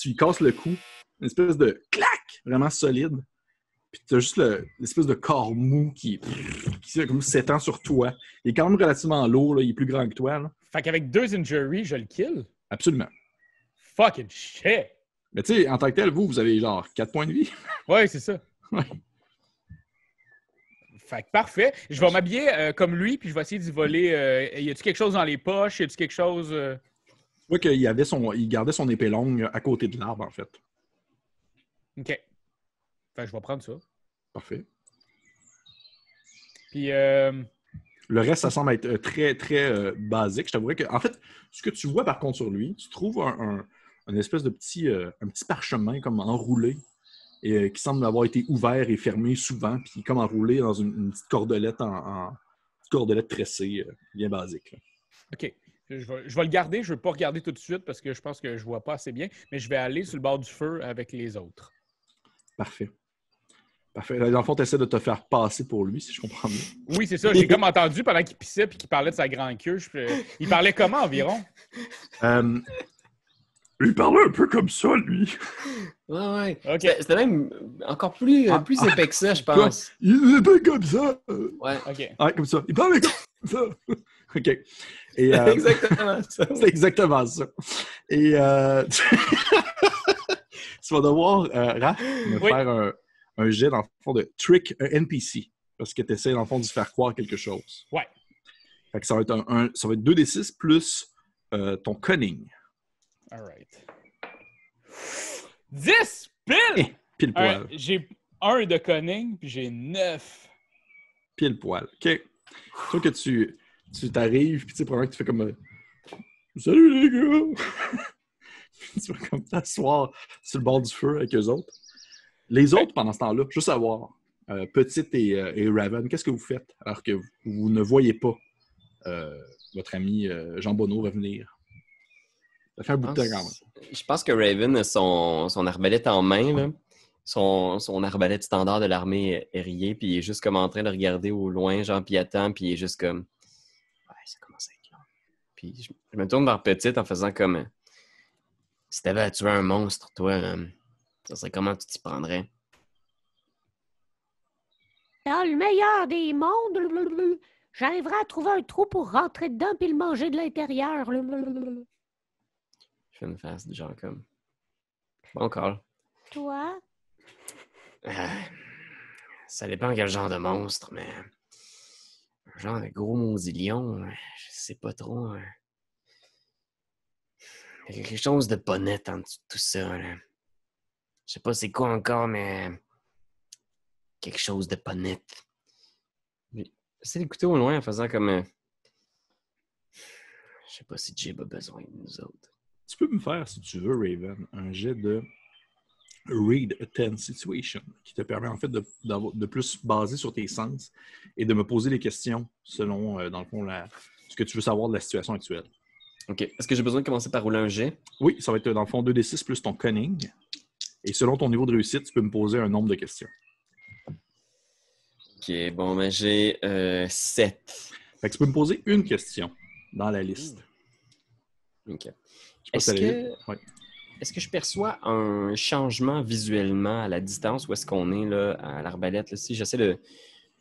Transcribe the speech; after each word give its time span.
tu 0.00 0.08
lui 0.08 0.16
casses 0.16 0.40
le 0.40 0.52
cou, 0.52 0.70
une 1.20 1.26
espèce 1.26 1.56
de 1.56 1.82
clac 1.90 2.42
vraiment 2.44 2.70
solide. 2.70 3.16
Puis 3.90 4.02
tu 4.06 4.16
as 4.16 4.20
juste 4.20 4.36
le- 4.36 4.66
l'espèce 4.78 5.06
de 5.06 5.14
corps 5.14 5.54
mou 5.54 5.92
qui, 5.94 6.20
qui 6.82 7.06
comme 7.06 7.22
s'étend 7.22 7.58
sur 7.58 7.80
toi. 7.80 8.12
Il 8.44 8.50
est 8.50 8.54
quand 8.54 8.68
même 8.68 8.78
relativement 8.78 9.26
lourd, 9.26 9.54
là, 9.54 9.62
il 9.62 9.70
est 9.70 9.74
plus 9.74 9.86
grand 9.86 10.06
que 10.08 10.14
toi. 10.14 10.38
là. 10.38 10.52
Fait 10.70 10.82
qu'avec 10.82 11.10
deux 11.10 11.34
injuries, 11.34 11.84
je 11.84 11.96
le 11.96 12.04
kill? 12.04 12.44
Absolument. 12.70 13.08
Fucking 13.96 14.28
shit! 14.28 14.86
Mais 15.32 15.42
tu 15.42 15.54
sais, 15.54 15.68
en 15.68 15.78
tant 15.78 15.86
que 15.88 15.92
tel, 15.96 16.10
vous, 16.10 16.26
vous 16.26 16.38
avez 16.38 16.58
genre 16.60 16.86
4 16.94 17.10
points 17.12 17.26
de 17.26 17.32
vie. 17.32 17.50
Ouais, 17.88 18.06
c'est 18.06 18.20
ça. 18.20 18.38
Ouais. 18.72 18.82
Fait 20.98 21.22
que 21.22 21.30
parfait. 21.30 21.72
Je 21.88 22.00
vais 22.00 22.10
m'habiller 22.10 22.48
euh, 22.52 22.72
comme 22.72 22.94
lui, 22.94 23.16
puis 23.16 23.30
je 23.30 23.34
vais 23.34 23.40
essayer 23.40 23.58
d'y 23.58 23.70
voler. 23.70 24.12
euh, 24.12 24.60
y 24.60 24.70
a-tu 24.70 24.82
quelque 24.82 24.96
chose 24.96 25.14
dans 25.14 25.24
les 25.24 25.38
poches? 25.38 25.80
Y 25.80 25.84
a-tu 25.84 25.96
quelque 25.96 26.12
chose. 26.12 26.50
euh, 26.52 26.76
vois 27.48 27.58
qu'il 27.58 27.86
avait 27.86 28.04
son, 28.04 28.32
il 28.32 28.48
gardait 28.48 28.72
son 28.72 28.88
épée 28.88 29.08
longue 29.08 29.48
à 29.52 29.60
côté 29.60 29.88
de 29.88 29.98
l'arbre, 29.98 30.24
en 30.24 30.30
fait. 30.30 30.48
OK. 31.98 32.20
Que 33.16 33.26
je 33.26 33.32
vais 33.32 33.40
prendre 33.40 33.62
ça. 33.62 33.72
Parfait. 34.32 34.64
Puis, 36.70 36.92
euh, 36.92 37.32
Le 38.08 38.20
reste, 38.20 38.42
ça 38.42 38.50
semble 38.50 38.72
être 38.72 38.84
euh, 38.86 38.98
très, 38.98 39.34
très 39.34 39.70
euh, 39.70 39.92
basique. 39.98 40.46
Je 40.46 40.52
t'avouerais 40.52 40.76
que, 40.76 40.84
en 40.90 41.00
fait, 41.00 41.18
ce 41.50 41.62
que 41.62 41.70
tu 41.70 41.86
vois 41.88 42.04
par 42.04 42.18
contre 42.18 42.36
sur 42.36 42.50
lui, 42.50 42.74
tu 42.74 42.88
trouves 42.90 43.20
un, 43.20 43.36
un- 43.40 43.66
un 44.06 44.16
espèce 44.16 44.42
de 44.42 44.48
petit, 44.50 44.88
euh, 44.88 45.10
un 45.20 45.28
petit 45.28 45.44
parchemin 45.44 46.00
comme 46.00 46.20
enroulé 46.20 46.76
et 47.42 47.70
qui 47.72 47.80
semble 47.82 48.04
avoir 48.06 48.24
été 48.24 48.44
ouvert 48.48 48.88
et 48.88 48.96
fermé 48.96 49.36
souvent, 49.36 49.78
puis 49.80 50.02
comme 50.02 50.16
enroulé 50.18 50.58
dans 50.58 50.72
une, 50.72 50.94
une 50.96 51.10
petite 51.10 51.28
cordelette 51.28 51.80
en, 51.80 51.94
en- 51.94 52.30
petite 52.80 52.90
cordelette 52.90 53.28
tressée, 53.28 53.84
bien 54.14 54.28
basique. 54.30 54.72
là. 54.72 54.78
OK. 55.34 55.54
Je 55.90 55.96
vais, 55.96 56.22
je 56.26 56.36
vais 56.36 56.42
le 56.42 56.48
garder. 56.48 56.82
Je 56.82 56.92
ne 56.92 56.96
veux 56.96 57.00
pas 57.00 57.10
regarder 57.10 57.40
tout 57.40 57.52
de 57.52 57.58
suite 57.58 57.84
parce 57.84 58.00
que 58.00 58.12
je 58.12 58.20
pense 58.20 58.40
que 58.40 58.56
je 58.56 58.64
vois 58.64 58.82
pas 58.82 58.94
assez 58.94 59.12
bien. 59.12 59.28
Mais 59.50 59.58
je 59.58 59.68
vais 59.68 59.76
aller 59.76 60.04
sur 60.04 60.16
le 60.16 60.22
bord 60.22 60.38
du 60.38 60.50
feu 60.50 60.80
avec 60.82 61.12
les 61.12 61.36
autres. 61.36 61.72
Parfait. 62.56 62.90
Parfait. 63.94 64.18
Dans 64.18 64.38
le 64.38 64.44
fond, 64.44 64.54
tu 64.54 64.62
essaies 64.62 64.78
de 64.78 64.84
te 64.84 64.98
faire 64.98 65.26
passer 65.26 65.66
pour 65.66 65.84
lui, 65.84 66.00
si 66.00 66.12
je 66.12 66.20
comprends 66.20 66.48
bien. 66.48 66.60
Oui, 66.96 67.06
c'est 67.06 67.18
ça. 67.18 67.32
J'ai 67.32 67.48
comme 67.48 67.64
entendu 67.64 68.04
pendant 68.04 68.22
qu'il 68.22 68.36
pissait 68.36 68.66
puis 68.66 68.78
qu'il 68.78 68.88
parlait 68.88 69.10
de 69.10 69.16
sa 69.16 69.28
grande 69.28 69.58
queue. 69.58 69.78
je 69.78 69.88
Il 70.38 70.48
parlait 70.48 70.72
comment 70.72 70.98
environ? 70.98 71.42
Euh, 72.22 72.60
il 73.80 73.94
parlait 73.94 74.24
un 74.26 74.30
peu 74.30 74.46
comme 74.46 74.68
ça, 74.68 74.94
lui. 75.04 75.36
Ouais, 76.08 76.18
ouais. 76.18 76.60
OK. 76.74 76.96
C'était 77.00 77.16
même 77.16 77.50
encore 77.86 78.12
plus, 78.12 78.48
Ah, 78.48 78.60
plus 78.60 78.78
ah, 78.82 78.88
épais 78.92 79.08
que 79.08 79.14
ça, 79.14 79.34
je 79.34 79.42
pense. 79.42 79.92
Il 80.00 80.38
était 80.38 80.60
comme 80.60 80.82
ça. 80.82 81.20
Ouais. 81.28 81.76
OK. 81.86 81.98
Ouais, 82.20 82.32
comme 82.34 82.44
ça. 82.44 82.64
Il 82.68 82.74
parlait 82.74 83.00
comme 83.00 83.50
ça. 83.50 83.64
OK. 84.36 84.58
Et, 85.18 85.34
euh, 85.38 85.52
Exactement 85.52 86.22
ça. 86.30 86.46
C'est 86.54 86.68
exactement 86.68 87.26
ça. 87.26 87.46
Et 88.08 88.32
euh, 88.34 88.84
tu 90.82 90.94
vas 90.94 91.00
devoir, 91.00 91.42
euh, 91.54 91.78
Raph, 91.78 92.00
me 92.00 92.38
Oui. 92.40 92.48
faire 92.50 92.68
un, 92.68 92.92
un 93.38 93.50
jet, 93.50 93.68
dans 93.68 93.78
le 93.78 93.84
fond, 94.02 94.12
de 94.14 94.30
trick 94.38 94.74
un 94.80 94.86
NPC. 94.86 95.50
Parce 95.76 95.92
que 95.94 96.02
tu 96.02 96.12
essaies, 96.12 96.32
dans 96.32 96.40
le 96.40 96.46
fond, 96.46 96.58
de 96.58 96.64
faire 96.66 96.90
croire 96.92 97.14
quelque 97.14 97.36
chose. 97.36 97.86
Ouais. 97.92 98.06
Fait 98.92 99.00
que 99.00 99.06
ça 99.06 99.14
va 99.14 99.20
être, 99.20 99.30
un, 99.32 99.44
un- 99.48 99.70
ça 99.74 99.86
va 99.86 99.94
être 99.94 100.02
2d6 100.02 100.56
plus 100.56 101.14
ton 101.84 101.94
cunning. 101.94 102.46
All 103.30 103.42
right. 103.42 103.86
10 105.70 106.30
pile! 106.46 106.96
Pile 107.18 107.32
Un- 107.36 107.60
poil. 107.60 107.66
J'ai 107.72 108.08
un 108.40 108.64
de 108.64 108.76
cunning 108.78 109.36
puis 109.38 109.48
j'ai 109.48 109.70
9. 109.70 110.48
Pile 111.36 111.58
poil. 111.58 111.86
OK. 112.04 112.20
Sauf 112.90 113.02
que 113.02 113.08
tu 113.10 113.58
tu 113.92 114.10
t'arrives, 114.10 114.64
puis 114.64 114.74
tu 114.74 114.78
sais, 114.78 114.84
probablement 114.84 115.10
que 115.10 115.16
tu 115.16 115.18
fais 115.18 115.24
comme... 115.24 115.40
euh, 115.42 115.52
Salut 116.56 116.92
les 116.92 117.10
gars! 117.10 118.04
Tu 119.04 119.12
vas 119.12 119.18
comme 119.28 119.44
t'asseoir 119.44 120.12
sur 120.40 120.60
le 120.60 120.64
bord 120.64 120.80
du 120.80 120.92
feu 120.92 121.16
avec 121.16 121.34
eux 121.34 121.46
autres. 121.48 121.72
Les 122.48 122.74
autres, 122.74 122.94
pendant 122.94 123.12
ce 123.12 123.18
temps-là, 123.18 123.44
juste 123.50 123.66
savoir, 123.66 124.10
euh, 124.50 124.66
Petite 124.72 125.12
et, 125.14 125.34
euh, 125.34 125.52
et 125.54 125.68
Raven, 125.68 126.08
qu'est-ce 126.08 126.24
que 126.24 126.30
vous 126.30 126.38
faites 126.38 126.72
alors 126.86 127.02
que 127.02 127.12
vous, 127.44 127.70
ne 127.70 127.82
voyez 127.82 128.14
pas 128.14 128.34
votre 129.74 129.94
ami 129.94 130.28
Jean 130.56 130.74
Bonneau 130.74 131.00
revenir? 131.00 131.58
Ça 132.80 132.92
un 132.92 132.96
bout 132.96 133.12
de 133.12 133.14
temps. 133.14 133.48
Je 133.92 134.04
pense 134.04 134.22
que 134.22 134.32
Raven 134.32 134.76
a 134.76 134.84
son, 134.84 135.48
son 135.48 135.66
arbalète 135.66 136.06
en 136.06 136.22
main, 136.22 136.54
là. 136.54 136.70
Son, 137.24 137.78
son 137.78 138.02
arbalète 138.04 138.42
standard 138.42 138.80
de 138.80 138.86
l'armée 138.86 139.48
aérienne, 139.52 139.96
puis 139.96 140.08
il 140.08 140.18
est 140.18 140.22
juste 140.22 140.40
comme 140.40 140.56
en 140.56 140.68
train 140.68 140.82
de 140.82 140.88
regarder 140.88 141.30
au 141.30 141.50
loin, 141.50 141.82
genre, 141.82 142.02
puis 142.02 142.16
attend, 142.16 142.52
puis 142.52 142.66
il 142.66 142.72
est 142.72 142.76
juste 142.76 142.98
comme. 142.98 143.26
Ça 144.28 144.38
commence 144.40 144.68
à 144.68 144.74
être 144.74 144.90
long. 144.92 144.98
Puis 145.56 145.74
je, 145.82 145.90
je 146.12 146.18
me 146.18 146.28
tourne 146.28 146.44
vers 146.44 146.62
Petite 146.62 146.98
en 146.98 147.04
faisant 147.06 147.32
comme. 147.32 147.56
euh, 147.56 147.64
Si 148.90 149.00
t'avais 149.02 149.22
à 149.22 149.30
tuer 149.30 149.48
un 149.48 149.62
monstre, 149.62 150.10
toi, 150.14 150.32
euh, 150.32 150.66
ça 151.24 151.34
serait 151.34 151.50
comment 151.50 151.74
tu 151.74 151.86
t'y 151.86 151.98
prendrais? 151.98 152.50
Dans 155.24 155.48
le 155.48 155.56
meilleur 155.56 156.06
des 156.06 156.34
mondes, 156.34 156.74
blablabla, 156.74 157.36
j'arriverai 157.72 158.16
à 158.20 158.24
trouver 158.26 158.50
un 158.50 158.62
trou 158.62 158.84
pour 158.84 159.10
rentrer 159.10 159.48
dedans 159.48 159.74
puis 159.78 159.88
le 159.88 159.96
manger 159.96 160.28
de 160.28 160.36
l'intérieur. 160.36 161.10
Je 161.10 161.84
fais 163.18 163.24
une 163.26 163.38
face 163.38 163.66
du 163.66 163.72
genre 163.74 163.96
comme. 163.96 164.22
Bon 165.34 165.48
call. 165.48 165.80
Toi? 166.32 166.78
Euh, 168.06 168.28
ça 169.46 169.66
dépend 169.66 169.94
quel 169.94 170.08
genre 170.08 170.28
de 170.28 170.36
monstre, 170.36 170.92
mais. 170.92 171.08
Un 172.58 172.60
genre 172.60 172.80
de 172.80 172.88
gros 172.88 173.14
maudit 173.16 173.52
lion, 173.52 174.02
euh, 174.02 174.10
je 174.36 174.48
sais 174.50 174.74
pas 174.74 174.92
trop. 174.92 175.32
euh. 175.34 175.40
Il 177.88 177.96
y 177.96 178.00
a 178.00 178.02
quelque 178.04 178.20
chose 178.20 178.48
de 178.48 178.56
pas 178.56 178.78
net 178.80 179.08
en 179.08 179.18
dessous 179.18 179.38
de 179.38 179.44
tout 179.48 179.58
ça. 179.58 179.96
là. 179.96 180.16
Je 181.26 181.34
sais 181.34 181.40
pas 181.40 181.54
c'est 181.54 181.70
quoi 181.70 181.92
encore, 181.94 182.26
mais. 182.26 182.68
Quelque 184.20 184.40
chose 184.40 184.66
de 184.66 184.74
pas 184.74 184.96
net. 184.96 185.22
J'essaie 187.00 187.20
d'écouter 187.20 187.46
au 187.46 187.56
loin 187.56 187.78
en 187.78 187.82
faisant 187.82 188.08
comme. 188.08 188.28
euh, 188.28 188.42
Je 189.94 190.74
sais 190.78 190.84
pas 190.84 190.96
si 190.98 191.14
Jib 191.16 191.40
a 191.40 191.44
besoin 191.44 191.80
de 191.80 191.90
nous 191.92 192.20
autres. 192.20 192.52
Tu 192.88 192.96
peux 192.96 193.06
me 193.08 193.20
faire, 193.20 193.46
si 193.46 193.60
tu 193.60 193.78
veux, 193.78 193.94
Raven, 193.96 194.48
un 194.52 194.72
jet 194.72 194.96
de 194.96 195.22
Read 196.28 196.76
a 196.80 196.86
Tense 196.86 197.20
Situation 197.22 197.80
qui 198.04 198.14
te 198.14 198.22
permet 198.22 198.48
en 198.48 198.56
fait 198.56 198.68
de, 198.68 198.84
de 199.04 199.46
plus 199.46 199.78
baser 199.84 200.16
sur 200.16 200.32
tes 200.32 200.46
sens 200.46 200.92
et 201.36 201.44
de 201.44 201.54
me 201.54 201.64
poser 201.64 201.90
des 201.90 201.98
questions 201.98 202.46
selon, 202.64 203.18
euh, 203.20 203.30
dans 203.30 203.40
le 203.40 203.46
fond, 203.46 203.62
la- 203.62 203.88
ce 204.28 204.36
que 204.36 204.44
tu 204.44 204.56
veux 204.56 204.62
savoir 204.62 204.88
de 204.88 204.94
la 204.94 205.00
situation 205.00 205.32
actuelle. 205.34 205.64
Ok. 206.28 206.42
Est-ce 206.42 206.68
que 206.68 206.74
j'ai 206.74 206.82
besoin 206.82 207.00
de 207.00 207.06
commencer 207.06 207.30
par 207.30 207.42
rouler 207.42 207.58
un 207.58 207.68
jet? 207.68 207.96
Oui, 208.20 208.36
ça 208.40 208.52
va 208.52 208.58
être 208.58 208.68
dans 208.70 208.82
le 208.82 208.86
fond 208.86 209.02
2d6 209.02 209.42
plus 209.44 209.62
ton 209.62 209.72
cunning. 209.72 210.28
Et 211.04 211.12
selon 211.14 211.36
ton 211.36 211.48
niveau 211.48 211.64
de 211.64 211.72
réussite, 211.72 212.04
tu 212.04 212.12
peux 212.12 212.20
me 212.20 212.30
poser 212.30 212.58
un 212.58 212.68
nombre 212.68 212.88
de 212.88 212.94
questions. 212.94 213.28
Ok, 215.38 215.72
bon, 215.72 215.96
ben 215.96 216.10
j'ai 216.10 216.58
7. 217.08 217.92
Fait 218.20 218.28
que 218.28 218.32
tu 218.32 218.38
peux 218.38 218.46
me 218.46 218.52
poser 218.52 218.82
une 218.84 219.04
question 219.04 219.50
dans 219.92 220.10
la 220.10 220.22
liste. 220.22 220.58
Ok. 221.88 222.08
Est-ce 222.72 222.92
que-. 222.92 223.50
Ouais. 223.50 223.58
Est-ce 224.20 224.32
que 224.32 224.40
je 224.40 224.50
perçois 224.50 224.98
un 225.06 225.54
changement 225.54 226.22
visuellement 226.22 227.02
à 227.02 227.08
la 227.08 227.20
distance 227.20 227.68
où 227.68 227.72
est-ce 227.72 227.86
qu'on 227.86 228.10
est 228.12 228.28
là, 228.28 228.52
à 228.54 228.82
l'arbalète? 228.82 229.36
Si 229.36 229.54
j'essaie 229.54 229.76
de 229.76 229.98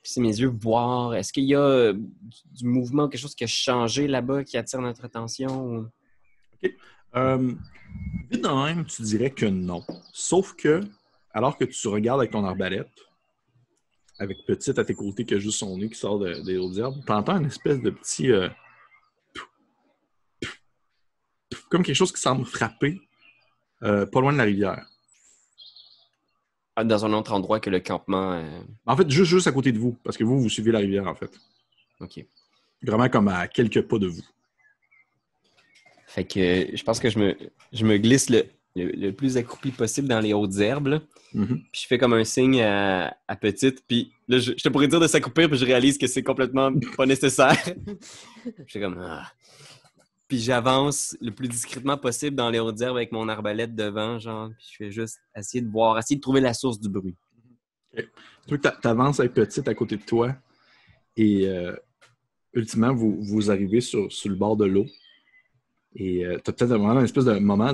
plisser 0.03 0.21
mes 0.21 0.39
yeux, 0.39 0.47
voir, 0.47 1.15
est-ce 1.15 1.33
qu'il 1.33 1.45
y 1.45 1.55
a 1.55 1.59
euh, 1.59 1.93
du, 2.53 2.65
mouvement, 2.67 3.07
quelque 3.09 3.21
chose 3.21 3.33
qui 3.35 3.43
a 3.43 3.47
changé 3.47 4.07
là-bas 4.07 4.43
qui 4.43 4.57
attire 4.57 4.81
notre 4.81 5.05
attention? 5.05 5.65
ou- 5.65 5.87
Euh, 7.15 7.53
vite 8.29 8.43
de 8.43 8.65
même, 8.65 8.85
tu 8.85 9.01
dirais 9.01 9.31
que 9.31 9.45
non. 9.47 9.83
Sauf 10.13 10.53
que, 10.55 10.81
alors 11.33 11.57
que 11.57 11.65
tu 11.65 11.87
regardes 11.87 12.19
avec 12.19 12.31
ton 12.31 12.43
arbalète, 12.45 12.91
avec 14.19 14.37
petite 14.45 14.77
à 14.77 14.85
tes 14.85 14.93
côtés 14.93 15.25
qui 15.25 15.33
a 15.33 15.39
juste 15.39 15.57
son 15.59 15.77
nez 15.77 15.89
qui 15.89 15.95
sort 15.97 16.19
de- 16.19 16.41
des 16.45 16.57
autres 16.57 16.79
herbes, 16.79 17.01
tu 17.05 17.11
entends 17.11 17.37
une 17.39 17.47
espèce 17.47 17.81
de 17.81 17.89
petit. 17.89 18.31
euh, 18.31 18.49
comme 21.69 21.81
quelque 21.83 21.95
chose 21.95 22.11
qui 22.11 22.21
semble 22.21 22.45
frapper 22.45 22.99
euh, 23.83 24.05
pas 24.05 24.21
loin 24.21 24.33
de 24.33 24.37
la 24.37 24.43
rivière. 24.43 24.85
Ah, 26.75 26.83
Dans 26.83 27.05
un 27.05 27.13
autre 27.13 27.33
endroit 27.33 27.59
que 27.59 27.69
le 27.69 27.79
campement. 27.79 28.33
euh, 28.33 28.59
En 28.85 28.95
fait, 28.95 29.09
juste, 29.09 29.29
juste 29.31 29.47
à 29.47 29.51
côté 29.51 29.71
de 29.71 29.79
vous, 29.79 29.97
parce 30.03 30.17
que 30.17 30.23
vous, 30.23 30.39
vous 30.39 30.49
suivez 30.49 30.71
la 30.71 30.79
rivière, 30.79 31.07
en 31.07 31.15
fait. 31.15 31.31
Ok. 31.99 32.23
Vraiment 32.83 33.09
comme 33.09 33.27
à 33.27 33.47
quelques 33.47 33.81
pas 33.81 33.97
de 33.97 34.07
vous. 34.07 34.21
Fait 36.05 36.23
que 36.23 36.75
je 36.75 36.83
pense 36.83 36.99
que 36.99 37.09
je 37.09 37.19
me, 37.19 37.35
je 37.73 37.83
me 37.85 37.97
glisse 37.97 38.29
le, 38.29 38.43
le- 38.75 38.91
le 38.91 39.11
plus 39.11 39.37
accroupi 39.37 39.71
possible 39.71 40.07
dans 40.07 40.19
les 40.19 40.33
hautes 40.33 40.57
herbes. 40.57 40.87
là. 40.87 41.01
Mhm. 41.33 41.61
Puis 41.71 41.81
je 41.81 41.87
fais 41.87 41.97
comme 41.97 42.13
un 42.13 42.23
signe 42.23 42.61
à, 42.61 43.17
à 43.27 43.35
petite. 43.35 43.83
Puis 43.87 44.11
là, 44.27 44.37
je, 44.39 44.51
je 44.57 44.63
te 44.63 44.69
pourrais 44.69 44.87
dire 44.87 44.99
de 44.99 45.07
s'accroupir, 45.07 45.49
puis 45.49 45.57
je 45.57 45.65
réalise 45.65 45.97
que 45.97 46.07
c'est 46.07 46.23
complètement 46.23 46.71
pas 46.95 47.05
nécessaire. 47.05 47.57
je 48.45 48.51
fais 48.67 48.79
comme. 48.79 48.97
Ah. 49.03 49.31
Puis 50.27 50.39
j'avance 50.39 51.15
le 51.21 51.31
plus 51.31 51.47
discrètement 51.47 51.97
possible 51.97 52.35
dans 52.35 52.49
les 52.49 52.59
hautes 52.59 52.81
herbes 52.81 52.97
avec 52.97 53.11
mon 53.11 53.29
arbalète 53.29 53.75
devant, 53.75 54.19
genre. 54.19 54.49
Puis 54.57 54.67
je 54.71 54.75
fais 54.77 54.91
juste 54.91 55.19
essayer 55.35 55.61
de 55.61 55.69
voir, 55.69 55.97
essayer 55.97 56.17
de 56.17 56.21
trouver 56.21 56.41
la 56.41 56.53
source 56.53 56.79
du 56.79 56.89
bruit. 56.89 57.15
Tu 58.47 58.59
avances 58.83 59.19
avec 59.19 59.33
petite 59.33 59.67
à 59.67 59.73
côté 59.73 59.97
de 59.97 60.03
toi 60.03 60.35
et 61.15 61.47
euh, 61.47 61.75
ultimement, 62.53 62.93
vous, 62.93 63.17
vous 63.21 63.51
arrivez 63.51 63.81
sur, 63.81 64.11
sur 64.11 64.29
le 64.29 64.35
bord 64.35 64.55
de 64.55 64.65
l'eau. 64.65 64.85
Et 65.95 66.25
euh, 66.25 66.37
t'as 66.43 66.51
peut-être 66.51 66.69
vraiment 66.69 66.99
une 66.99 67.05
espèce 67.05 67.25
de 67.25 67.39
moment 67.39 67.73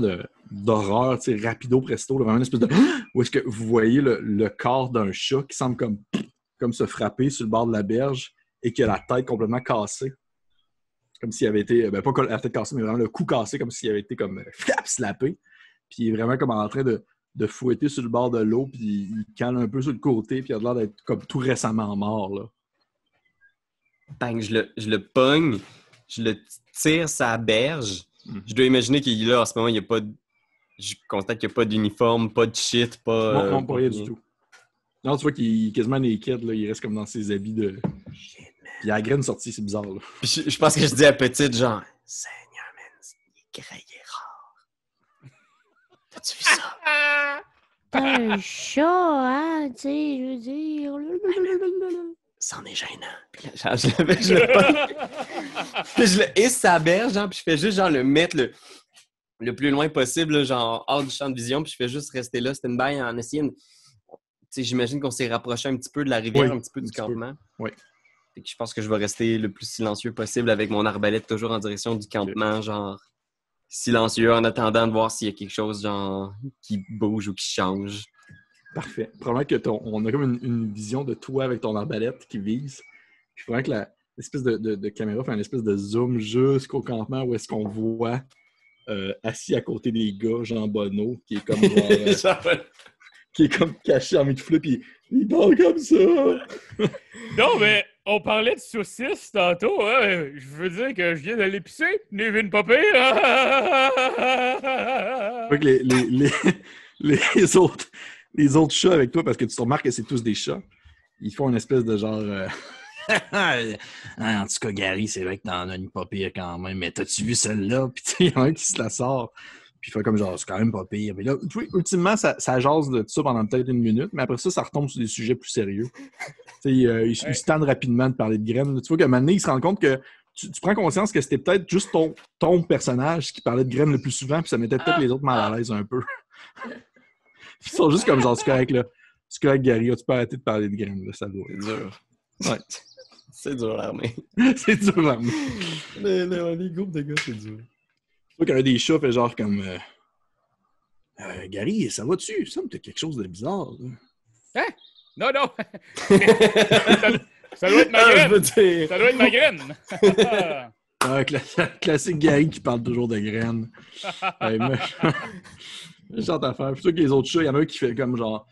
d'horreur, 0.49 1.19
tu 1.19 1.37
sais, 1.37 1.45
rapido 1.45 1.81
presto, 1.81 2.17
vraiment 2.17 2.37
une 2.37 2.43
espèce 2.43 2.59
de. 2.59 2.67
Où 3.15 3.21
est-ce 3.21 3.31
que 3.31 3.43
vous 3.45 3.67
voyez 3.67 4.01
le, 4.01 4.19
le 4.21 4.49
corps 4.49 4.89
d'un 4.89 5.11
chat 5.11 5.43
qui 5.43 5.57
semble 5.57 5.75
comme, 5.75 5.99
comme 6.57 6.73
se 6.73 6.85
frapper 6.85 7.29
sur 7.29 7.45
le 7.45 7.49
bord 7.49 7.67
de 7.67 7.73
la 7.73 7.83
berge 7.83 8.33
et 8.61 8.71
qui 8.71 8.81
a 8.81 8.87
la 8.87 8.99
tête 8.99 9.25
complètement 9.25 9.59
cassée. 9.59 10.13
Comme 11.23 11.31
s'il 11.31 11.47
avait 11.47 11.61
été. 11.61 11.89
Ben, 11.89 12.01
pas 12.01 12.11
la 12.23 12.37
tête 12.37 12.51
cassée, 12.51 12.75
mais 12.75 12.81
vraiment 12.81 12.97
le 12.97 13.07
cou 13.07 13.23
cassé, 13.23 13.57
comme 13.57 13.71
s'il 13.71 13.89
avait 13.89 14.01
été 14.01 14.17
comme 14.17 14.39
euh, 14.39 14.43
flap, 14.51 14.85
slappé. 14.85 15.37
Puis 15.89 16.03
il 16.03 16.09
est 16.09 16.11
vraiment 16.11 16.35
comme 16.35 16.51
en 16.51 16.67
train 16.67 16.83
de, 16.83 17.05
de 17.35 17.47
fouetter 17.47 17.87
sur 17.87 18.03
le 18.03 18.09
bord 18.09 18.29
de 18.29 18.39
l'eau, 18.39 18.67
puis 18.67 18.81
il 19.09 19.25
cale 19.37 19.55
un 19.55 19.69
peu 19.69 19.81
sur 19.81 19.93
le 19.93 19.99
côté, 19.99 20.41
puis 20.41 20.49
il 20.49 20.55
a 20.55 20.59
l'air 20.59 20.75
d'être 20.75 21.01
comme 21.05 21.25
tout 21.25 21.37
récemment 21.37 21.95
mort, 21.95 22.35
là. 22.35 22.43
Bang, 24.19 24.41
je 24.41 24.53
le, 24.53 24.69
je 24.75 24.89
le 24.89 24.99
pogne, 24.99 25.59
je 26.09 26.23
le 26.23 26.35
tire 26.73 27.07
sa 27.07 27.37
berge. 27.37 28.03
Mhm. 28.25 28.43
Je 28.45 28.53
dois 28.53 28.65
imaginer 28.65 28.99
qu'il 28.99 29.23
est 29.23 29.31
là 29.31 29.43
en 29.43 29.45
ce 29.45 29.53
moment, 29.55 29.69
il 29.69 29.73
n'y 29.73 29.79
a 29.79 29.83
pas 29.83 30.01
de. 30.01 30.13
Je 30.77 30.95
constate 31.07 31.39
qu'il 31.39 31.47
n'y 31.47 31.53
a 31.53 31.55
pas 31.55 31.63
d'uniforme, 31.63 32.33
pas 32.33 32.45
de 32.45 32.55
shit, 32.55 32.97
pas. 32.97 33.33
Non, 33.33 33.39
euh, 33.39 33.51
non, 33.51 33.63
pas 33.63 33.75
rien 33.75 33.89
du 33.89 34.03
tout. 34.03 34.19
Non, 35.05 35.15
tu 35.15 35.21
vois 35.21 35.31
qu'il 35.31 35.69
est 35.69 35.71
quasiment 35.71 35.99
naked, 35.99 36.43
là. 36.43 36.53
Il 36.53 36.67
reste 36.67 36.81
comme 36.81 36.95
dans 36.95 37.05
ses 37.05 37.31
habits 37.31 37.53
de. 37.53 37.79
Puis 38.83 38.89
il 38.89 38.91
a 38.91 38.95
la 38.95 39.01
graine 39.01 39.23
sortie, 39.23 39.53
c'est 39.53 39.61
bizarre, 39.61 39.85
là. 39.85 39.97
Puis 40.19 40.27
Je, 40.43 40.49
je 40.49 40.57
pense 40.57 40.75
que 40.75 40.81
je 40.85 40.93
dis 40.93 41.05
à 41.05 41.13
petite, 41.13 41.55
genre, 41.55 41.81
Seigneur, 42.05 42.65
man, 42.75 42.85
il 43.55 43.61
est 43.95 44.03
rare. 44.05 44.55
T'as-tu 46.09 46.37
vu 46.37 46.43
ça? 46.43 47.41
T'as 47.89 48.01
un 48.19 48.37
chat, 48.41 48.83
hein, 48.85 49.69
tu 49.73 49.81
sais, 49.83 50.17
je 50.17 50.23
veux 50.25 50.37
dire. 50.37 50.91
C'en 52.39 52.65
est 52.65 52.75
gênant. 52.75 53.07
Puis 53.31 53.47
là, 53.47 53.51
genre, 53.55 53.77
je 53.77 54.03
le, 54.03 54.21
je 54.21 54.33
le 54.33 54.51
pogne, 54.51 55.85
puis 55.95 56.07
je 56.07 56.19
le 56.19 56.25
hisse 56.39 56.57
sa 56.57 56.77
berge, 56.77 57.13
genre, 57.13 57.29
puis 57.29 57.39
je 57.39 57.43
fais 57.43 57.57
juste, 57.57 57.77
genre, 57.77 57.89
le 57.89 58.03
mettre 58.03 58.35
le, 58.35 58.51
le 59.39 59.55
plus 59.55 59.69
loin 59.69 59.87
possible, 59.87 60.39
là, 60.39 60.43
genre, 60.43 60.83
hors 60.89 61.03
du 61.05 61.09
champ 61.09 61.29
de 61.29 61.35
vision, 61.35 61.63
puis 61.63 61.71
je 61.71 61.77
fais 61.77 61.87
juste 61.87 62.11
rester 62.11 62.41
là, 62.41 62.53
stand 62.53 62.77
by, 62.77 63.01
en 63.01 63.17
essayant 63.17 63.45
de- 63.45 63.51
Tu 63.55 63.55
sais, 64.49 64.63
j'imagine 64.63 64.99
qu'on 64.99 65.09
s'est 65.09 65.29
rapproché 65.29 65.69
un 65.69 65.77
petit 65.77 65.89
peu 65.89 66.03
de 66.03 66.09
la 66.09 66.17
rivière, 66.17 66.43
Oui, 66.43 66.51
un 66.51 66.59
petit 66.59 66.69
peu 66.73 66.81
un 66.81 66.83
du 66.83 66.89
petit 66.91 66.99
peu. 66.99 67.07
campement. 67.07 67.33
Oui. 67.59 67.71
Je 68.35 68.55
pense 68.55 68.73
que 68.73 68.81
je 68.81 68.89
vais 68.89 68.97
rester 68.97 69.37
le 69.37 69.51
plus 69.51 69.65
silencieux 69.69 70.13
possible 70.13 70.49
avec 70.49 70.69
mon 70.69 70.85
arbalète 70.85 71.27
toujours 71.27 71.51
en 71.51 71.59
direction 71.59 71.95
du 71.95 72.07
campement, 72.07 72.61
genre 72.61 72.99
silencieux 73.69 74.33
en 74.33 74.43
attendant 74.43 74.87
de 74.87 74.91
voir 74.91 75.11
s'il 75.11 75.27
y 75.27 75.31
a 75.31 75.33
quelque 75.33 75.49
chose 75.51 75.81
genre 75.83 76.33
qui 76.61 76.83
bouge 76.89 77.27
ou 77.27 77.33
qui 77.33 77.45
change. 77.45 78.03
Parfait. 78.75 79.11
Probablement 79.19 79.45
que 79.45 79.55
ton, 79.55 79.81
on 79.83 80.03
a 80.05 80.11
comme 80.11 80.23
une, 80.23 80.39
une 80.43 80.73
vision 80.73 81.03
de 81.03 81.13
toi 81.13 81.43
avec 81.45 81.61
ton 81.61 81.75
arbalète 81.75 82.25
qui 82.27 82.39
vise. 82.39 82.81
Puis 83.35 83.45
probablement 83.45 83.65
que 83.65 83.79
la- 83.81 83.93
l'espèce 84.17 84.43
de, 84.43 84.57
de- 84.57 84.75
de 84.75 84.89
caméra 84.89 85.23
fait 85.23 85.31
un 85.31 85.39
espèce 85.39 85.63
de 85.63 85.75
zoom 85.77 86.19
jusqu'au 86.19 86.81
campement 86.81 87.23
où 87.23 87.35
est-ce 87.35 87.47
qu'on 87.47 87.67
voit 87.67 88.21
euh, 88.89 89.13
assis 89.23 89.55
à 89.55 89.61
côté 89.61 89.91
des 89.91 90.13
gars, 90.13 90.43
Jean 90.43 90.67
Bonneau, 90.67 91.17
qui 91.25 91.35
est 91.35 91.45
comme 91.45 91.61
genre, 91.63 92.41
euh, 92.47 92.55
qui 93.33 93.43
est 93.45 93.57
comme 93.57 93.73
caché 93.83 94.17
en 94.17 94.25
mid-flip, 94.25 94.61
puis 94.61 94.83
il 95.11 95.27
parle 95.27 95.55
comme 95.55 95.77
ça. 95.77 95.95
Non, 97.37 97.57
mais 97.59 97.85
on 98.05 98.19
parlait 98.21 98.55
de 98.55 98.59
saucisses 98.59 99.31
tantôt. 99.31 99.81
Hein? 99.85 100.29
Je 100.35 100.47
veux 100.47 100.69
dire 100.69 100.93
que 100.93 101.15
je 101.15 101.21
viens 101.23 101.37
d'aller 101.37 101.61
pisser. 101.61 102.01
Nevin 102.11 102.49
pas 102.49 102.63
pire. 102.63 102.77
Que 105.49 105.55
les, 105.55 105.79
les, 105.83 106.29
les, 106.99 107.19
les 107.35 107.57
autres, 107.57 107.85
les 108.35 108.55
autres 108.55 108.73
chats 108.73 108.93
avec 108.93 109.11
toi, 109.11 109.23
parce 109.23 109.37
que 109.37 109.45
tu 109.45 109.55
te 109.55 109.61
remarques 109.61 109.83
que 109.85 109.91
c'est 109.91 110.03
tous 110.03 110.23
des 110.23 110.33
chats, 110.35 110.61
ils 111.21 111.33
font 111.33 111.49
une 111.49 111.55
espèce 111.57 111.85
de 111.85 111.97
genre. 111.97 112.19
euh, 112.19 112.47
Ah, 113.31 113.57
en 114.17 114.45
tout 114.47 114.59
cas, 114.61 114.71
Gary, 114.71 115.07
c'est 115.07 115.23
vrai 115.23 115.37
que 115.37 115.43
t'en 115.43 115.69
as 115.69 115.75
une 115.75 115.89
pas 115.89 116.05
pire 116.05 116.31
quand 116.35 116.57
même, 116.59 116.77
mais 116.77 116.91
t'as-tu 116.91 117.23
vu 117.23 117.35
celle-là? 117.35 117.89
Puis 117.95 118.03
il 118.19 118.31
y 118.31 118.35
en 118.37 118.43
a 118.43 118.45
un 118.45 118.53
qui 118.53 118.65
se 118.65 118.77
la 118.81 118.89
sort, 118.89 119.33
puis 119.83 119.89
il 119.89 119.91
fait 119.91 120.01
comme 120.01 120.15
genre, 120.15 120.39
c'est 120.39 120.45
quand 120.47 120.57
même 120.57 120.71
pas 120.71 120.85
pire. 120.85 121.13
Mais 121.17 121.23
là, 121.23 121.35
ultimement, 121.73 122.15
ça, 122.15 122.35
ça 122.39 122.57
jase 122.57 122.89
de 122.89 123.03
ça 123.05 123.21
pendant 123.21 123.45
peut-être 123.45 123.67
une 123.67 123.79
minute, 123.81 124.11
mais 124.13 124.21
après 124.23 124.37
ça, 124.37 124.49
ça 124.49 124.63
retombe 124.63 124.87
sur 124.87 125.01
des 125.01 125.07
sujets 125.07 125.35
plus 125.35 125.49
sérieux. 125.49 125.87
Tu 126.61 126.85
sais, 126.85 126.85
euh, 126.87 127.13
se 127.13 127.43
tendent 127.43 127.63
rapidement 127.65 128.09
de 128.09 128.15
parler 128.15 128.37
de 128.37 128.49
graines. 128.49 128.79
Tu 128.81 128.87
vois 128.87 128.95
qu'à 128.97 129.03
un 129.03 129.07
moment 129.09 129.19
donné, 129.19 129.33
ils 129.33 129.41
se 129.41 129.47
rendent 129.47 129.61
compte 129.61 129.81
que 129.81 129.99
tu, 130.33 130.49
tu 130.49 130.61
prends 130.61 130.73
conscience 130.73 131.11
que 131.11 131.19
c'était 131.19 131.37
peut-être 131.37 131.69
juste 131.69 131.91
ton, 131.91 132.15
ton 132.39 132.63
personnage 132.63 133.33
qui 133.33 133.41
parlait 133.41 133.65
de 133.65 133.69
graines 133.75 133.91
le 133.91 134.01
plus 134.01 134.11
souvent, 134.11 134.39
puis 134.39 134.47
ça 134.47 134.57
mettait 134.57 134.77
peut-être 134.77 135.01
les 135.01 135.11
autres 135.11 135.25
mal 135.25 135.51
à 135.53 135.57
l'aise 135.57 135.69
un 135.69 135.83
peu. 135.83 135.99
Ils 137.65 137.71
sont 137.71 137.89
juste 137.89 138.05
comme 138.05 138.21
genre, 138.21 138.37
c'est 138.37 138.45
correct 138.45 138.71
là. 138.71 138.85
C'est 139.27 139.41
correct, 139.41 139.63
Gary, 139.63 139.93
tu 139.97 140.03
peux 140.07 140.13
arrêter 140.13 140.37
de 140.37 140.41
parler 140.43 140.69
de 140.69 140.75
graines, 140.77 141.03
là, 141.05 141.11
ça 141.11 141.25
doit. 141.27 141.43
c'est 141.49 141.57
dur. 141.65 142.01
Ouais. 142.45 142.59
C'est 143.35 143.55
dur 143.57 143.75
l'armée. 143.75 144.15
c'est 144.55 144.77
dur, 144.77 145.01
là. 145.01 145.17
Les, 145.99 146.25
les- 146.25 146.55
les 146.55 146.69
groupes 146.69 146.91
de 146.91 147.01
gars, 147.01 147.15
c'est 147.25 147.33
dur. 147.33 147.57
Tu 148.37 148.45
vois 148.45 148.45
qu'un 148.55 148.61
des 148.61 148.77
chats 148.79 148.99
fait 148.99 149.11
genre 149.11 149.35
comme. 149.35 149.61
euh, 149.61 149.77
Euh, 151.19 151.47
Gary, 151.47 151.89
ça 151.91 152.03
va-tu? 152.05 152.45
Ça 152.47 152.61
me 152.61 152.67
fait 152.69 152.79
quelque 152.79 152.99
chose 152.99 153.15
de 153.17 153.27
bizarre. 153.27 153.69
là. 154.55 154.65
non, 155.17 155.29
non. 155.33 155.49
ça, 156.09 157.09
ça 157.55 157.69
doit 157.69 157.81
être 157.81 157.91
ma 157.91 157.99
Ah, 157.99 158.11
je 158.11 158.27
graine. 158.29 158.41
dire. 158.41 158.87
Ça 158.89 158.97
doit 158.97 159.09
être 159.09 159.17
ma 159.17 159.29
graine. 159.29 159.61
Ah, 161.05 161.21
cla- 161.23 161.79
classique 161.81 162.17
Gary 162.17 162.49
qui 162.49 162.61
parle 162.61 162.81
toujours 162.81 163.09
de 163.09 163.19
graines. 163.19 163.69
Méchant- 164.41 165.13
Méchante 166.09 166.43
affaire. 166.45 166.71
Plutôt 166.71 166.91
que 166.91 166.95
les 166.95 167.11
autres 167.11 167.27
chats, 167.27 167.41
il 167.41 167.45
y 167.45 167.49
en 167.49 167.55
a 167.55 167.59
un 167.59 167.65
qui 167.65 167.77
fait 167.77 167.93
comme 167.93 168.15
genre. 168.15 168.47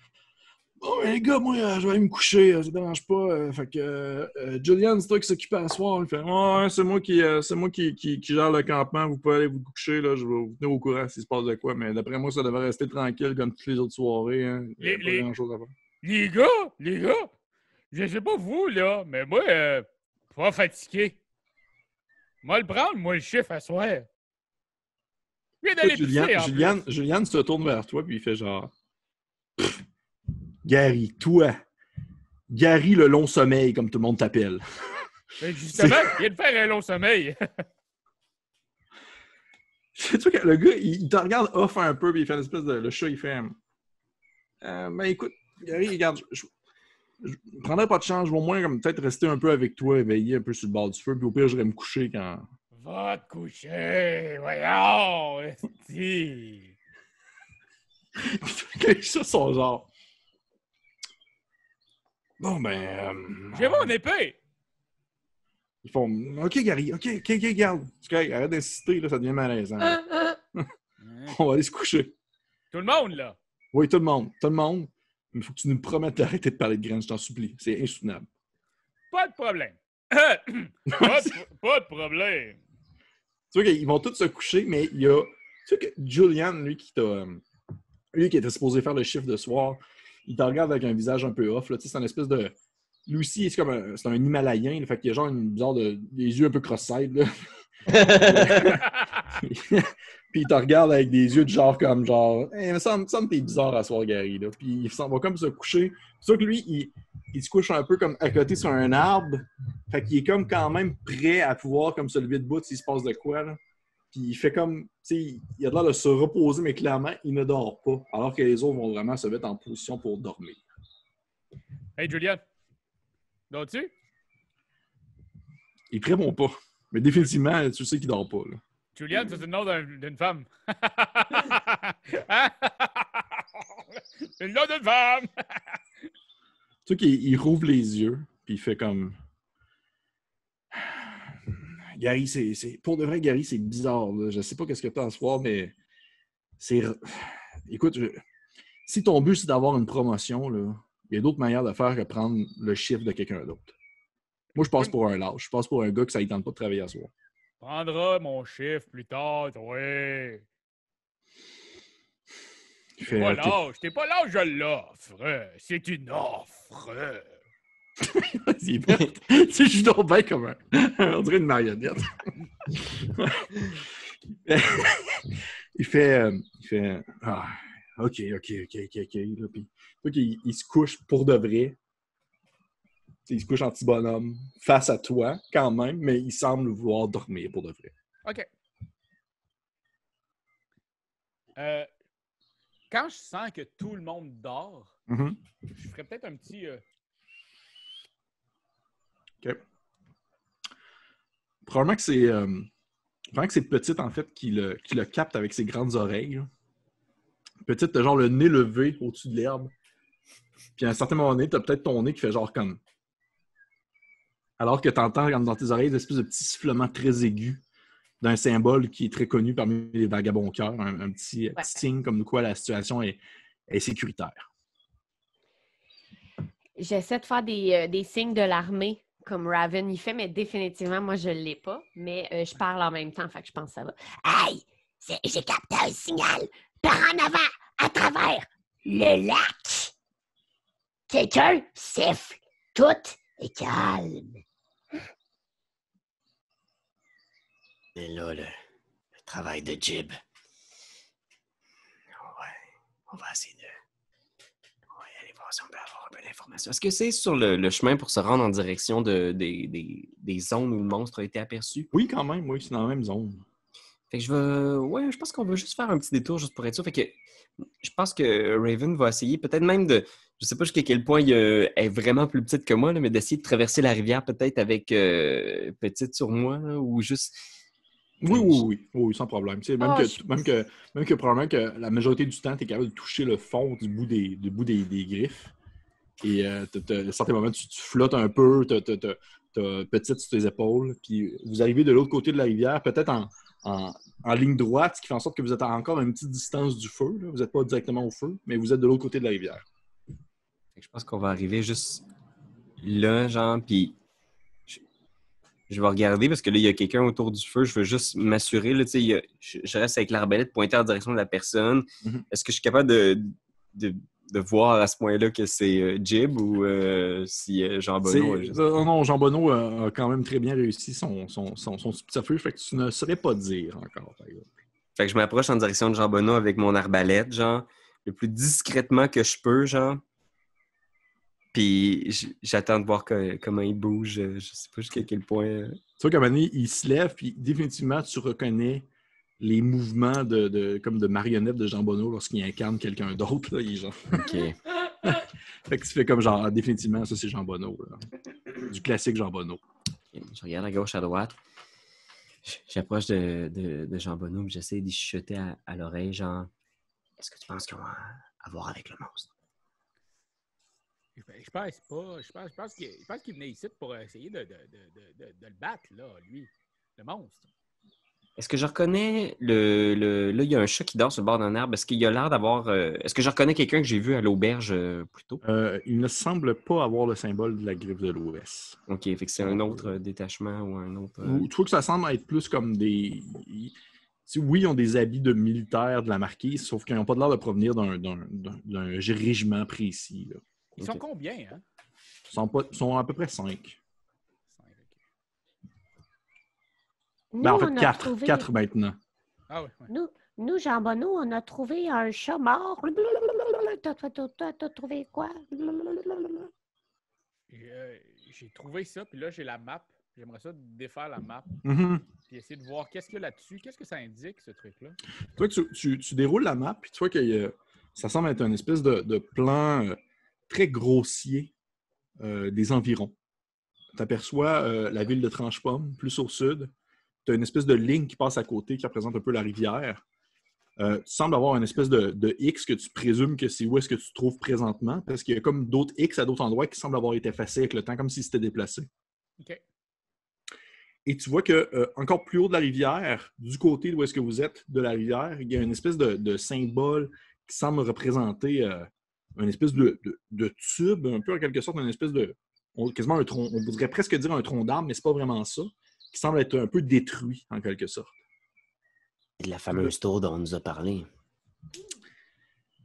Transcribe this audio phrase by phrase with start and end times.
[0.81, 3.05] Bon, ben, les gars, moi, euh, je vais aller me coucher, euh, ça te dérange
[3.05, 3.13] pas.
[3.13, 6.01] euh, fait que, euh, Julian, c'est toi qui s'occupe à soir.
[6.01, 9.07] Il fait, ouais, c'est moi, qui, c'est moi qui, qui, qui gère le campement.
[9.07, 10.15] Vous pouvez aller vous coucher, là.
[10.15, 11.75] Je vais vous tenir au courant s'il se passe de quoi.
[11.75, 14.43] Mais d'après moi, ça devrait rester tranquille comme toutes les autres soirées.
[14.43, 14.65] Hein.
[14.79, 15.57] Il a Les- pas les- à faire.
[16.01, 16.47] les gars,
[16.79, 17.29] les gars,
[17.91, 19.83] je sais pas vous, là, mais moi, euh,
[20.35, 21.15] pas fatigué.
[22.43, 23.85] Moi, le prendre, moi, le chiffre à soir.
[25.63, 26.91] Viens d'aller Julian, pisser, en Julian, plus.
[26.91, 28.67] Julian se tourne vers toi puis il fait genre
[30.71, 31.53] Gary, toi,
[32.49, 34.57] Gary le long sommeil, comme tout le monde t'appelle.
[35.41, 37.35] Ben, justement, il vient de faire un long sommeil.
[39.93, 42.35] tu vois que le gars, il, il te regarde off un peu puis il fait
[42.35, 42.71] une espèce de.
[42.71, 43.41] Le chat, il fait
[44.63, 46.45] euh, Ben écoute, Gary, regarde, je, je,
[47.25, 49.75] je prendrais pas de chance, je vais au moins comme peut-être rester un peu avec
[49.75, 52.09] toi, éveillé un peu sur le bord du feu, puis au pire, j'irai me coucher
[52.09, 52.47] quand.
[52.81, 55.41] Va te coucher, voyons,
[58.87, 59.90] les chats sont genre.
[62.41, 62.71] Bon ben.
[62.71, 64.35] euh, J'ai mon épée.
[65.83, 66.09] Ils font
[66.43, 67.87] OK, Gary, OK, OK, OK, garde.
[68.09, 69.77] Correct, arrête d'insister, là, ça devient malaisant.
[69.77, 70.37] là.
[71.03, 71.25] Hein?
[71.39, 72.15] On va aller se coucher.
[72.71, 73.35] Tout le monde, là.
[73.73, 74.87] Oui, tout le monde, tout le monde.
[75.33, 77.55] Mais il faut que tu nous promettes d'arrêter de parler de graines, je t'en supplie.
[77.59, 78.25] C'est insoutenable.
[79.11, 79.75] Pas de problème.
[80.09, 81.31] pas, de,
[81.61, 82.57] pas de problème.
[83.51, 85.21] Tu vois qu'ils vont tous se coucher, mais il y a.
[85.21, 85.27] Tu
[85.65, 87.01] sais que Julian, lui, qui t'a.
[87.01, 87.25] euh,
[88.13, 89.77] Lui qui était supposé faire le chiffre de soir,
[90.27, 91.69] il te regarde avec un visage un peu off.
[91.69, 91.77] Là.
[91.77, 92.51] Tu sais, c'est un espèce de.
[93.07, 94.79] Lui aussi, c'est comme un, c'est un Himalayen.
[94.79, 95.97] là, fait qu'il a genre une bizarre de.
[96.11, 97.15] des yeux un peu cross-side.
[97.15, 97.25] là.
[99.41, 102.47] puis il te regarde avec des yeux de genre comme genre.
[102.53, 104.37] Hey, il me semble, que t'es bizarre à soir, Gary.
[104.37, 104.49] Là.
[104.57, 105.91] Puis il s'en va comme se coucher.
[106.19, 106.91] C'est sûr que lui, il,
[107.33, 109.37] il se couche un peu comme à côté sur un arbre.
[109.91, 112.83] Fait qu'il est comme quand même prêt à pouvoir comme se lever debout s'il se
[112.83, 113.43] passe de quoi.
[113.43, 113.55] Là.
[114.11, 114.83] Puis il fait comme.
[114.83, 118.03] Tu sais, il a l'air de se reposer, mais clairement, il ne dort pas.
[118.13, 120.55] Alors que les autres vont vraiment se mettre en position pour dormir.
[121.97, 122.37] hey, Julian.
[123.49, 123.89] Dors-tu?
[125.91, 126.51] Il te répond pas.
[126.91, 128.43] Mais définitivement, tu sais qu'il dort pas.
[128.49, 128.57] Là.
[128.95, 130.45] Juliane, c'est le nom d'un- d'une femme.
[132.29, 132.49] Hein?
[134.31, 135.27] c'est le nom d'une femme.
[135.99, 136.09] Tu
[136.85, 139.13] sais qu'il il rouvre les yeux, puis il fait comme.
[142.01, 142.79] Gary, c'est.
[142.83, 144.11] Pour de vrai, Gary, c'est bizarre.
[144.11, 144.31] là.
[144.31, 145.71] Je sais pas qu'est-ce que tu as ce soir, mais.
[146.57, 146.81] C'est.
[147.69, 148.11] Écoute, je-
[148.87, 150.73] si ton but, c'est d'avoir une promotion, là,
[151.09, 153.73] il y a d'autres manières de faire que prendre le chiffre de quelqu'un d'autre.
[154.55, 155.45] Moi, je passe pour un lâche.
[155.45, 157.07] Je passe pour un gars que ça ne tente pas de travailler à soir.
[157.59, 160.39] Prendra mon chiffre plus tard, oui.
[162.97, 163.37] T'es pas OK.
[163.37, 165.51] lâche, t'es pas lâche, je l'offre.
[165.57, 166.91] C'est une offre.
[168.61, 168.97] Il est vert.
[169.27, 170.55] tu sais, je suis donc bien comme un...
[171.17, 171.97] On dirait une marionnette.
[175.75, 176.13] il fait...
[176.21, 177.03] euh, Il fait...
[177.21, 177.47] Ah,
[177.97, 179.13] OK, OK, OK, OK, OK.
[179.13, 179.67] Là, puis,
[180.03, 181.77] fait qu'il- il se couche pour de vrai.
[183.29, 187.07] Il se couche en petit bonhomme face à toi, quand même, mais il semble vouloir
[187.07, 187.93] dormir pour de vrai.
[188.27, 188.45] OK.
[191.57, 191.85] Euh,
[192.91, 196.65] quand je sens que tout le monde dort, je ferais peut-être un petit.
[196.65, 196.77] euh,
[199.45, 199.55] OK.
[201.65, 202.45] Probablement que c'est euh,
[203.25, 206.35] probablement que c'est Petite, en fait, qui le, qui le capte avec ses grandes oreilles.
[206.35, 206.47] là.
[207.65, 209.69] Petite, t'as genre le nez levé au-dessus de l'herbe.
[210.75, 212.79] Puis à un certain moment donné, t'as peut-être ton nez qui fait genre comme...
[214.59, 217.57] Alors que t'entends dans tes oreilles des espèces de petits sifflements très aigus
[218.21, 221.53] d'un symbole qui est très connu parmi les vagabonds cœurs, un, un petit, Ouais.
[221.55, 223.17] petit signe comme de quoi la situation est,
[223.67, 224.51] est sécuritaire.
[226.77, 231.01] J'essaie de faire des, euh, des signes de l'armée comme Raven y fait, mais définitivement,
[231.01, 231.81] moi, je ne l'ai pas.
[231.95, 233.93] Mais euh, je parle en même temps, fait que je pense que ça va.
[234.25, 234.63] Hey,
[235.23, 236.47] j'ai capté un signal
[236.81, 238.45] par en avant, à travers
[238.85, 239.93] le lac.
[241.07, 242.37] Quelqu'un siffle.
[242.73, 242.85] Tout
[243.39, 244.33] est calme.
[247.95, 250.11] Et là, le, le travail de Jib.
[250.11, 250.17] Ouais,
[253.11, 253.67] on va essayer de.
[254.89, 256.71] On va y aller voir si on peut avoir un peu d'informations.
[256.71, 260.09] Est-ce que c'est sur le, le chemin pour se rendre en direction de, des, des-
[260.17, 261.87] des zones où le monstre a été aperçu?
[261.93, 263.31] Oui, quand même, oui, c'est dans la même zone.
[264.09, 264.77] Fait que je vais.
[264.77, 266.83] Ouais, je pense qu'on va juste faire un petit détour juste pour être sûr.
[266.83, 267.01] Fait que
[267.83, 270.05] je pense que Raven va essayer peut-être même de.
[270.41, 272.91] Je sais pas jusqu'à quel point il, euh, elle est vraiment plus petite que moi,
[272.93, 277.01] là, mais d'essayer de traverser la rivière peut-être avec euh, petite sur moi là, ou
[277.01, 277.33] juste.
[278.23, 279.59] Oui, oui, oui, oui, sans problème.
[279.61, 282.39] Tu sais, même, Ah, que, je- même, que, même que probablement que la majorité du
[282.39, 285.05] temps, tu es capable de toucher le fond du bout des, du bout des, des
[285.05, 285.49] griffes.
[286.23, 290.45] Et euh, à certains moments, tu, tu flottes un peu, tu as, petite sur tes
[290.45, 290.95] épaules.
[291.03, 293.27] Puis vous arrivez de l'autre côté de la rivière, peut-être en,
[293.63, 293.91] en,
[294.23, 296.29] en ligne droite, ce qui fait en sorte que vous êtes encore à une petite
[296.29, 297.17] distance du feu.
[297.19, 297.29] là.
[297.31, 299.63] Vous n'êtes pas directement au feu, mais vous êtes de l'autre côté de la rivière.
[300.79, 302.03] Je pense qu'on va arriver juste
[302.83, 303.95] là, genre, puis
[305.71, 307.63] je vais regarder parce que là, il y a quelqu'un autour du feu.
[307.63, 310.75] Je veux juste m'assurer, là, tu sais, il y a- je, reste avec l'arbalète pointée
[310.77, 311.83] en direction de la personne.
[312.03, 312.23] Mhm.
[312.31, 313.19] Est-ce que je suis capable de,
[313.75, 313.95] de,
[314.33, 318.37] de voir à ce point-là que c'est euh, Jib ou euh, si euh, Jean Bonneau...
[318.83, 322.41] non, Jean Bonneau a, a quand même très bien réussi son, son, son, son subterfuge,
[322.41, 324.47] fait que tu ne saurais pas dire encore, par exemple.
[324.97, 327.65] Fait que je m'approche en direction de Jean Bonneau avec mon arbalète, genre,
[328.05, 329.97] le plus discrètement que je peux, genre.
[331.53, 334.19] Puis j'attends de voir que- comment il bouge.
[334.19, 335.45] euh, Je sais pas jusqu'à quel point.
[335.45, 335.69] euh.
[335.71, 338.85] Tu vois qu'à un moment donné, il se lève, puis définitivement, tu reconnais
[339.39, 343.53] les mouvements de, de- comme de marionnette de Jean Bonneau lorsqu'il incarne quelqu'un d'autre.
[343.55, 343.93] là, il est genre...
[344.13, 344.37] OK.
[345.67, 347.77] Fait que tu fais comme genre, ah, définitivement, ça c'est Jean Bonneau.
[347.89, 347.97] là.
[348.71, 349.59] Du classique Jean Bonneau.
[350.13, 351.35] Je regarde à gauche, à droite.
[352.67, 356.45] J'approche de, de, de Jean Bonneau, puis j'essaie d'y chuchoter à, à l'oreille, genre,
[357.19, 357.95] est-ce que tu penses qu'ils ont à,
[358.43, 359.35] à voir avec le monstre?
[361.27, 362.21] Je je pense pas.
[362.21, 364.45] Je pense, je pense qu'il je venait ici pour essayer de, de, de,
[364.95, 366.47] de, de- de le battre, là, lui.
[366.97, 367.47] Le monstre.
[368.37, 371.21] Est-ce que je reconnais le, le- Là, il y a un chat qui dort sur
[371.21, 371.73] le bord d'un arbre.
[371.73, 372.67] Est-ce qu'il a l'air d'avoir.
[372.69, 375.41] euh, Est-ce que je reconnais quelqu'un que j'ai vu à l'auberge euh, plus tôt?
[375.49, 378.77] Euh, il ne semble pas avoir le symbole de la griffe de l'Ouest.
[378.87, 381.21] OK, fait que c'est un autre euh, détachement ou un autre.
[381.21, 383.21] euh, Ou- Tu vois que ça semble être plus comme des.
[383.47, 386.95] ils- tu sais, oui, ils ont des habits de militaires de la marquise, sauf qu'ils
[386.95, 390.27] n'ont pas l'air de provenir d'un- d'un d'un- d'un régiment précis.
[390.29, 390.37] là.
[390.81, 391.61] Ils sont combien, hein?
[392.25, 393.79] Ils sont, pas- ils sont à peu près cinq.
[394.47, 394.97] Cinq, ok.
[397.33, 397.99] Nous, Ben, en on fait, a quatre.
[397.99, 398.93] trouvé- Quatre maintenant.
[399.49, 399.69] Ah oui.
[399.89, 400.07] Nous,
[400.37, 402.81] nous, Jean Bonneau, on a trouvé un chat mort.
[403.83, 405.29] T'as- trouvé quoi?
[407.49, 407.97] J'ai euh,
[408.31, 409.83] j'ai trouvé ça, puis là, j'ai la map.
[410.17, 411.99] J'aimerais ça défaire la map, Mhm.
[412.27, 413.59] puis essayer de voir qu'est-ce qu'il y a là-dessus.
[413.59, 414.89] Qu'est-ce que ça indique, ce truc-là?
[415.37, 417.53] Toi, tu, tu- tu déroules la map, puis tu vois que
[417.93, 419.95] ça semble être un espèce de, de plan euh,
[420.51, 421.53] très grossier
[422.21, 423.15] euh, des environs.
[423.95, 426.69] Tu aperçois la ville de Tranche-Pomme, plus au sud,
[427.25, 429.41] tu as une espèce de ligne qui passe à côté qui représente un peu la
[429.41, 430.05] rivière.
[430.79, 433.77] Euh, tu sembles avoir une espèce de, de X que tu présumes que c'est où
[433.77, 436.41] est-ce que tu te trouves présentement, parce qu'il y a comme d'autres X à d'autres
[436.41, 438.81] endroits qui semblent avoir été effacés avec le temps, comme si c'était déplacé.
[439.39, 439.61] OK.
[441.05, 444.13] Et tu vois que euh, encore plus haut de la rivière, du côté d'où est-ce
[444.13, 447.09] que vous êtes de la rivière, il y a une espèce de, de symbole
[447.47, 448.83] qui semble représenter euh,
[449.37, 452.35] une espèce de, de- de tube, un peu en quelque sorte, une espèce de.
[452.75, 455.43] on- quasiment un tronc, on voudrait presque dire un tronc d'arbre, mais c'est pas vraiment
[455.43, 455.61] ça,
[456.13, 458.09] qui semble être un peu détruit en quelque sorte.
[459.43, 461.05] De la fameuse tour dont on nous a parlé.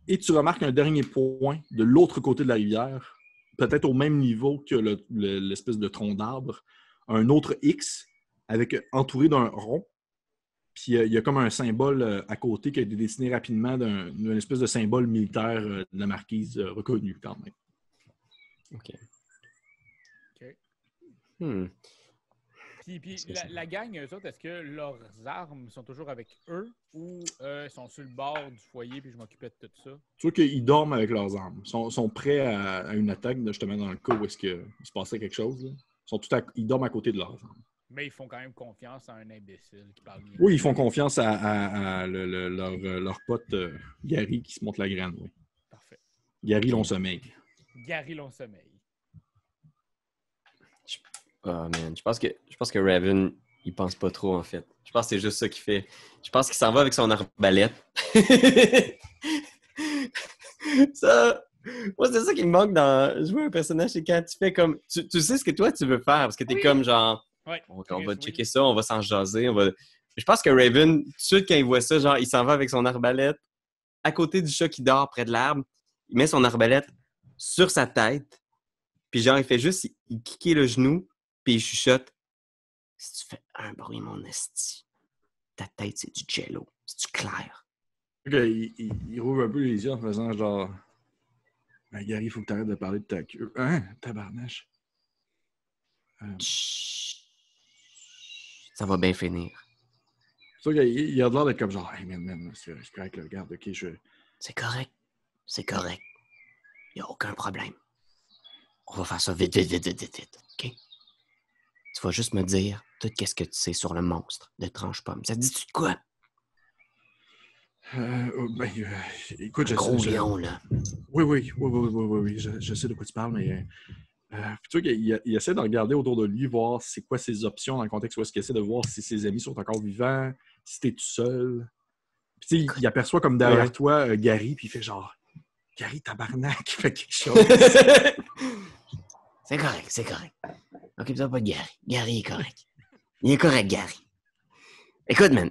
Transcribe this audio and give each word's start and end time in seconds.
Et 0.08 0.18
tu 0.18 0.32
remarques 0.32 0.62
un 0.62 0.72
dernier 0.72 1.02
point 1.02 1.60
de 1.72 1.82
l'autre 1.84 2.20
côté 2.20 2.44
de 2.44 2.48
la 2.48 2.54
rivière, 2.54 3.16
peut-être 3.58 3.84
au 3.84 3.92
même 3.94 4.18
niveau 4.18 4.60
que 4.60 4.76
le- 4.76 5.04
le- 5.10 5.40
l'espèce 5.40 5.78
de 5.78 5.88
tronc 5.88 6.14
d'arbre, 6.14 6.64
un 7.08 7.28
autre 7.28 7.56
X 7.62 8.06
avec 8.48 8.76
entouré 8.92 9.28
d'un 9.28 9.48
rond. 9.48 9.84
Puis 10.76 10.94
euh, 10.96 11.06
il 11.06 11.12
y 11.12 11.16
a 11.16 11.22
comme 11.22 11.38
un 11.38 11.48
symbole 11.48 12.02
euh, 12.02 12.22
à 12.28 12.36
côté 12.36 12.70
qui 12.70 12.80
a 12.80 12.82
été 12.82 12.94
dessiné 12.96 13.32
rapidement 13.32 13.78
d'un- 13.78 14.10
d'une 14.10 14.36
espèce 14.36 14.58
de 14.60 14.66
symbole 14.66 15.06
militaire 15.06 15.58
euh, 15.62 15.84
de 15.92 15.98
la 15.98 16.06
marquise 16.06 16.58
euh, 16.58 16.70
reconnu 16.70 17.18
quand 17.22 17.36
même. 17.42 17.54
OK. 18.74 18.90
OK. 20.42 20.56
Hmm. 21.40 21.66
Puis, 22.84 23.00
puis 23.00 23.16
la, 23.50 23.66
gang, 23.66 23.96
eux 23.98 24.14
autres, 24.14 24.26
est-ce 24.26 24.38
que 24.38 24.60
leurs 24.60 25.00
armes 25.24 25.68
sont 25.70 25.82
toujours 25.82 26.08
avec 26.08 26.28
eux 26.48 26.68
ou 26.94 27.18
euh, 27.40 27.66
ils 27.68 27.72
sont 27.72 27.88
sur 27.88 28.04
le 28.04 28.10
bord 28.10 28.38
du 28.48 28.58
foyer 28.70 29.00
puis 29.00 29.10
je 29.10 29.16
m'occupais 29.16 29.48
de 29.60 29.66
tout 29.66 29.80
ça? 29.82 29.98
Tu 30.18 30.26
vois 30.28 30.32
qu'ils 30.32 30.64
dorment 30.64 30.92
avec 30.92 31.10
leurs 31.10 31.34
armes. 31.36 31.60
Ils 31.64 31.68
sont, 31.68 31.90
sont 31.90 32.08
prêts 32.08 32.40
à, 32.40 32.86
à 32.86 32.94
une 32.94 33.10
attaque, 33.10 33.38
justement, 33.44 33.76
dans 33.76 33.90
le 33.90 33.96
cas 33.96 34.14
où 34.14 34.24
est-ce 34.24 34.38
que 34.38 34.62
il 34.78 34.86
se 34.86 34.92
passait 34.92 35.18
quelque 35.18 35.34
chose. 35.34 35.64
là. 35.64 35.70
Ils, 35.72 36.08
sont 36.08 36.18
tout 36.18 36.32
à- 36.36 36.42
ils 36.54 36.66
dorment 36.66 36.84
à 36.84 36.90
côté 36.90 37.10
de 37.10 37.18
leurs 37.18 37.34
armes. 37.42 37.62
Mais 37.90 38.06
ils 38.06 38.10
font 38.10 38.26
quand 38.26 38.38
même 38.38 38.52
confiance 38.52 39.08
à 39.08 39.14
un 39.14 39.30
imbécile 39.30 39.86
qui 39.94 40.02
parle. 40.02 40.22
Oui, 40.40 40.54
ils 40.54 40.58
font 40.60 40.74
confiance 40.74 41.18
à, 41.18 41.30
à- 41.30 42.00
à 42.00 42.06
le- 42.06 42.26
le- 42.26 42.48
leur, 42.48 42.72
euh, 42.72 42.98
leur 43.00 43.18
pote 43.26 43.44
euh, 43.52 43.78
Gary 44.04 44.42
qui 44.42 44.54
se 44.54 44.64
monte 44.64 44.78
la 44.78 44.88
graine. 44.88 45.14
Oui. 45.20 45.30
Parfait. 45.70 45.98
Gary, 46.42 46.68
long 46.70 46.82
sommeil. 46.84 47.20
Gary 47.86 48.14
long 48.14 48.30
sommeil. 48.32 48.72
Oh 51.44 51.68
man, 51.68 51.96
je 51.96 52.02
pense 52.02 52.18
que 52.18 52.26
je 52.50 52.56
pense 52.56 52.72
que 52.72 52.78
Raven, 52.80 53.32
il 53.64 53.72
pense 53.72 53.94
pas 53.94 54.10
trop 54.10 54.34
en 54.34 54.42
fait. 54.42 54.66
Je 54.84 54.90
pense 54.90 55.06
que 55.06 55.10
c'est 55.10 55.20
juste 55.20 55.38
ça 55.38 55.48
qu'il 55.48 55.62
fait. 55.62 55.86
Je 56.24 56.30
pense 56.30 56.48
qu'il 56.48 56.56
s'en 56.56 56.72
va 56.72 56.80
avec 56.80 56.92
son 56.92 57.08
arbalète. 57.08 57.72
ça, 60.94 61.44
moi 61.98 62.10
c'est 62.12 62.24
ça 62.24 62.34
qui 62.34 62.42
me 62.44 62.50
manque 62.50 62.72
dans 62.72 63.24
jouer 63.24 63.44
un 63.44 63.50
personnage, 63.50 63.90
c'est 63.90 64.02
quand 64.04 64.22
tu 64.28 64.36
fais 64.36 64.52
comme 64.52 64.78
tu, 64.88 65.06
tu 65.06 65.20
sais 65.20 65.38
ce 65.38 65.44
que 65.44 65.50
toi 65.52 65.70
tu 65.70 65.86
veux 65.86 65.98
faire 65.98 66.24
parce 66.24 66.36
que 66.36 66.44
t'es 66.44 66.54
Oui. 66.54 66.62
comme 66.62 66.82
genre 66.82 67.25
Ouais. 67.46 67.62
on, 67.68 67.82
va 67.82 68.12
oui. 68.12 68.16
checker 68.16 68.44
ça, 68.44 68.62
on 68.64 68.74
va 68.74 68.82
s'en 68.82 69.00
jaser, 69.00 69.48
on 69.48 69.54
va. 69.54 69.70
Je 70.16 70.24
pense 70.24 70.42
que 70.42 70.50
Raven, 70.50 71.04
tout 71.04 71.10
de 71.10 71.14
suite 71.18 71.46
quand 71.48 71.54
il 71.54 71.64
voit 71.64 71.80
ça, 71.80 71.98
genre 71.98 72.18
il 72.18 72.26
s'en 72.26 72.44
va 72.44 72.52
avec 72.54 72.70
son 72.70 72.84
arbalète 72.84 73.36
à 74.02 74.12
côté 74.12 74.40
du 74.42 74.50
chat 74.50 74.68
qui 74.68 74.82
dort 74.82 75.08
près 75.10 75.24
de 75.24 75.30
l'arbre, 75.32 75.64
il 76.08 76.16
met 76.16 76.26
son 76.26 76.42
arbalète 76.44 76.88
sur 77.36 77.70
sa 77.70 77.86
tête, 77.86 78.40
puis 79.10 79.20
genre 79.22 79.38
il 79.38 79.44
fait 79.44 79.58
juste 79.58 79.84
il, 79.84 79.94
il 80.08 80.22
kicker 80.22 80.54
le 80.54 80.66
genou, 80.66 81.08
puis 81.44 81.54
il 81.54 81.60
chuchote 81.60 82.12
Si 82.96 83.12
tu 83.22 83.26
fais 83.30 83.42
un 83.54 83.72
bruit, 83.74 84.00
mon 84.00 84.24
esti, 84.24 84.86
ta 85.54 85.66
tête 85.76 85.98
c'est 85.98 86.14
du 86.14 86.24
jello, 86.28 86.66
c'est 86.86 86.98
du 87.00 87.06
clair. 87.12 87.66
Ok, 88.26 88.32
il, 88.32 88.74
il- 88.78 88.92
il 89.12 89.20
rouvre 89.20 89.42
un 89.44 89.48
peu 89.50 89.60
les 89.62 89.84
yeux 89.84 89.92
en 89.92 90.00
faisant 90.00 90.32
genre. 90.32 90.68
Ben, 91.92 92.02
Gary, 92.04 92.24
il 92.24 92.30
faut 92.30 92.40
que 92.40 92.46
tu 92.46 92.52
arrêtes 92.52 92.66
de 92.66 92.74
parler 92.74 92.98
de 92.98 93.04
ta 93.04 93.22
queue. 93.22 93.52
Hein? 93.54 93.82
Tabarnache. 94.00 94.68
Euh, 96.22 96.26
Chut. 96.40 97.25
Ça 98.76 98.84
va 98.84 98.98
bien 98.98 99.14
finir. 99.14 99.50
c'est 100.58 100.62
sûr 100.70 100.72
qu'il 100.74 100.86
il 100.86 101.22
a 101.22 101.30
l'air 101.30 101.46
d'être 101.46 101.58
comme 101.58 101.70
genre, 101.70 101.90
hey 101.94 102.04
man, 102.04 102.20
man, 102.22 102.52
c'est 102.54 102.74
correct, 102.92 103.16
regarde, 103.16 103.50
ok, 103.50 103.72
je. 103.72 103.88
C'est 104.38 104.52
correct. 104.52 104.90
C'est 105.46 105.64
correct. 105.64 106.02
Il 106.94 107.00
a 107.00 107.08
aucun 107.08 107.32
problème. 107.32 107.72
On 108.88 108.96
va 108.98 109.04
faire 109.04 109.20
ça 109.20 109.32
vite, 109.32 109.56
vite, 109.56 109.70
vite, 109.70 109.86
vite, 109.86 109.98
vite, 110.00 110.16
vite. 110.18 110.38
OK? 110.52 110.70
Tu 111.94 112.02
vas 112.02 112.10
juste 112.10 112.34
me 112.34 112.42
dire 112.42 112.84
tout 113.00 113.08
ce 113.18 113.34
que 113.34 113.44
tu 113.44 113.50
sais 113.52 113.72
sur 113.72 113.94
le 113.94 114.02
monstre 114.02 114.52
de 114.58 114.66
tranche-pomme. 114.68 115.24
Ça 115.24 115.34
te 115.34 115.40
dit-tu 115.40 115.64
de 115.64 115.72
quoi? 115.72 115.98
Euh, 117.94 118.30
oh, 118.36 118.48
ben, 118.50 118.70
euh, 118.76 119.34
écoute, 119.38 119.68
Un 119.68 119.70
je 119.70 119.74
gros 119.76 119.98
sais. 119.98 120.10
je- 120.10 120.16
lion, 120.16 120.36
là. 120.36 120.60
Oui, 121.08 121.24
oui, 121.24 121.24
oui, 121.24 121.52
oui, 121.56 121.88
oui, 121.88 122.04
oui, 122.04 122.18
oui, 122.20 122.38
je, 122.38 122.60
je 122.60 122.74
sais 122.74 122.88
de 122.88 122.94
quoi 122.94 123.06
tu 123.06 123.14
parles, 123.14 123.32
mais. 123.32 123.66
Euh, 124.32 124.36
puis 124.62 124.68
tu 124.70 124.78
vois 124.78 124.82
qu'il 124.82 125.00
il- 125.06 125.20
il 125.24 125.36
essaie 125.36 125.54
de 125.54 125.60
regarder 125.60 125.94
autour 125.94 126.16
de 126.16 126.24
lui, 126.26 126.46
voir 126.46 126.82
c'est 126.82 127.02
quoi 127.02 127.16
ses 127.18 127.44
options 127.44 127.76
dans 127.76 127.84
le 127.84 127.88
contexte 127.88 128.16
où 128.18 128.22
est-ce 128.22 128.32
qu'il 128.32 128.40
essaie 128.40 128.52
de 128.52 128.60
voir 128.60 128.84
si 128.86 129.00
ses 129.02 129.24
amis 129.26 129.40
sont 129.40 129.58
encore 129.58 129.80
vivants, 129.80 130.32
si 130.64 130.80
t'es 130.80 130.90
tout 130.92 131.04
seul. 131.04 131.68
Puis 132.40 132.48
tu 132.48 132.56
sais, 132.58 132.62
il, 132.64 132.80
il 132.82 132.86
aperçoit 132.86 133.20
comme 133.20 133.38
derrière 133.38 133.64
Ouais. 133.64 133.70
toi 133.70 134.08
euh, 134.08 134.16
Gary, 134.16 134.54
puis 134.56 134.66
il 134.66 134.70
fait 134.70 134.82
genre 134.82 135.14
Gary, 135.78 136.00
tabarnak, 136.00 136.72
il 136.72 136.74
fait 136.82 136.92
quelque 136.92 137.12
chose. 137.12 137.38
c'est 139.44 139.58
correct, 139.58 139.86
c'est 139.88 140.04
correct. 140.04 140.34
Occupe-toi 140.98 141.28
pas 141.28 141.40
de 141.40 141.44
Gary. 141.46 141.68
Gary 141.86 142.18
est 142.18 142.22
correct. 142.22 142.66
Il 143.22 143.30
est 143.32 143.36
correct, 143.38 143.68
Gary. 143.68 144.06
Écoute, 145.08 145.32
man, 145.32 145.50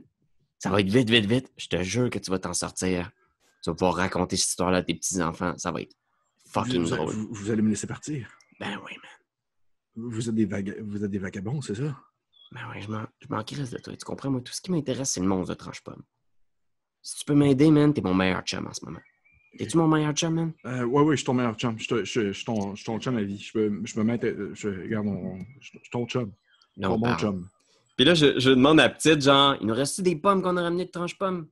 ça 0.59 0.69
va 0.69 0.81
être 0.81 0.89
vite, 0.89 1.09
vite, 1.09 1.25
vite. 1.25 1.51
Je 1.57 1.67
te 1.67 1.81
jure 1.83 2.09
que 2.09 2.19
tu 2.19 2.29
vas 2.31 2.39
t'en 2.39 2.53
sortir. 2.53 3.09
Tu 3.63 3.69
vas 3.69 3.75
pouvoir 3.75 3.95
raconter 3.95 4.35
cette 4.35 4.49
histoire-là 4.49 4.79
à 4.79 4.83
tes 4.83 4.93
petits-enfants. 4.95 5.53
Ça 5.57 5.71
va 5.71 5.81
être 5.81 5.95
fucking 6.49 6.81
vous, 6.83 6.89
drôle. 6.95 7.13
vous- 7.13 7.27
vous 7.31 7.51
allez 7.51 7.61
me 7.61 7.69
laisser 7.69 7.87
partir. 7.87 8.27
Ben 8.59 8.77
oui, 8.85 8.91
man. 9.01 9.11
Vous 10.11 10.27
êtes 10.29 10.35
des, 10.35 10.45
vaga- 10.45 10.75
vous 10.81 11.03
êtes 11.03 11.11
des 11.11 11.19
vagabonds, 11.19 11.61
c'est 11.61 11.75
ça? 11.75 11.95
Ben 12.51 12.61
oui, 12.73 12.81
je 12.81 12.89
m'en, 12.89 13.05
je 13.19 13.27
m'en 13.29 13.43
crisse 13.43 13.69
de 13.71 13.77
toi. 13.79 13.95
Tu 13.95 14.05
comprends? 14.05 14.29
Moi, 14.29 14.41
tout 14.41 14.53
ce 14.53 14.61
qui 14.61 14.71
m'intéresse, 14.71 15.11
c'est 15.11 15.21
le 15.21 15.27
monstre 15.27 15.53
de 15.53 15.57
tranche-pomme. 15.57 16.03
Si 17.01 17.17
tu 17.19 17.25
peux 17.25 17.33
m'aider, 17.35 17.69
man, 17.71 17.93
t'es 17.93 18.01
mon 18.01 18.13
meilleur 18.13 18.41
chum 18.43 18.65
en 18.67 18.73
ce 18.73 18.83
moment. 18.85 18.99
T'es-tu 19.57 19.77
mon 19.77 19.87
meilleur 19.87 20.13
chum, 20.13 20.33
man? 20.33 20.51
Euh, 20.65 20.83
ouais, 20.83 21.01
ouais, 21.03 21.15
je 21.15 21.17
suis 21.21 21.25
ton 21.25 21.33
meilleur 21.33 21.55
chum. 21.55 21.77
Je, 21.79 21.87
te- 21.87 22.03
je, 22.03 22.27
je 22.27 22.31
suis 22.31 22.45
ton, 22.45 22.71
je 22.75 22.77
suis 22.77 22.85
ton 22.85 22.99
chum 22.99 23.17
à 23.17 23.23
vie. 23.23 23.37
Je 23.39 23.53
peux, 23.53 23.81
je 23.85 23.93
peux 23.93 24.03
mettre. 24.03 24.25
euh, 24.25 24.51
Je, 24.53 24.67
regarde, 24.69 25.07
on- 25.07 25.39
je, 25.59 25.71
je 25.73 25.79
suis 25.79 25.89
ton 25.91 26.05
chum. 26.07 26.31
Là, 26.77 26.87
ton 26.89 26.95
on 26.95 26.99
bon 26.99 27.15
chum. 27.17 27.47
Puis 27.95 28.05
là, 28.05 28.13
je, 28.13 28.37
je 28.39 28.49
demande 28.49 28.79
à 28.79 28.89
petite, 28.89 29.21
genre, 29.21 29.55
il 29.61 29.67
nous 29.67 29.73
reste 29.73 30.01
des 30.01 30.15
pommes 30.17 30.41
qu'on 30.41 30.57
a 30.57 30.61
ramenées 30.63 30.85
de 30.85 30.91
tranche-pomme? 30.91 31.47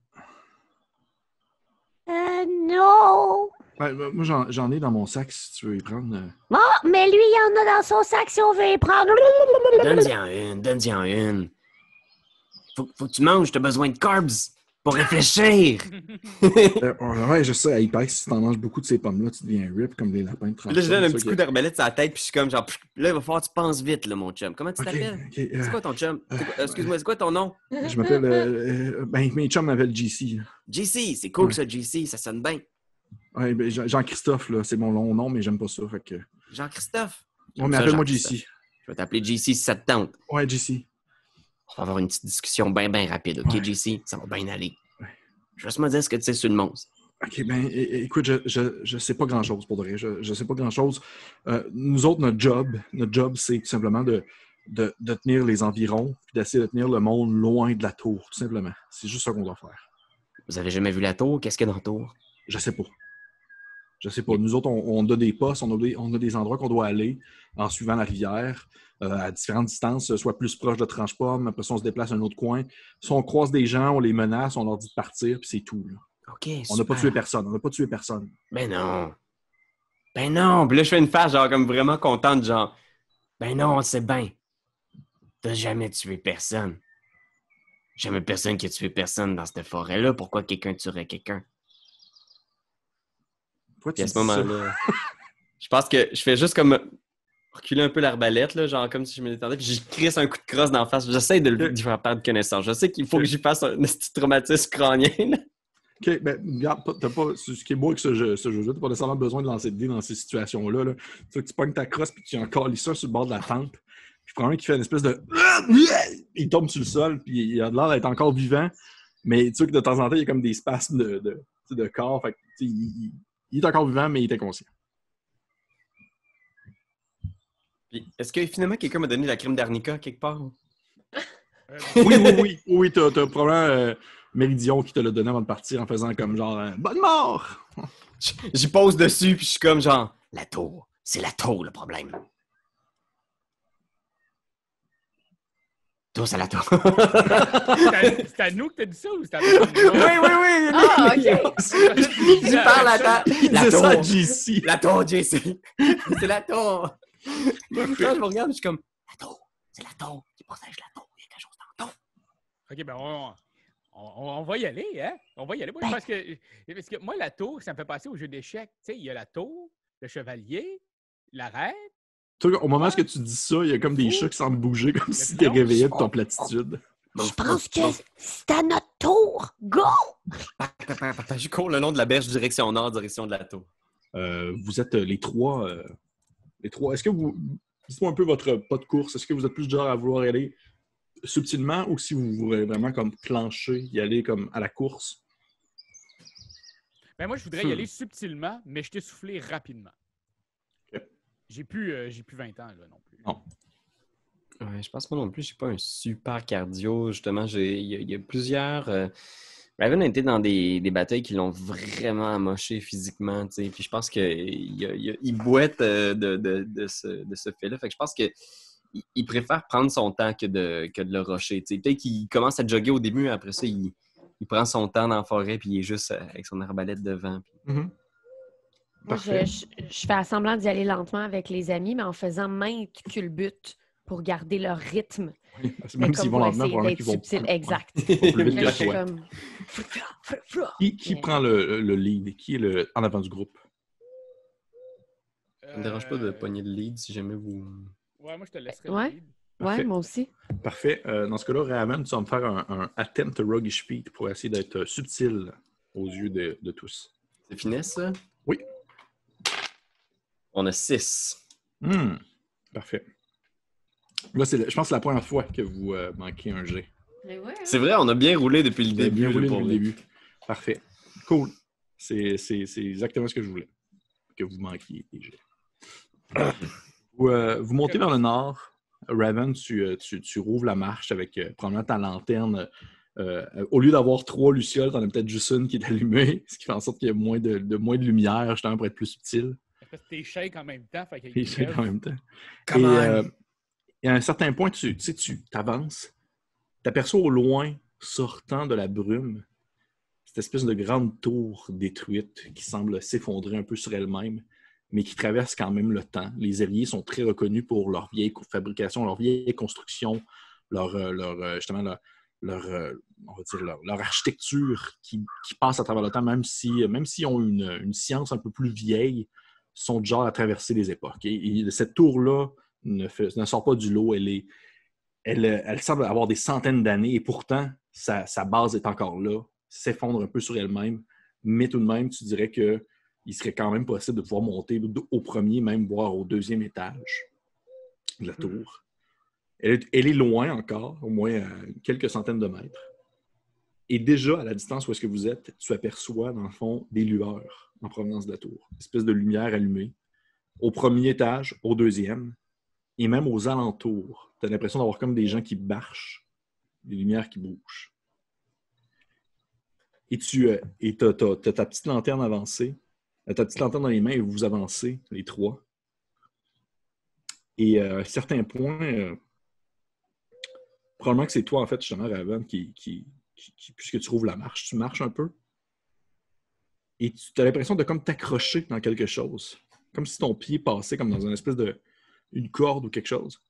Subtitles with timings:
[2.09, 3.49] Euh, non.
[3.79, 6.15] Ouais, bah, moi, j'en, ai dans mon sac si tu veux y prendre.
[6.15, 6.21] euh.
[6.49, 6.57] Bon,
[6.89, 9.12] mais lui, il en a dans son sac si on veut y prendre.
[9.83, 11.49] Donne-y-en une, donne-y-en une.
[12.75, 14.29] Faut, faut que tu manges, t'as besoin de carbs
[14.83, 15.79] pour réfléchir.
[16.43, 19.43] Euh, ouais, je sais, il paraît que si t'en manges beaucoup de ces pommes-là, tu
[19.45, 21.83] deviens rip comme des lapins de là, je donne un C'est petit coup d'arbalète sur
[21.86, 23.81] la tête, puis je suis comme genre, pff, là, il va falloir que tu penses
[23.81, 24.53] vite, là, mon chum.
[24.55, 25.19] Comment tu t'appelles?
[25.31, 26.19] ok, euh, C'est quoi ton chum?
[26.31, 27.53] C'est euh, Excuse-moi, c'est quoi ton nom?
[27.71, 28.25] je m'appelle.
[28.25, 30.38] euh, euh, ben, mes chums m'appellent JC.
[30.69, 31.53] JC, c'est cool Ouais.
[31.53, 32.59] ça, JC, ça sonne bien.
[33.36, 35.84] Ouais, ben, Jean- Jean-Christophe, c'est mon long nom, mais j'aime pas ça.
[36.06, 36.15] Que...
[36.52, 37.26] Jean-Christophe?
[37.58, 38.06] Ouais, mais appelle-moi.
[38.06, 38.46] JC.
[38.86, 40.13] Je vais t'appeler JC si ça te tente.
[40.32, 40.86] Ouais, JC.
[41.69, 43.63] On va avoir une petite discussion bien, bien rapide, OK, Ouais.
[43.63, 44.02] JC?
[44.06, 44.74] Ça va bien aller.
[45.00, 45.08] Ouais.
[45.56, 46.91] Juste me dire ce que tu sais sur le monstre.
[47.26, 49.98] OK, ben, écoute, je, je, je sais pas grand-chose pour de vrai.
[49.98, 51.02] Je, je sais pas grand-chose.
[51.48, 54.24] Euh, nous autres, notre job, notre job, c'est tout simplement de,
[54.67, 58.28] de, de tenir les environs, puis d'essayer de tenir le monde loin de la tour,
[58.32, 58.74] tout simplement.
[58.91, 59.89] C'est juste ça qu'on doit faire.
[60.50, 61.39] Vous avez jamais vu la tour?
[61.39, 62.13] Qu'est-ce qu'il y a dans la tour?
[62.50, 62.84] Je sais pas.
[64.03, 64.35] Je sais pas.
[64.37, 66.67] Nous autres, on, on a des postes, on a des, on a des endroits qu'on
[66.67, 67.19] doit aller
[67.55, 68.67] en suivant la rivière
[69.01, 72.15] euh, à différentes distances, soit plus proche de Tranche-Pomme, après ça, on se déplace à
[72.15, 72.63] un autre coin.
[72.99, 75.61] Si on croise des gens, on les menace, on leur dit de partir, puis c'est
[75.61, 75.85] tout.
[75.87, 75.95] là.
[76.33, 77.47] OK, On n'a pas tué personne.
[77.47, 78.29] On n'a pas tué personne.
[78.51, 79.13] Ben non.
[80.13, 80.67] Ben non.
[80.67, 82.75] Puis là, je fais une face, genre, comme vraiment contente, genre,
[83.39, 84.29] ben non, on sait bien.
[85.41, 86.77] T'as jamais tué personne.
[87.95, 90.13] Jamais personne qui a tué personne dans cette forêt-là.
[90.13, 91.43] Pourquoi quelqu'un tuerait quelqu'un?
[93.84, 94.74] Pourquoi tu à ce moment-là,
[95.60, 96.80] je pense que je fais juste comme
[97.52, 100.26] reculer un peu l'arbalète, là, genre comme si je me détendais, puis je crisse un
[100.26, 101.10] coup de crosse d'en face.
[101.10, 102.63] J'essaie de le- d'y faire perdre connaissance.
[102.63, 105.10] Je sais qu'il faut que j'y fasse un petit traumatisme crânien.
[105.19, 105.38] là.
[106.02, 108.80] OK, ben, regarde, t'as pas, ce qui est beau avec ce jeu, ce jeu-là, t'as
[108.80, 110.86] pas nécessairement besoin de lancer de dés dans ces situations-là.
[110.86, 110.93] Là.
[110.96, 113.32] Tu sais que tu pognes ta crosse puis tu encore ça sur le bord de
[113.32, 113.74] la tente.
[114.26, 115.22] Puis prends un qui fait une espèce de.
[116.36, 118.69] Il tombe sur le sol, puis il a l'air d'être encore vivant.
[119.26, 121.43] Mais tu sais que de temps en temps, il y a comme des spasmes de,
[121.72, 122.22] de, corps.
[122.22, 123.12] Fait que, tu sais, il,
[123.53, 124.67] il- est encore vivant, mais il est inconscient.
[127.89, 130.39] Puis, est-ce que finalement quelqu'un m'a donné la crème d'arnica quelque part?
[131.95, 132.59] Oui, oui, oui.
[132.67, 133.95] Oui, t'as, probablement euh,
[134.35, 137.65] Méridion qui te l'a donné avant de partir en faisant comme genre euh, Bonne mort!
[138.53, 140.15] J'y pose dessus, puis je suis comme genre.
[140.33, 140.87] La tour.
[141.03, 142.11] C'est la tour, le problème.
[146.13, 146.63] Tous à la tour.
[146.69, 149.47] c'est à- c'est à nous que t'as dit ça ou c'est à oui,
[149.91, 150.62] oui, oui!
[151.05, 152.45] Ah, ok.
[152.45, 153.23] J'y parle à ta...
[153.51, 154.03] La C'est ça, tour!
[154.03, 154.61] JC!
[154.65, 155.59] La tour, JC!
[156.19, 156.89] C'est la tour!
[157.73, 157.85] Quand
[158.15, 158.79] je me regarde, je suis comme.
[159.09, 159.49] La tour.
[159.71, 160.25] C'est la tour.
[160.35, 161.07] qui protège la tour.
[161.17, 161.95] Il y a quelque chose dans la tour.
[162.71, 163.33] OK, ben on,
[163.95, 165.13] on- on va y aller, hein?
[165.37, 165.71] On va y aller.
[165.71, 166.37] Moi, Ben- parce, que,
[166.73, 168.69] parce que moi, la tour, ça me fait passer au jeu d'échecs.
[168.85, 169.69] Tu sais, il y a la tour,
[170.01, 170.81] le chevalier,
[171.31, 171.73] la reine.
[172.39, 174.57] Tu au moment où tu dis ça, il y a comme des chats qui semblent
[174.57, 175.53] bouger comme si pion.
[175.53, 176.79] réveillé de ton platitude.
[177.15, 177.79] Je pense que
[178.17, 179.55] c'est à notre tour.
[179.61, 179.81] Go!
[181.37, 183.65] Je cours le long de la berge, direction nord, direction de la tour.
[184.15, 185.67] Euh, vous êtes euh, les trois.
[185.69, 185.83] euh,
[186.61, 186.93] les trois.
[186.93, 187.37] Est-ce que vous.
[187.89, 189.15] Dites-moi un peu votre pas de course.
[189.15, 190.55] Est-ce que vous êtes plus du genre à vouloir y aller
[191.25, 195.21] subtilement ou si vous voulez vraiment comme plancher, y aller comme à la course?
[197.19, 197.69] Ben moi, je voudrais Hmm.
[197.69, 199.91] y aller subtilement, mais je t'ai soufflé rapidement.
[201.49, 203.17] J'ai plus, euh, j'ai plus 20 ans, là, non plus.
[203.25, 203.43] Non.
[204.71, 205.43] Ouais, je pense pas non plus.
[205.43, 207.12] J'ai pas un super cardio.
[207.12, 208.88] Justement, j'ai- il y, a- il y a plusieurs.
[208.89, 209.08] euh,
[209.80, 213.45] Raven a été dans des, des batailles qui l'ont vraiment amoché physiquement.
[213.47, 213.69] tu sais.
[213.69, 217.78] Puis je pense qu'il boite euh, de, de- de ce, de ce fait-là.
[217.78, 218.23] Fait que je pense que
[218.93, 221.62] il, il préfère prendre son temps que de, que de le rusher.
[221.62, 221.82] tu sais.
[221.82, 223.91] Peut-être qu'il commence à jogger au début, après ça, il,
[224.39, 227.02] il prend son temps dans la forêt, puis il est juste euh, avec son arbalète
[227.02, 227.41] devant.
[227.65, 227.73] puis-
[229.06, 232.47] Moi, je, je, je fais semblant d'y aller lentement avec les amis, mais en faisant
[232.47, 235.33] maintes culbutes pour garder leur rythme.
[235.63, 237.45] Oui, Même comme s'ils vont lentement, probablement qu'ils vont subtil.
[237.47, 237.89] Exact.
[238.91, 239.25] comme...
[240.79, 242.35] Qui, qui Mais- prend le, le lead?
[242.35, 243.57] Qui est le, en avant du groupe?
[245.63, 247.65] Ça me dérange pas de Euh, pogner le lead si jamais vous.
[248.19, 249.09] Ouais, moi, je te laisserai Ouais.
[249.09, 249.23] le lead.
[249.59, 249.77] Parfait.
[249.81, 250.29] Ouais, moi aussi.
[250.63, 251.01] Parfait.
[251.05, 254.29] Euh, dans ce cas-là, Raven, tu vas me faire un, un attempt roguish feat pour
[254.29, 255.51] essayer d'être euh, subtil
[255.93, 257.13] aux yeux de, de tous.
[257.49, 258.11] C'est finesse, ça?
[258.47, 258.59] Oui.
[260.53, 261.47] On a six.
[261.81, 262.15] Hmm.
[262.73, 263.05] Parfait.
[264.33, 266.63] Là, c'est le- je pense que c'est la première fois que vous euh, manquez un
[266.65, 266.86] G.
[267.63, 269.21] C'est vrai, on a bien roulé depuis le début.
[269.21, 269.95] bien roulé depuis le début.
[270.47, 270.81] Parfait.
[271.27, 271.49] Cool.
[271.97, 273.69] C'est c'est- c'est exactement ce que je voulais.
[274.38, 275.31] Que vous manquiez des G.
[277.15, 278.73] Vous, euh, vous montez vers le nord.
[279.07, 282.67] Raven, tu, euh, tu, tu rouvres la marche avec euh, probablement ta lanterne.
[283.19, 286.43] Euh, au lieu d'avoir trois lucioles, tu en as peut-être juste une qui est allumée,
[286.47, 288.75] ce qui fait en sorte qu'il y a moins de, de- moins de lumière, justement,
[288.77, 289.55] pour être plus subtil.
[289.91, 291.05] Parce que t'es shake en même temps.
[291.07, 292.15] Fait c'est en même temps.
[292.65, 292.89] Come et, on.
[292.95, 293.23] euh,
[294.03, 296.13] et à un certain point, tu sais, tu avances,
[296.83, 299.45] tu aperçois au loin, sortant de la brume,
[300.25, 304.43] cette espèce de grande tour détruite qui semble s'effondrer un peu sur elle-même,
[304.91, 306.31] mais qui traverse quand même le temps.
[306.37, 310.21] Les Herriers sont très reconnus pour leur vieille fabrication, leur vieille construction,
[310.69, 311.95] leur, euh, euh, justement,
[312.41, 312.93] leur, euh,
[313.87, 315.23] architecture qui,
[315.61, 318.69] passe à travers le temps, même si même s'ils ont une, science un peu plus
[318.69, 319.29] vieille,
[319.73, 321.23] sont genre à traverser les époques.
[321.23, 322.49] Et, et cette tour-là
[322.86, 324.13] ne, fait- ne sort pas du lot.
[324.13, 324.46] Elle, est,
[325.24, 329.41] elle, elle semble avoir des centaines d'années et pourtant, sa, sa base est encore là,
[329.69, 331.04] s'effondre un peu sur elle-même.
[331.43, 332.86] Mais tout de même, tu dirais que
[333.26, 337.24] il serait quand même possible de pouvoir monter au premier, même voire au deuxième étage
[338.19, 338.84] de la tour.
[339.60, 341.48] Elle est, elle est loin encore, au moins à
[341.84, 342.82] quelques centaines de mètres.
[343.88, 346.86] Et déjà, à la distance où est-ce que vous êtes, tu aperçois, dans le fond,
[346.91, 348.67] des lueurs en provenance de la tour.
[348.72, 349.93] Une espèce de lumière allumée.
[350.60, 352.34] Au premier étage, au deuxième,
[352.97, 354.34] et même aux alentours.
[354.39, 356.27] Tu as l'impression d'avoir comme des gens qui marchent,
[356.84, 357.93] des lumières qui bougent.
[360.12, 360.60] Et tu as
[361.13, 362.77] ta petite lanterne avancée,
[363.29, 365.65] euh, ta petite lanterne dans les mains et vous avancez, les trois.
[367.58, 369.15] Et euh, à un certain point, euh,
[370.97, 372.73] probablement que c'est toi, en fait, justement, Raven, qui,
[373.75, 375.32] puisque tu rouvres la marche, tu marches un peu.
[376.99, 379.58] Et tu as l'impression de comme t'accrocher dans quelque chose.
[379.93, 381.79] Comme si ton pied passait comme dans une espèce de
[382.34, 383.41] une corde ou quelque chose.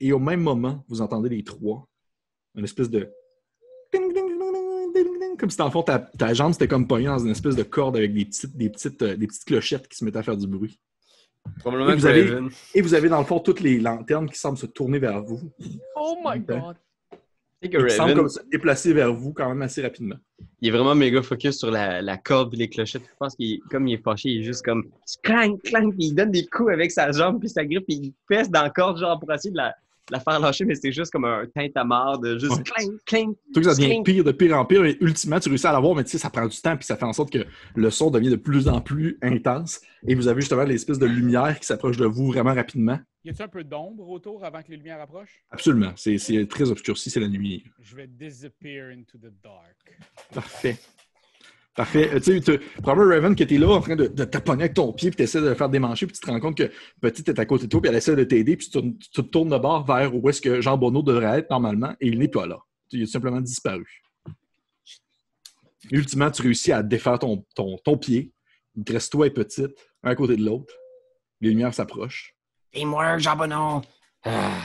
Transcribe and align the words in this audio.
Et 0.00 0.12
au 0.12 0.18
même 0.18 0.40
moment, 0.40 0.84
vous 0.88 1.00
entendez 1.00 1.28
les 1.28 1.42
trois, 1.42 1.88
une 2.54 2.64
espèce 2.64 2.90
de 2.90 3.10
comme 5.38 5.50
si 5.50 5.56
dans 5.58 5.66
le 5.66 5.70
fond 5.70 5.82
ta, 5.82 5.98
ta 5.98 6.32
jambe 6.32 6.52
c'était 6.52 6.68
comme 6.68 6.86
pognée 6.86 7.06
dans 7.06 7.18
une 7.18 7.30
espèce 7.30 7.56
de 7.56 7.62
corde 7.62 7.96
avec 7.96 8.14
des 8.14 8.24
petites, 8.24 8.56
des 8.56 8.70
petites, 8.70 9.02
euh, 9.02 9.16
des 9.16 9.26
petites 9.26 9.44
clochettes 9.44 9.88
qui 9.88 9.96
se 9.96 10.04
mettaient 10.04 10.18
à 10.18 10.22
faire 10.22 10.36
du 10.36 10.46
bruit. 10.46 10.80
Probablement 11.60 11.92
Et 11.92 11.96
vous 11.96 12.06
avez-. 12.06 12.48
Et 12.74 12.80
vous 12.80 12.94
avez 12.94 13.08
dans 13.08 13.18
le 13.18 13.26
fond 13.26 13.38
toutes 13.38 13.60
les 13.60 13.78
lanternes 13.78 14.28
qui 14.28 14.38
semblent 14.38 14.58
se 14.58 14.66
tourner 14.66 14.98
vers 14.98 15.22
vous. 15.22 15.52
Oh 15.94 16.16
my 16.24 16.40
god! 16.40 16.76
Semblent 17.62 17.90
Raven, 17.98 18.16
comme 18.16 18.28
se 18.28 18.40
déplacer 18.50 18.92
vers 18.92 19.12
vous 19.12 19.32
quand 19.32 19.48
même 19.48 19.62
assez 19.62 19.82
rapidement. 19.82 20.16
il 20.60 20.68
est 20.68 20.70
vraiment 20.70 20.94
méga 20.94 21.22
focus 21.22 21.58
sur 21.58 21.70
la, 21.70 22.02
la 22.02 22.16
corde 22.16 22.52
et 22.54 22.58
les 22.58 22.68
clochettes. 22.68 23.02
Je 23.02 23.16
pense 23.18 23.34
qu'il 23.34 23.60
comme 23.70 23.88
il 23.88 23.94
est 23.94 24.02
fâché, 24.02 24.28
il 24.28 24.40
est 24.40 24.44
juste 24.44 24.64
comme 24.64 24.84
clang, 25.22 25.56
clang, 25.64 25.90
puis 25.90 26.06
il 26.08 26.14
donne 26.14 26.30
des 26.30 26.46
coups 26.46 26.72
avec 26.72 26.90
sa 26.90 27.10
jambe 27.12 27.40
puis 27.40 27.48
sa 27.48 27.64
grippe, 27.64 27.86
puis 27.86 27.96
il 27.96 28.14
pèse 28.28 28.50
dans 28.50 28.62
la 28.62 28.70
corde 28.70 28.98
genre 28.98 29.18
pour 29.18 29.32
essayer 29.32 29.50
de 29.50 29.56
la, 29.56 29.74
faire 30.20 30.38
lâcher, 30.38 30.64
mais 30.64 30.74
c'est 30.76 30.92
juste 30.92 31.10
comme 31.10 31.24
un 31.24 31.44
tintamarre 31.52 32.18
de 32.20 32.38
juste 32.38 32.52
Ouais. 32.58 32.62
clang, 32.62 32.92
clang. 33.06 33.34
Tout 33.54 33.62
ça 33.62 33.74
devient 33.74 33.88
Cling. 33.88 34.04
pire 34.04 34.24
de 34.24 34.32
pire 34.32 34.56
en 34.58 34.64
pire, 34.64 34.84
et 34.84 34.96
ultimement, 35.00 35.40
tu 35.40 35.48
réussis 35.48 35.66
à 35.66 35.72
l'avoir, 35.72 35.96
mais 35.96 36.04
tu 36.04 36.10
sais, 36.10 36.18
ça 36.18 36.30
prend 36.30 36.46
du 36.46 36.60
temps, 36.60 36.76
puis 36.76 36.84
ça 36.86 36.96
fait 36.96 37.04
en 37.04 37.12
sorte 37.12 37.32
que 37.32 37.44
le 37.74 37.90
son 37.90 38.10
devient 38.10 38.30
de 38.30 38.36
plus 38.36 38.68
en 38.68 38.80
plus 38.80 39.18
intense. 39.22 39.80
Et 40.06 40.14
vous 40.14 40.28
avez 40.28 40.42
justement 40.42 40.62
l'espèce 40.62 40.98
de 41.00 41.06
lumière 41.06 41.58
qui 41.58 41.66
s'approche 41.66 41.96
de 41.96 42.06
vous 42.06 42.28
vraiment 42.30 42.54
rapidement. 42.54 42.98
Y 43.26 43.30
a-tu 43.30 43.42
un 43.42 43.48
peu 43.48 43.64
d'ombre 43.64 44.08
autour 44.08 44.44
avant 44.44 44.62
que 44.62 44.70
les 44.70 44.76
lumières 44.76 45.00
approchent? 45.00 45.42
Absolument. 45.50 45.92
C'est 45.96 46.46
très 46.48 46.70
obscurci, 46.70 47.10
c'est 47.10 47.18
la 47.18 47.26
nuit. 47.26 47.64
Je 47.80 47.96
vais 47.96 48.06
disappear 48.06 48.90
into 48.90 49.18
the 49.18 49.32
dark. 49.42 49.98
Parfait. 50.32 50.78
Parfait. 51.74 52.08
Euh, 52.14 52.20
tu 52.20 52.40
sais, 52.40 52.58
probablement 52.80 53.10
Raven 53.16 53.34
qui 53.34 53.42
était 53.42 53.58
là 53.58 53.68
en 53.70 53.80
train 53.80 53.96
de, 53.96 54.06
de 54.06 54.24
taponner 54.24 54.62
avec 54.62 54.74
ton 54.74 54.92
pied, 54.92 55.10
puis 55.10 55.16
tu 55.16 55.22
essaies 55.24 55.40
de 55.40 55.48
le 55.48 55.54
faire 55.56 55.68
démancher, 55.68 56.06
puis 56.06 56.14
tu 56.14 56.20
te 56.20 56.30
rends 56.30 56.38
compte 56.38 56.56
que 56.56 56.70
Petite 57.00 57.28
est 57.28 57.40
à 57.40 57.44
côté 57.46 57.64
de 57.64 57.68
toi, 57.68 57.80
puis 57.80 57.90
elle 57.90 57.96
essaie 57.96 58.14
de 58.14 58.22
t'aider, 58.22 58.56
puis 58.56 58.68
tu, 58.68 58.96
te 59.10 59.20
tournes 59.22 59.50
de 59.50 59.58
bord 59.58 59.84
vers 59.84 60.14
où 60.14 60.28
est-ce 60.28 60.40
que 60.40 60.60
Jean 60.60 60.78
Bonneau 60.78 61.02
devrait 61.02 61.40
être 61.40 61.50
normalement, 61.50 61.96
et 62.00 62.06
il 62.06 62.20
n'est 62.20 62.28
pas 62.28 62.46
là. 62.46 62.60
Il 62.92 63.02
a 63.02 63.06
simplement 63.06 63.40
disparu. 63.40 64.04
Ultimement, 65.90 66.30
tu 66.30 66.42
réussis 66.42 66.70
à 66.70 66.84
défaire 66.84 67.18
ton, 67.18 67.44
ton, 67.56 67.76
ton 67.78 67.98
pied. 67.98 68.32
Il 68.76 68.84
te 68.84 68.92
reste 68.92 69.10
toi 69.10 69.26
et 69.26 69.30
Petite, 69.30 69.76
un 70.04 70.10
à 70.10 70.14
côté 70.14 70.36
de 70.36 70.44
l'autre. 70.44 70.72
Les 71.40 71.48
lumières 71.48 71.74
s'approchent. 71.74 72.35
Teamwork, 72.72 73.20
Jean 73.20 73.36
Bonneau. 73.36 73.82
Ah. 74.24 74.62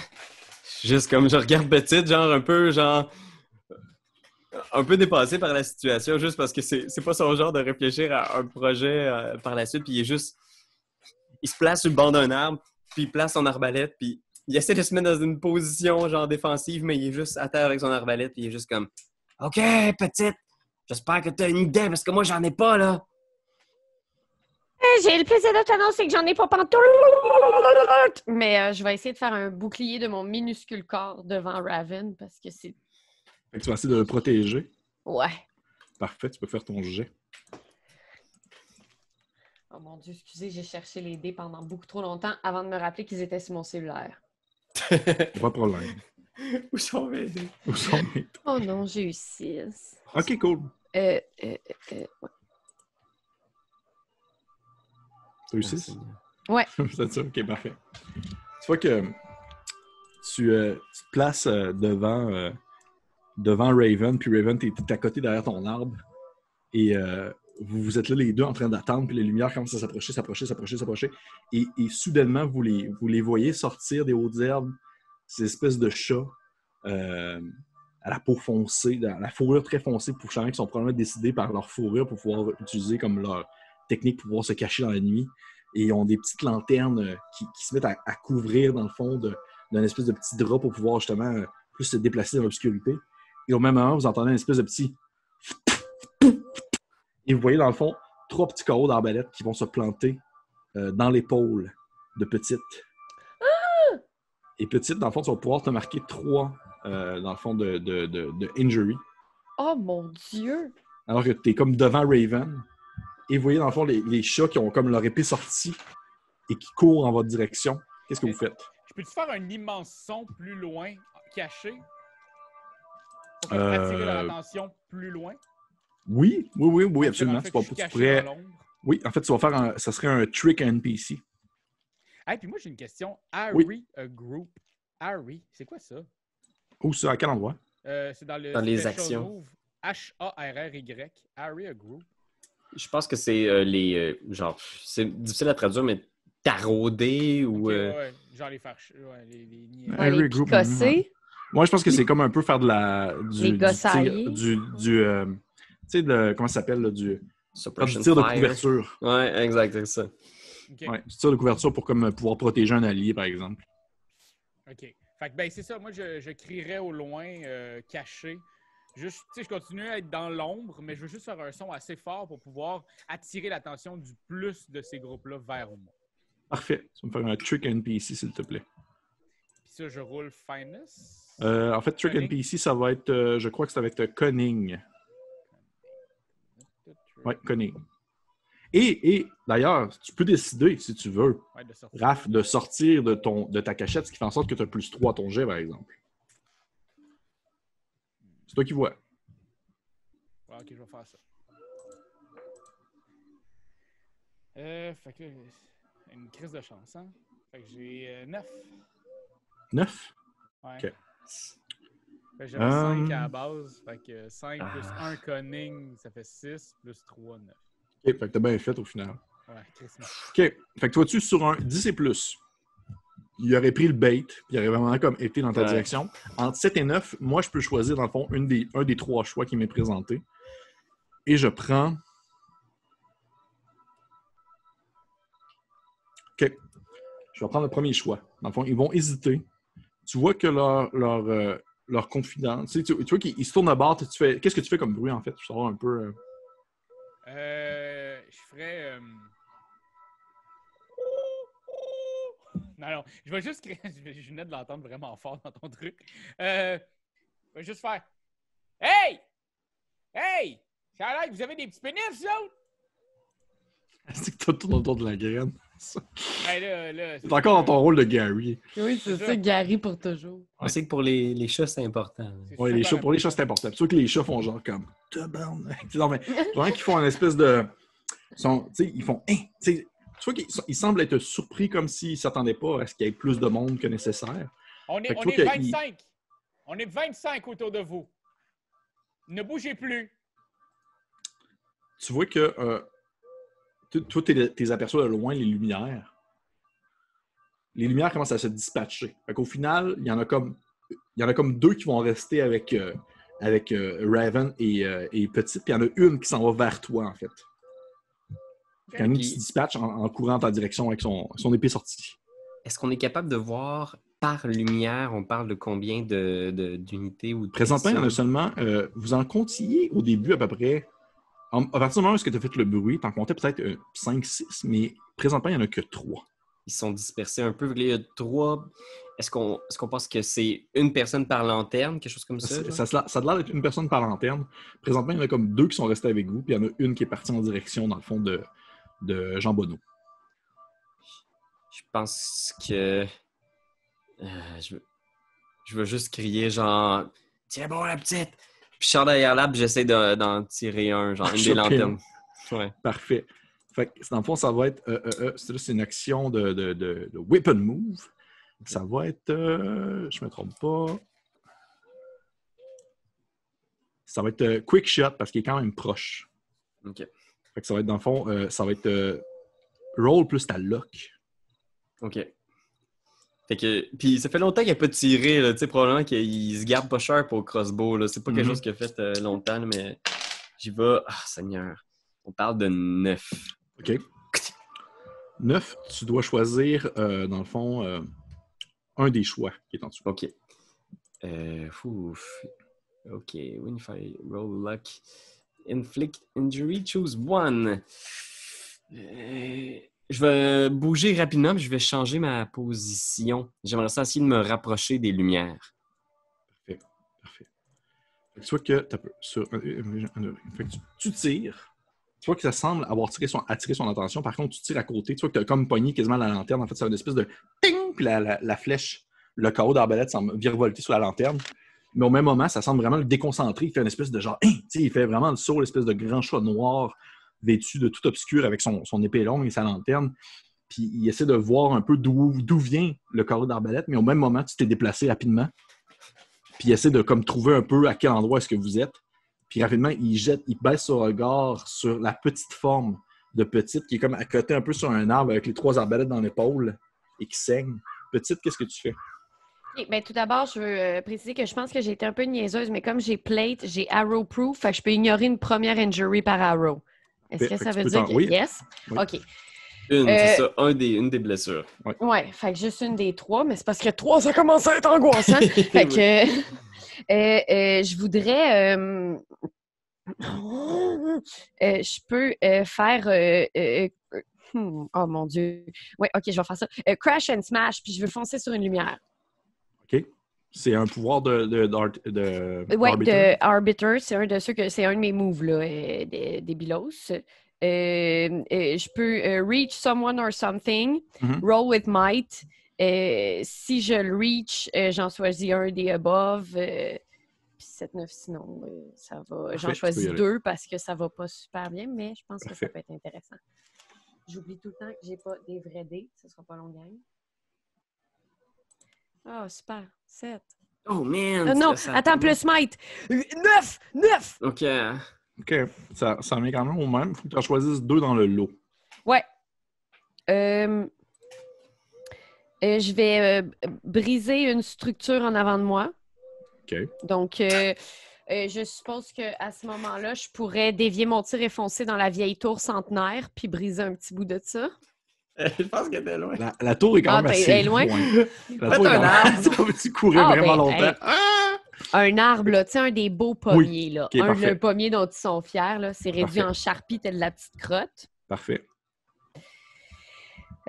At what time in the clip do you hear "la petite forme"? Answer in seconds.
441.99-442.97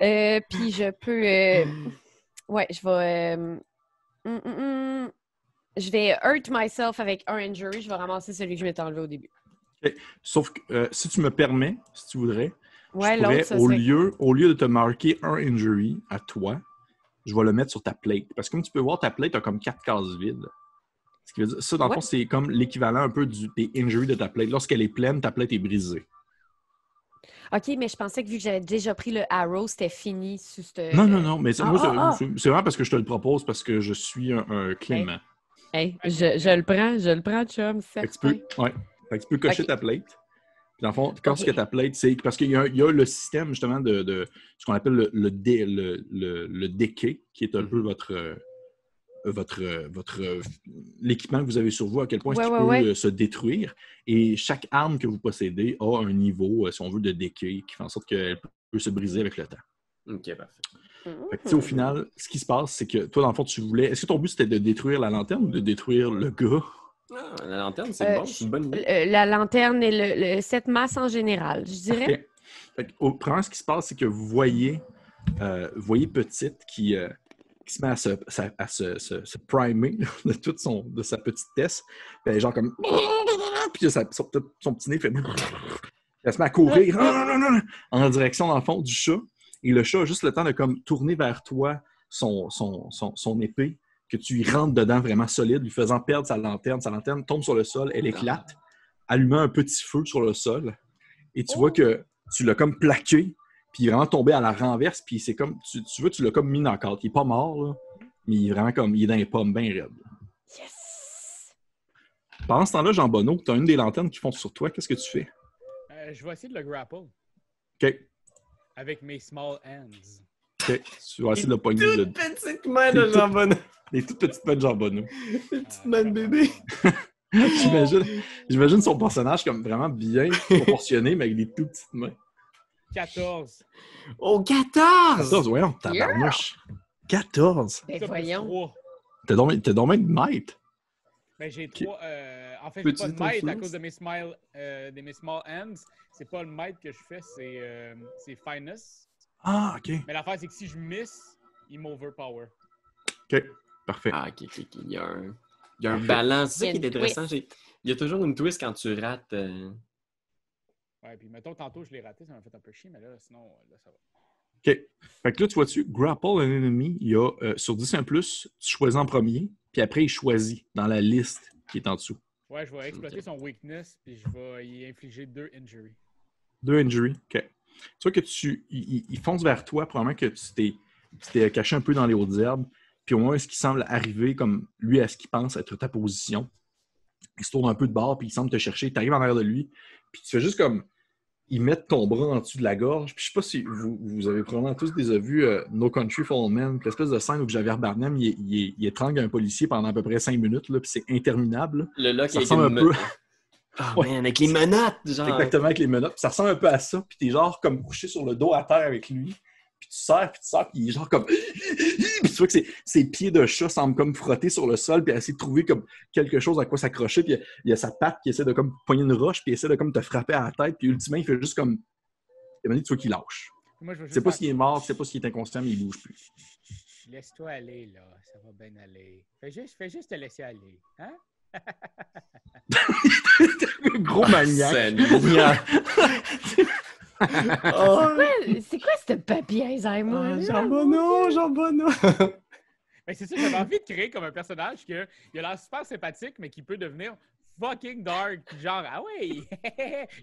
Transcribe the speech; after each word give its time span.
Euh, 0.01 0.39
puis 0.49 0.71
je 0.71 0.89
peux. 0.91 1.23
euh, 1.23 1.65
Ouais, 2.47 2.67
je 2.69 2.79
vais. 2.83 3.37
euh, 3.37 3.57
hum, 4.25 4.41
hum, 4.43 4.53
hum. 4.59 5.11
Je 5.77 5.89
vais 5.91 6.15
hurt 6.23 6.49
myself 6.51 6.99
avec 6.99 7.23
un 7.27 7.37
injury. 7.37 7.81
Je 7.81 7.89
vais 7.89 7.95
ramasser 7.95 8.33
celui 8.33 8.55
que 8.55 8.59
je 8.59 8.65
m'étais 8.65 8.81
enlevé 8.81 9.01
au 9.01 9.07
début. 9.07 9.29
Sauf 10.21 10.51
que 10.51 10.61
euh, 10.73 10.87
si 10.91 11.09
tu 11.09 11.19
me 11.21 11.29
permets, 11.29 11.77
si 11.93 12.07
tu 12.07 12.17
voudrais, 12.17 12.53
Ouais, 12.93 13.17
je 13.17 13.23
pourrais, 13.23 13.37
l'autre, 13.37 13.47
ça 13.47 13.57
au, 13.57 13.67
lieu, 13.67 14.13
au 14.19 14.33
lieu 14.33 14.47
de 14.49 14.53
te 14.53 14.65
marquer 14.65 15.19
un 15.23 15.35
injury 15.35 15.97
à 16.09 16.19
toi, 16.19 16.61
je 17.25 17.33
vais 17.35 17.43
le 17.43 17.53
mettre 17.53 17.71
sur 17.71 17.81
ta 17.81 17.93
plate. 17.93 18.25
Parce 18.35 18.49
que 18.49 18.51
comme 18.53 18.61
tu 18.61 18.71
peux 18.71 18.79
voir, 18.79 18.99
ta 18.99 19.11
plate 19.11 19.35
a 19.35 19.41
comme 19.41 19.59
quatre 19.59 19.81
cases 19.83 20.15
vides. 20.19 20.45
Ce 21.25 21.33
qui 21.33 21.41
veut 21.41 21.47
dire, 21.47 21.63
ça, 21.63 21.77
dans 21.77 21.85
le 21.85 21.89
Ouais. 21.91 21.95
fond, 21.95 22.01
c'est 22.01 22.25
comme 22.25 22.49
l'équivalent 22.51 23.01
un 23.01 23.09
peu 23.09 23.25
du, 23.25 23.47
des 23.55 23.71
injuries 23.75 24.07
de 24.07 24.15
ta 24.15 24.27
plate. 24.27 24.49
Lorsqu'elle 24.49 24.81
est 24.81 24.89
pleine, 24.89 25.21
ta 25.21 25.31
plate 25.31 25.53
est 25.53 25.59
brisée. 25.59 26.05
OK, 27.53 27.67
mais 27.77 27.87
je 27.87 27.95
pensais 27.95 28.23
que 28.23 28.29
vu 28.29 28.37
que 28.37 28.43
j'avais 28.43 28.59
déjà 28.59 28.93
pris 28.95 29.11
le 29.11 29.21
arrow, 29.29 29.67
c'était 29.67 29.89
fini 29.89 30.37
sur. 30.37 30.63
Non, 30.93 31.07
non, 31.07 31.19
non, 31.21 31.39
mais 31.39 31.53
c'est 31.53 31.63
ah, 31.63 31.65
moi, 31.65 31.77
c'est- 31.79 31.87
ah, 31.87 32.09
ah. 32.09 32.11
c'est 32.17 32.27
c'est 32.37 32.49
vraiment 32.49 32.63
parce 32.63 32.75
que 32.75 32.83
je 32.83 32.91
te 32.91 32.95
le 32.95 33.05
propose, 33.05 33.45
parce 33.45 33.63
que 33.63 33.79
je 33.79 33.93
suis 33.93 34.33
un, 34.33 34.45
un 34.49 34.75
clément. 34.75 35.17
Hey, 35.73 35.97
je, 36.03 36.37
je 36.37 36.55
le 36.55 36.63
prends, 36.63 36.97
je 36.99 37.09
le 37.09 37.21
prends, 37.21 37.45
chum, 37.45 37.81
Fait 37.81 38.07
que 38.07 38.11
tu 38.11 38.19
peux, 38.19 38.61
ouais. 38.61 38.73
Fait 39.09 39.17
que 39.19 39.23
tu 39.23 39.29
peux 39.29 39.37
cocher 39.37 39.65
ta 39.65 39.77
plate. 39.77 40.17
Dans 40.83 40.89
le 40.89 40.93
fond, 40.93 41.13
quand 41.23 41.31
Ok. 41.31 41.45
que 41.45 41.51
ta 41.51 41.65
plate, 41.65 41.95
c'est 41.95 42.13
parce 42.21 42.35
qu'il 42.35 42.49
y, 42.49 42.57
a- 42.57 42.67
il 42.67 42.75
y 42.75 42.81
a 42.81 42.91
le 42.91 43.05
système 43.05 43.47
justement 43.49 43.79
de, 43.79 44.03
de 44.03 44.27
ce 44.57 44.65
qu'on 44.65 44.73
appelle 44.73 44.91
le, 44.93 45.09
le, 45.13 45.31
dé- 45.31 45.65
le, 45.65 46.05
le, 46.11 46.45
le 46.45 46.67
decay, 46.67 47.21
qui 47.33 47.45
est 47.45 47.55
un 47.55 47.63
peu 47.63 47.79
votre 47.79 48.11
euh, 48.11 48.35
votre 49.23 49.61
euh, 49.63 49.87
votre 49.89 50.21
euh, 50.21 50.41
l'équipement 50.99 51.39
que 51.39 51.45
vous 51.45 51.57
avez 51.57 51.71
sur 51.71 51.87
vous, 51.87 52.01
à 52.01 52.05
quel 52.07 52.19
point 52.19 52.35
Ouais, 52.35 52.43
est-ce 52.43 52.51
qu'il 52.57 52.65
ouais, 52.65 52.81
peut 52.81 52.87
ouais. 52.89 52.95
se 52.95 53.07
détruire. 53.07 53.73
Et 54.07 54.35
chaque 54.35 54.67
arme 54.71 54.99
que 54.99 55.07
vous 55.07 55.19
possédez 55.19 55.77
a 55.79 55.99
un 55.99 56.11
niveau, 56.11 56.69
si 56.69 56.81
on 56.81 56.89
veut, 56.89 56.99
de 56.99 57.13
decay, 57.13 57.63
qui 57.65 57.75
fait 57.77 57.83
en 57.83 57.87
sorte 57.87 58.05
qu'elle 58.05 58.41
peut 58.69 58.79
se 58.79 58.89
briser 58.89 59.21
avec 59.21 59.37
le 59.37 59.47
temps. 59.47 59.55
Ok, 60.09 60.35
parfait. 60.35 60.61
Fait 61.31 61.37
que, 61.37 61.43
tu 61.43 61.49
sais, 61.49 61.55
au 61.55 61.61
final, 61.61 62.07
ce 62.17 62.27
qui 62.27 62.39
se 62.39 62.45
passe, 62.45 62.73
c'est 62.73 62.87
que 62.87 63.05
toi, 63.05 63.23
dans 63.23 63.29
le 63.29 63.35
fond, 63.35 63.45
tu 63.45 63.61
voulais. 63.61 63.85
Est-ce 63.85 64.01
que 64.01 64.07
ton 64.07 64.19
but 64.19 64.27
c'était 64.27 64.47
de 64.47 64.57
détruire 64.57 64.99
la 64.99 65.09
lanterne 65.09 65.45
ou 65.45 65.49
de 65.49 65.61
détruire 65.61 66.11
le 66.11 66.29
gars? 66.29 66.61
Ah, 67.15 67.45
la 67.45 67.57
lanterne, 67.57 67.93
c'est 67.93 68.07
Euh, 68.07 68.15
bon, 68.19 68.25
c'est 68.25 68.43
une 68.45 68.49
bonne 68.49 68.65
idée. 68.65 68.85
Euh, 68.87 69.05
La 69.05 69.25
lanterne 69.25 69.81
et 69.83 69.91
le, 69.91 70.35
le- 70.37 70.41
cette 70.41 70.67
masse 70.67 70.97
en 70.97 71.07
général, 71.07 71.65
je 71.67 71.73
dirais. 71.73 72.27
Fait 72.75 72.87
au 72.99 73.13
premier, 73.13 73.41
ce 73.43 73.49
qui 73.49 73.57
se 73.57 73.63
passe, 73.63 73.87
c'est 73.87 73.95
que 73.97 74.05
vous 74.05 74.25
voyez, 74.27 74.81
euh, 75.41 75.69
vous 75.75 75.81
voyez 75.83 76.07
Petite 76.07 76.57
qui, 76.73 76.95
qui 77.65 77.73
se 77.73 77.81
met 77.85 77.91
à 77.91 77.95
se, 77.95 78.09
sa- 78.27 78.51
à 78.57 78.67
se, 78.67 78.97
se- 78.99 79.23
se 79.23 79.37
primer 79.37 79.97
de 80.25 80.33
toute 80.33 80.59
son, 80.59 80.83
de 80.87 81.03
sa 81.03 81.17
petitesse. 81.17 81.83
Puis 81.87 82.31
elle 82.31 82.35
est 82.37 82.39
genre 82.39 82.53
comme. 82.53 82.75
Puis 83.73 83.89
sa- 83.91 84.05
son, 84.11 84.29
son 84.59 84.73
petit 84.73 84.89
nez 84.89 84.99
fait. 84.99 85.11
Elle 86.25 86.31
se 86.31 86.37
met 86.39 86.45
à 86.45 86.49
courir 86.49 86.97
en 87.91 88.09
direction, 88.09 88.47
dans 88.47 88.55
le 88.55 88.61
fond, 88.61 88.81
du 88.81 88.93
chat. 88.93 89.17
Et 89.61 89.71
le 89.71 89.83
chat 89.83 90.01
a 90.01 90.05
juste 90.05 90.23
le 90.23 90.31
temps 90.31 90.45
de 90.45 90.51
comme 90.53 90.81
tourner 90.83 91.15
vers 91.15 91.43
toi 91.43 91.81
son, 92.09 92.49
son, 92.49 92.89
son, 92.91 93.13
son 93.15 93.39
épée, 93.41 93.77
que 94.13 94.17
tu 94.23 94.39
y 94.39 94.49
rentres 94.49 94.73
dedans 94.73 94.99
vraiment 94.99 95.27
solide, 95.27 95.63
lui 95.63 95.71
faisant 95.71 95.99
perdre 95.99 96.27
sa 96.27 96.37
lanterne. 96.37 96.79
Sa 96.79 96.91
lanterne 96.91 97.25
tombe 97.25 97.41
sur 97.41 97.55
le 97.55 97.63
sol, 97.63 97.91
elle 97.95 98.05
éclate, 98.05 98.55
allumant 99.07 99.39
un 99.39 99.49
petit 99.49 99.83
feu 99.83 100.05
sur 100.05 100.21
le 100.21 100.33
sol. 100.33 100.77
Et 101.33 101.43
tu 101.43 101.57
vois 101.57 101.71
que 101.71 102.05
tu 102.35 102.43
l'as 102.43 102.53
comme 102.53 102.77
plaqué, 102.77 103.35
puis 103.71 103.83
il 103.83 103.87
est 103.87 103.89
vraiment 103.89 104.05
tombé 104.05 104.31
à 104.33 104.39
la 104.39 104.51
renverse, 104.51 105.01
puis 105.01 105.19
c'est 105.19 105.33
comme, 105.33 105.57
tu, 105.71 105.83
tu 105.83 106.01
vois, 106.01 106.11
tu 106.11 106.23
l'as 106.23 106.29
comme 106.29 106.47
mis 106.47 106.61
dans 106.61 106.73
le 106.73 106.77
cadre. 106.77 106.99
Il 107.01 107.07
est 107.07 107.13
pas 107.13 107.23
mort, 107.23 107.59
là, 107.63 107.73
mais 108.27 108.35
il 108.35 108.49
est 108.49 108.51
vraiment 108.51 108.71
comme, 108.71 108.95
il 108.95 109.03
est 109.03 109.07
dans 109.07 109.15
les 109.15 109.25
pommes 109.25 109.51
bien 109.51 109.73
raides. 109.73 109.89
Yes! 110.59 111.55
Pendant 112.47 112.67
ce 112.67 112.73
temps-là, 112.73 112.91
Jean 112.91 113.09
Bonneau, 113.09 113.41
tu 113.43 113.49
as 113.49 113.55
une 113.55 113.65
des 113.65 113.75
lanternes 113.75 114.11
qui 114.11 114.19
font 114.19 114.31
sur 114.31 114.53
toi, 114.53 114.69
qu'est-ce 114.69 114.87
que 114.87 114.93
tu 114.93 115.09
fais? 115.09 115.27
Euh, 115.91 116.13
je 116.13 116.23
vais 116.23 116.33
essayer 116.33 116.53
de 116.53 116.59
le 116.59 116.63
grapple 116.63 117.07
OK, 117.81 117.95
avec 118.75 119.01
mes 119.01 119.17
small 119.17 119.57
hands. 119.65 120.21
OK. 120.69 120.81
Tu 121.15 121.23
vas 121.23 121.31
essayer 121.31 121.45
de 121.47 121.51
le 121.51 121.57
pogner 121.57 121.85
de, 121.85 122.03
Toute 122.05 122.13
petite 122.13 122.65
main 122.65 122.91
de 122.91 123.07
Jean 123.13 123.29
Bonneau. 123.29 123.55
des 123.91 124.05
toutes 124.05 124.19
petites 124.19 124.45
mains 124.45 124.55
de 124.55 124.61
Jean 124.61 124.75
Bonneau. 124.75 125.03
Une 125.51 125.63
petite 125.63 125.85
main 125.85 126.03
de 126.03 126.09
bébé. 126.09 126.49
J'imagine, 128.47 128.81
son 128.81 128.97
personnage 128.97 129.43
comme 129.43 129.63
vraiment 129.63 129.89
bien 129.89 130.29
proportionné, 130.29 131.15
mais 131.15 131.25
avec 131.25 131.35
des 131.35 131.51
tout 131.51 131.65
petites 131.65 131.93
mains. 131.93 132.13
14. 132.93 133.63
Oh, 134.19 134.43
14! 134.43 135.17
14, 135.17 135.49
voyons, 135.49 135.73
tabarnouche. 135.73 136.55
14! 137.07 137.83
Ben 137.87 138.05
voyons. 138.05 138.45
trois. 138.45 138.73
T'as 139.27 139.35
donc 139.35 139.51
bien 139.51 139.97
de 139.97 140.11
maître. 140.11 140.59
Ben, 141.39 141.49
j'ai 141.49 141.67
trois. 141.67 141.99
euh, 142.03 142.55
en 142.63 142.71
fait, 142.71 142.83
j'ai 142.85 142.93
pas 142.93 143.07
de 143.07 143.19
might 143.19 143.49
à 143.49 143.55
cause 143.55 143.71
de 143.71 143.77
mes, 143.79 143.89
smile, 143.89 144.37
euh, 144.55 144.91
de 144.91 145.01
mes 145.01 145.13
small 145.13 145.41
hands. 145.47 145.81
C'est 146.11 146.29
pas 146.29 146.43
le 146.43 146.49
might 146.49 146.77
que 146.79 146.91
je 146.91 146.99
fais, 147.09 147.19
c'est 147.35 147.59
euh, 147.59 147.95
c'est 148.19 148.37
finesse. 148.47 149.09
Ah, 149.43 149.75
OK. 149.77 149.89
Mais 150.07 150.13
l'affaire, 150.13 150.39
c'est 150.39 150.47
que 150.47 150.53
si 150.53 150.67
je 150.67 150.77
miss, 150.77 151.37
il 151.69 151.79
m'overpower. 151.79 152.45
OK, 153.31 153.43
parfait. 153.85 154.11
Ah, 154.13 154.27
ok, 154.29 154.43
ok, 154.43 154.59
ok. 154.59 154.81
Il 154.85 154.91
y 154.91 154.97
a 154.97 155.05
un, 155.05 155.35
il 155.79 155.83
y 155.85 155.87
a 155.87 155.93
un 155.93 155.99
balance. 155.99 156.53
C'est 156.53 156.65
ça 156.65 156.71
qui 156.71 156.77
est 156.77 156.87
intéressant. 156.87 157.27
j'ai- 157.27 157.47
Il 157.83 157.89
y 157.89 157.93
a 157.93 157.95
toujours 157.97 158.23
une 158.23 158.33
twist 158.35 158.59
quand 158.59 158.73
tu 158.73 158.93
rates. 158.93 159.33
euh, 159.33 159.69
Ouais, 161.03 161.17
puis 161.17 161.27
mettons, 161.27 161.53
tantôt, 161.53 161.83
je 161.83 161.91
l'ai 161.91 161.99
raté, 161.99 162.25
ça 162.25 162.33
m'a 162.33 162.41
fait 162.41 162.55
un 162.55 162.59
peu 162.61 162.71
chier, 162.71 162.89
mais 162.89 163.01
là, 163.01 163.17
sinon, 163.19 163.43
là, 163.69 163.77
ça 163.83 163.89
va. 163.89 163.97
OK. 164.65 164.79
Fait 165.21 165.31
que 165.33 165.41
là, 165.43 165.47
tu 165.49 165.55
vois-tu, 165.55 165.83
grapple 165.83 166.25
un 166.27 166.49
ennemi, 166.49 166.97
il 167.01 167.09
y 167.09 167.15
a 167.15 167.29
euh, 167.41 167.57
sur 167.57 167.75
10 167.75 167.93
un 167.95 168.03
plus, 168.03 168.47
tu 168.59 168.69
choisis 168.77 168.95
en 168.97 169.05
premier, 169.05 169.51
puis 169.73 169.81
après, 169.81 170.05
il 170.05 170.07
choisit 170.07 170.65
dans 170.73 170.87
la 170.87 171.01
liste 171.01 171.51
qui 171.69 171.79
est 171.79 171.87
en 171.87 171.95
dessous. 171.95 172.17
Ouais, 172.49 172.65
je 172.65 172.71
vais 172.71 172.87
exploiter 172.87 173.21
son 173.21 173.37
weakness, 173.37 173.99
puis 174.05 174.15
je 174.15 174.29
vais 174.29 174.65
y 174.65 174.85
infliger 174.85 175.25
deux 175.25 175.49
injuries. 175.53 175.95
Deux 176.61 176.77
injuries. 176.79 177.15
OK. 177.33 177.43
Tu 177.99 178.03
vois 178.03 178.11
que 178.11 178.19
tu. 178.19 178.65
Il, 178.69 178.79
il- 178.95 179.05
il 179.09 179.19
fonce 179.19 179.43
vers 179.43 179.65
toi, 179.65 179.85
probablement 179.87 180.15
que 180.15 180.27
tu 180.27 180.53
t'es, 180.55 180.73
tu 181.19 181.31
t'es 181.31 181.51
caché 181.51 181.75
un 181.75 181.81
peu 181.81 181.93
dans 181.93 182.05
les 182.05 182.13
hautes 182.13 182.37
herbes, 182.37 182.65
puis 183.05 183.15
au 183.15 183.19
moins, 183.19 183.37
ce 183.37 183.47
qui 183.47 183.57
semble 183.57 183.83
arriver, 183.87 184.35
comme 184.35 184.67
lui, 184.79 184.99
à 185.01 185.07
ce 185.07 185.17
qu'il 185.17 185.29
pense 185.29 185.55
être 185.57 185.75
ta 185.75 185.89
position, 185.89 186.49
il 187.39 187.45
se 187.45 187.51
tourne 187.51 187.69
un 187.69 187.75
peu 187.75 187.87
de 187.87 187.93
bord, 187.93 188.17
puis 188.17 188.27
il 188.27 188.31
semble 188.31 188.49
te 188.49 188.57
chercher. 188.57 188.91
Tu 188.91 188.97
arrives 188.97 189.13
en 189.13 189.17
arrière 189.21 189.35
de 189.35 189.41
lui, 189.41 189.69
puis 190.11 190.21
tu 190.21 190.29
fais 190.29 190.41
juste 190.41 190.57
comme. 190.57 190.83
Il 191.49 191.61
met 191.61 191.75
ton 191.75 192.07
bras 192.07 192.27
en 192.27 192.39
dessous 192.39 192.57
de 192.57 192.63
la 192.63 192.75
gorge. 192.75 193.13
Puis 193.13 193.25
je 193.25 193.29
sais 193.29 193.33
pas 193.35 193.41
si 193.41 193.63
vous, 193.63 193.99
vous 194.01 194.27
avez 194.29 194.43
probablement 194.43 194.73
tous 194.75 194.93
déjà 194.95 195.19
vu 195.19 195.43
euh, 195.43 195.61
No 195.71 195.91
Country 195.91 196.23
for 196.23 196.41
Old 196.45 196.53
Men, 196.53 196.79
l'espèce 196.83 197.09
de 197.09 197.19
scène 197.19 197.41
où 197.41 197.49
Javier 197.49 197.75
Bardem 197.77 198.15
il, 198.17 198.27
il, 198.39 198.75
il 198.77 198.85
étrangle 198.87 199.19
un 199.19 199.27
policier 199.27 199.67
pendant 199.67 199.89
à 199.89 199.93
peu 199.93 200.01
près 200.01 200.19
cinq 200.19 200.39
minutes, 200.39 200.69
là, 200.69 200.79
puis 200.79 200.89
c'est 200.89 201.03
interminable. 201.09 201.89
Le 201.97 202.13
lock 202.13 202.29
Ça 202.29 202.39
ressemble 202.39 202.63
un 202.63 202.69
peu. 202.85 202.91
Ah, 203.77 203.93
Ouais. 203.97 204.07
man, 204.09 204.17
avec 204.19 204.39
les 204.39 204.47
menottes, 204.47 204.97
genre. 205.05 205.27
Exactement 205.29 205.65
avec 205.65 205.79
les 205.79 205.87
menottes. 205.87 206.13
Puis 206.13 206.19
ça 206.21 206.29
ressemble 206.29 206.49
un 206.49 206.55
peu 206.55 206.67
à 206.69 206.77
ça. 206.79 207.03
Puis 207.09 207.17
t'es 207.17 207.29
genre 207.31 207.59
comme 207.59 207.83
couché 207.83 208.07
sur 208.07 208.23
le 208.25 208.35
dos 208.35 208.53
à 208.53 208.63
terre 208.63 208.85
avec 208.85 209.09
lui. 209.09 209.35
Puis 209.79 209.89
tu 209.89 209.97
serres, 209.97 210.31
puis 210.31 210.41
tu 210.41 210.47
serres, 210.47 210.69
puis 210.69 210.79
il 210.81 210.89
est 210.89 210.91
genre 210.91 211.09
comme. 211.09 211.25
Puis 212.23 212.31
tu 212.31 212.37
vois 212.37 212.47
que 212.47 212.53
ses, 212.53 212.67
ses 212.85 213.05
pieds 213.09 213.31
de 213.31 213.45
chat 213.45 213.67
semblent 213.69 213.95
comme 213.95 214.15
frotter 214.15 214.49
sur 214.49 214.65
le 214.65 214.77
sol, 214.77 215.03
puis 215.03 215.13
essayer 215.13 215.33
de 215.33 215.37
trouver 215.37 215.65
comme 215.65 215.85
quelque 216.13 216.39
chose 216.39 216.57
à 216.59 216.65
quoi 216.65 216.77
s'accrocher. 216.77 217.21
Puis 217.23 217.37
il 217.65 217.69
y 217.69 217.73
a 217.73 217.75
sa 217.75 217.91
patte 217.91 218.17
qui 218.23 218.29
essaie 218.29 218.45
de 218.45 218.53
comme 218.53 218.73
poigner 218.85 219.03
une 219.03 219.11
roche, 219.13 219.41
puis 219.43 219.51
il 219.51 219.53
essaie 219.55 219.67
de 219.67 219.75
comme 219.75 219.91
te 219.91 219.99
frapper 220.01 220.33
à 220.33 220.43
la 220.45 220.51
tête. 220.51 220.77
Puis 220.79 220.87
ultimement, 220.87 221.17
il 221.17 221.25
fait 221.25 221.39
juste 221.39 221.55
comme. 221.55 221.77
Et 222.63 222.69
maintenant, 222.69 222.81
tu 222.83 222.93
vois 222.93 222.97
qu'il 223.01 223.11
lâche. 223.11 223.49
Puis 223.77 223.85
Moi, 223.85 223.93
je 223.95 223.99
vais 224.03 224.07
Tu 224.07 224.13
sais 224.13 224.19
juste 224.19 224.23
pas 224.23 224.31
s'il 224.31 224.47
est 224.49 224.53
mort, 224.53 224.79
tu 224.81 224.87
sais 224.87 224.95
pas 224.95 225.03
s'il 225.03 225.21
est 225.23 225.27
inconscient, 225.27 225.61
mais 225.61 225.69
il 225.71 225.83
bouge 225.85 226.01
plus. 226.01 226.31
Laisse-toi 227.11 227.49
aller, 227.49 227.87
là. 227.87 228.01
Ça 228.31 228.39
va 228.45 228.51
bien 228.53 228.81
aller. 228.81 229.25
Fais 229.41 229.51
juste, 229.51 229.77
fais 229.77 229.89
juste 229.89 230.09
te 230.09 230.15
laisser 230.15 230.43
aller. 230.43 230.79
Hein? 230.99 231.11
Gros 233.99 234.27
maniaque. 234.27 234.95
Oh, 237.77 238.01
C'est 238.67 238.79
quoi 238.79 238.91
ce 239.07 239.13
papier 239.13 239.65
Alzheimer? 239.65 240.33
Ah? 240.35 240.41
Jean 240.41 240.65
Bonneau, 240.67 241.29
Jean 241.29 241.49
Bonneau. 241.49 241.89
Ben, 243.05 243.13
c'est 243.13 243.25
ça, 243.25 243.35
j'avais 243.35 243.55
envie 243.57 243.79
de 243.79 243.83
créer 243.83 244.09
comme 244.09 244.23
un 244.23 244.31
personnage 244.31 244.85
que 244.85 245.05
il 245.33 245.39
a 245.39 245.41
l'air 245.49 245.59
super 245.59 245.85
sympathique, 245.85 246.35
mais 246.39 246.49
qui 246.49 246.63
peut 246.63 246.77
devenir 246.77 247.17
fucking 247.59 248.01
dark. 248.01 248.39
Genre, 248.61 248.83
ah 248.87 249.01
ouais, 249.01 249.27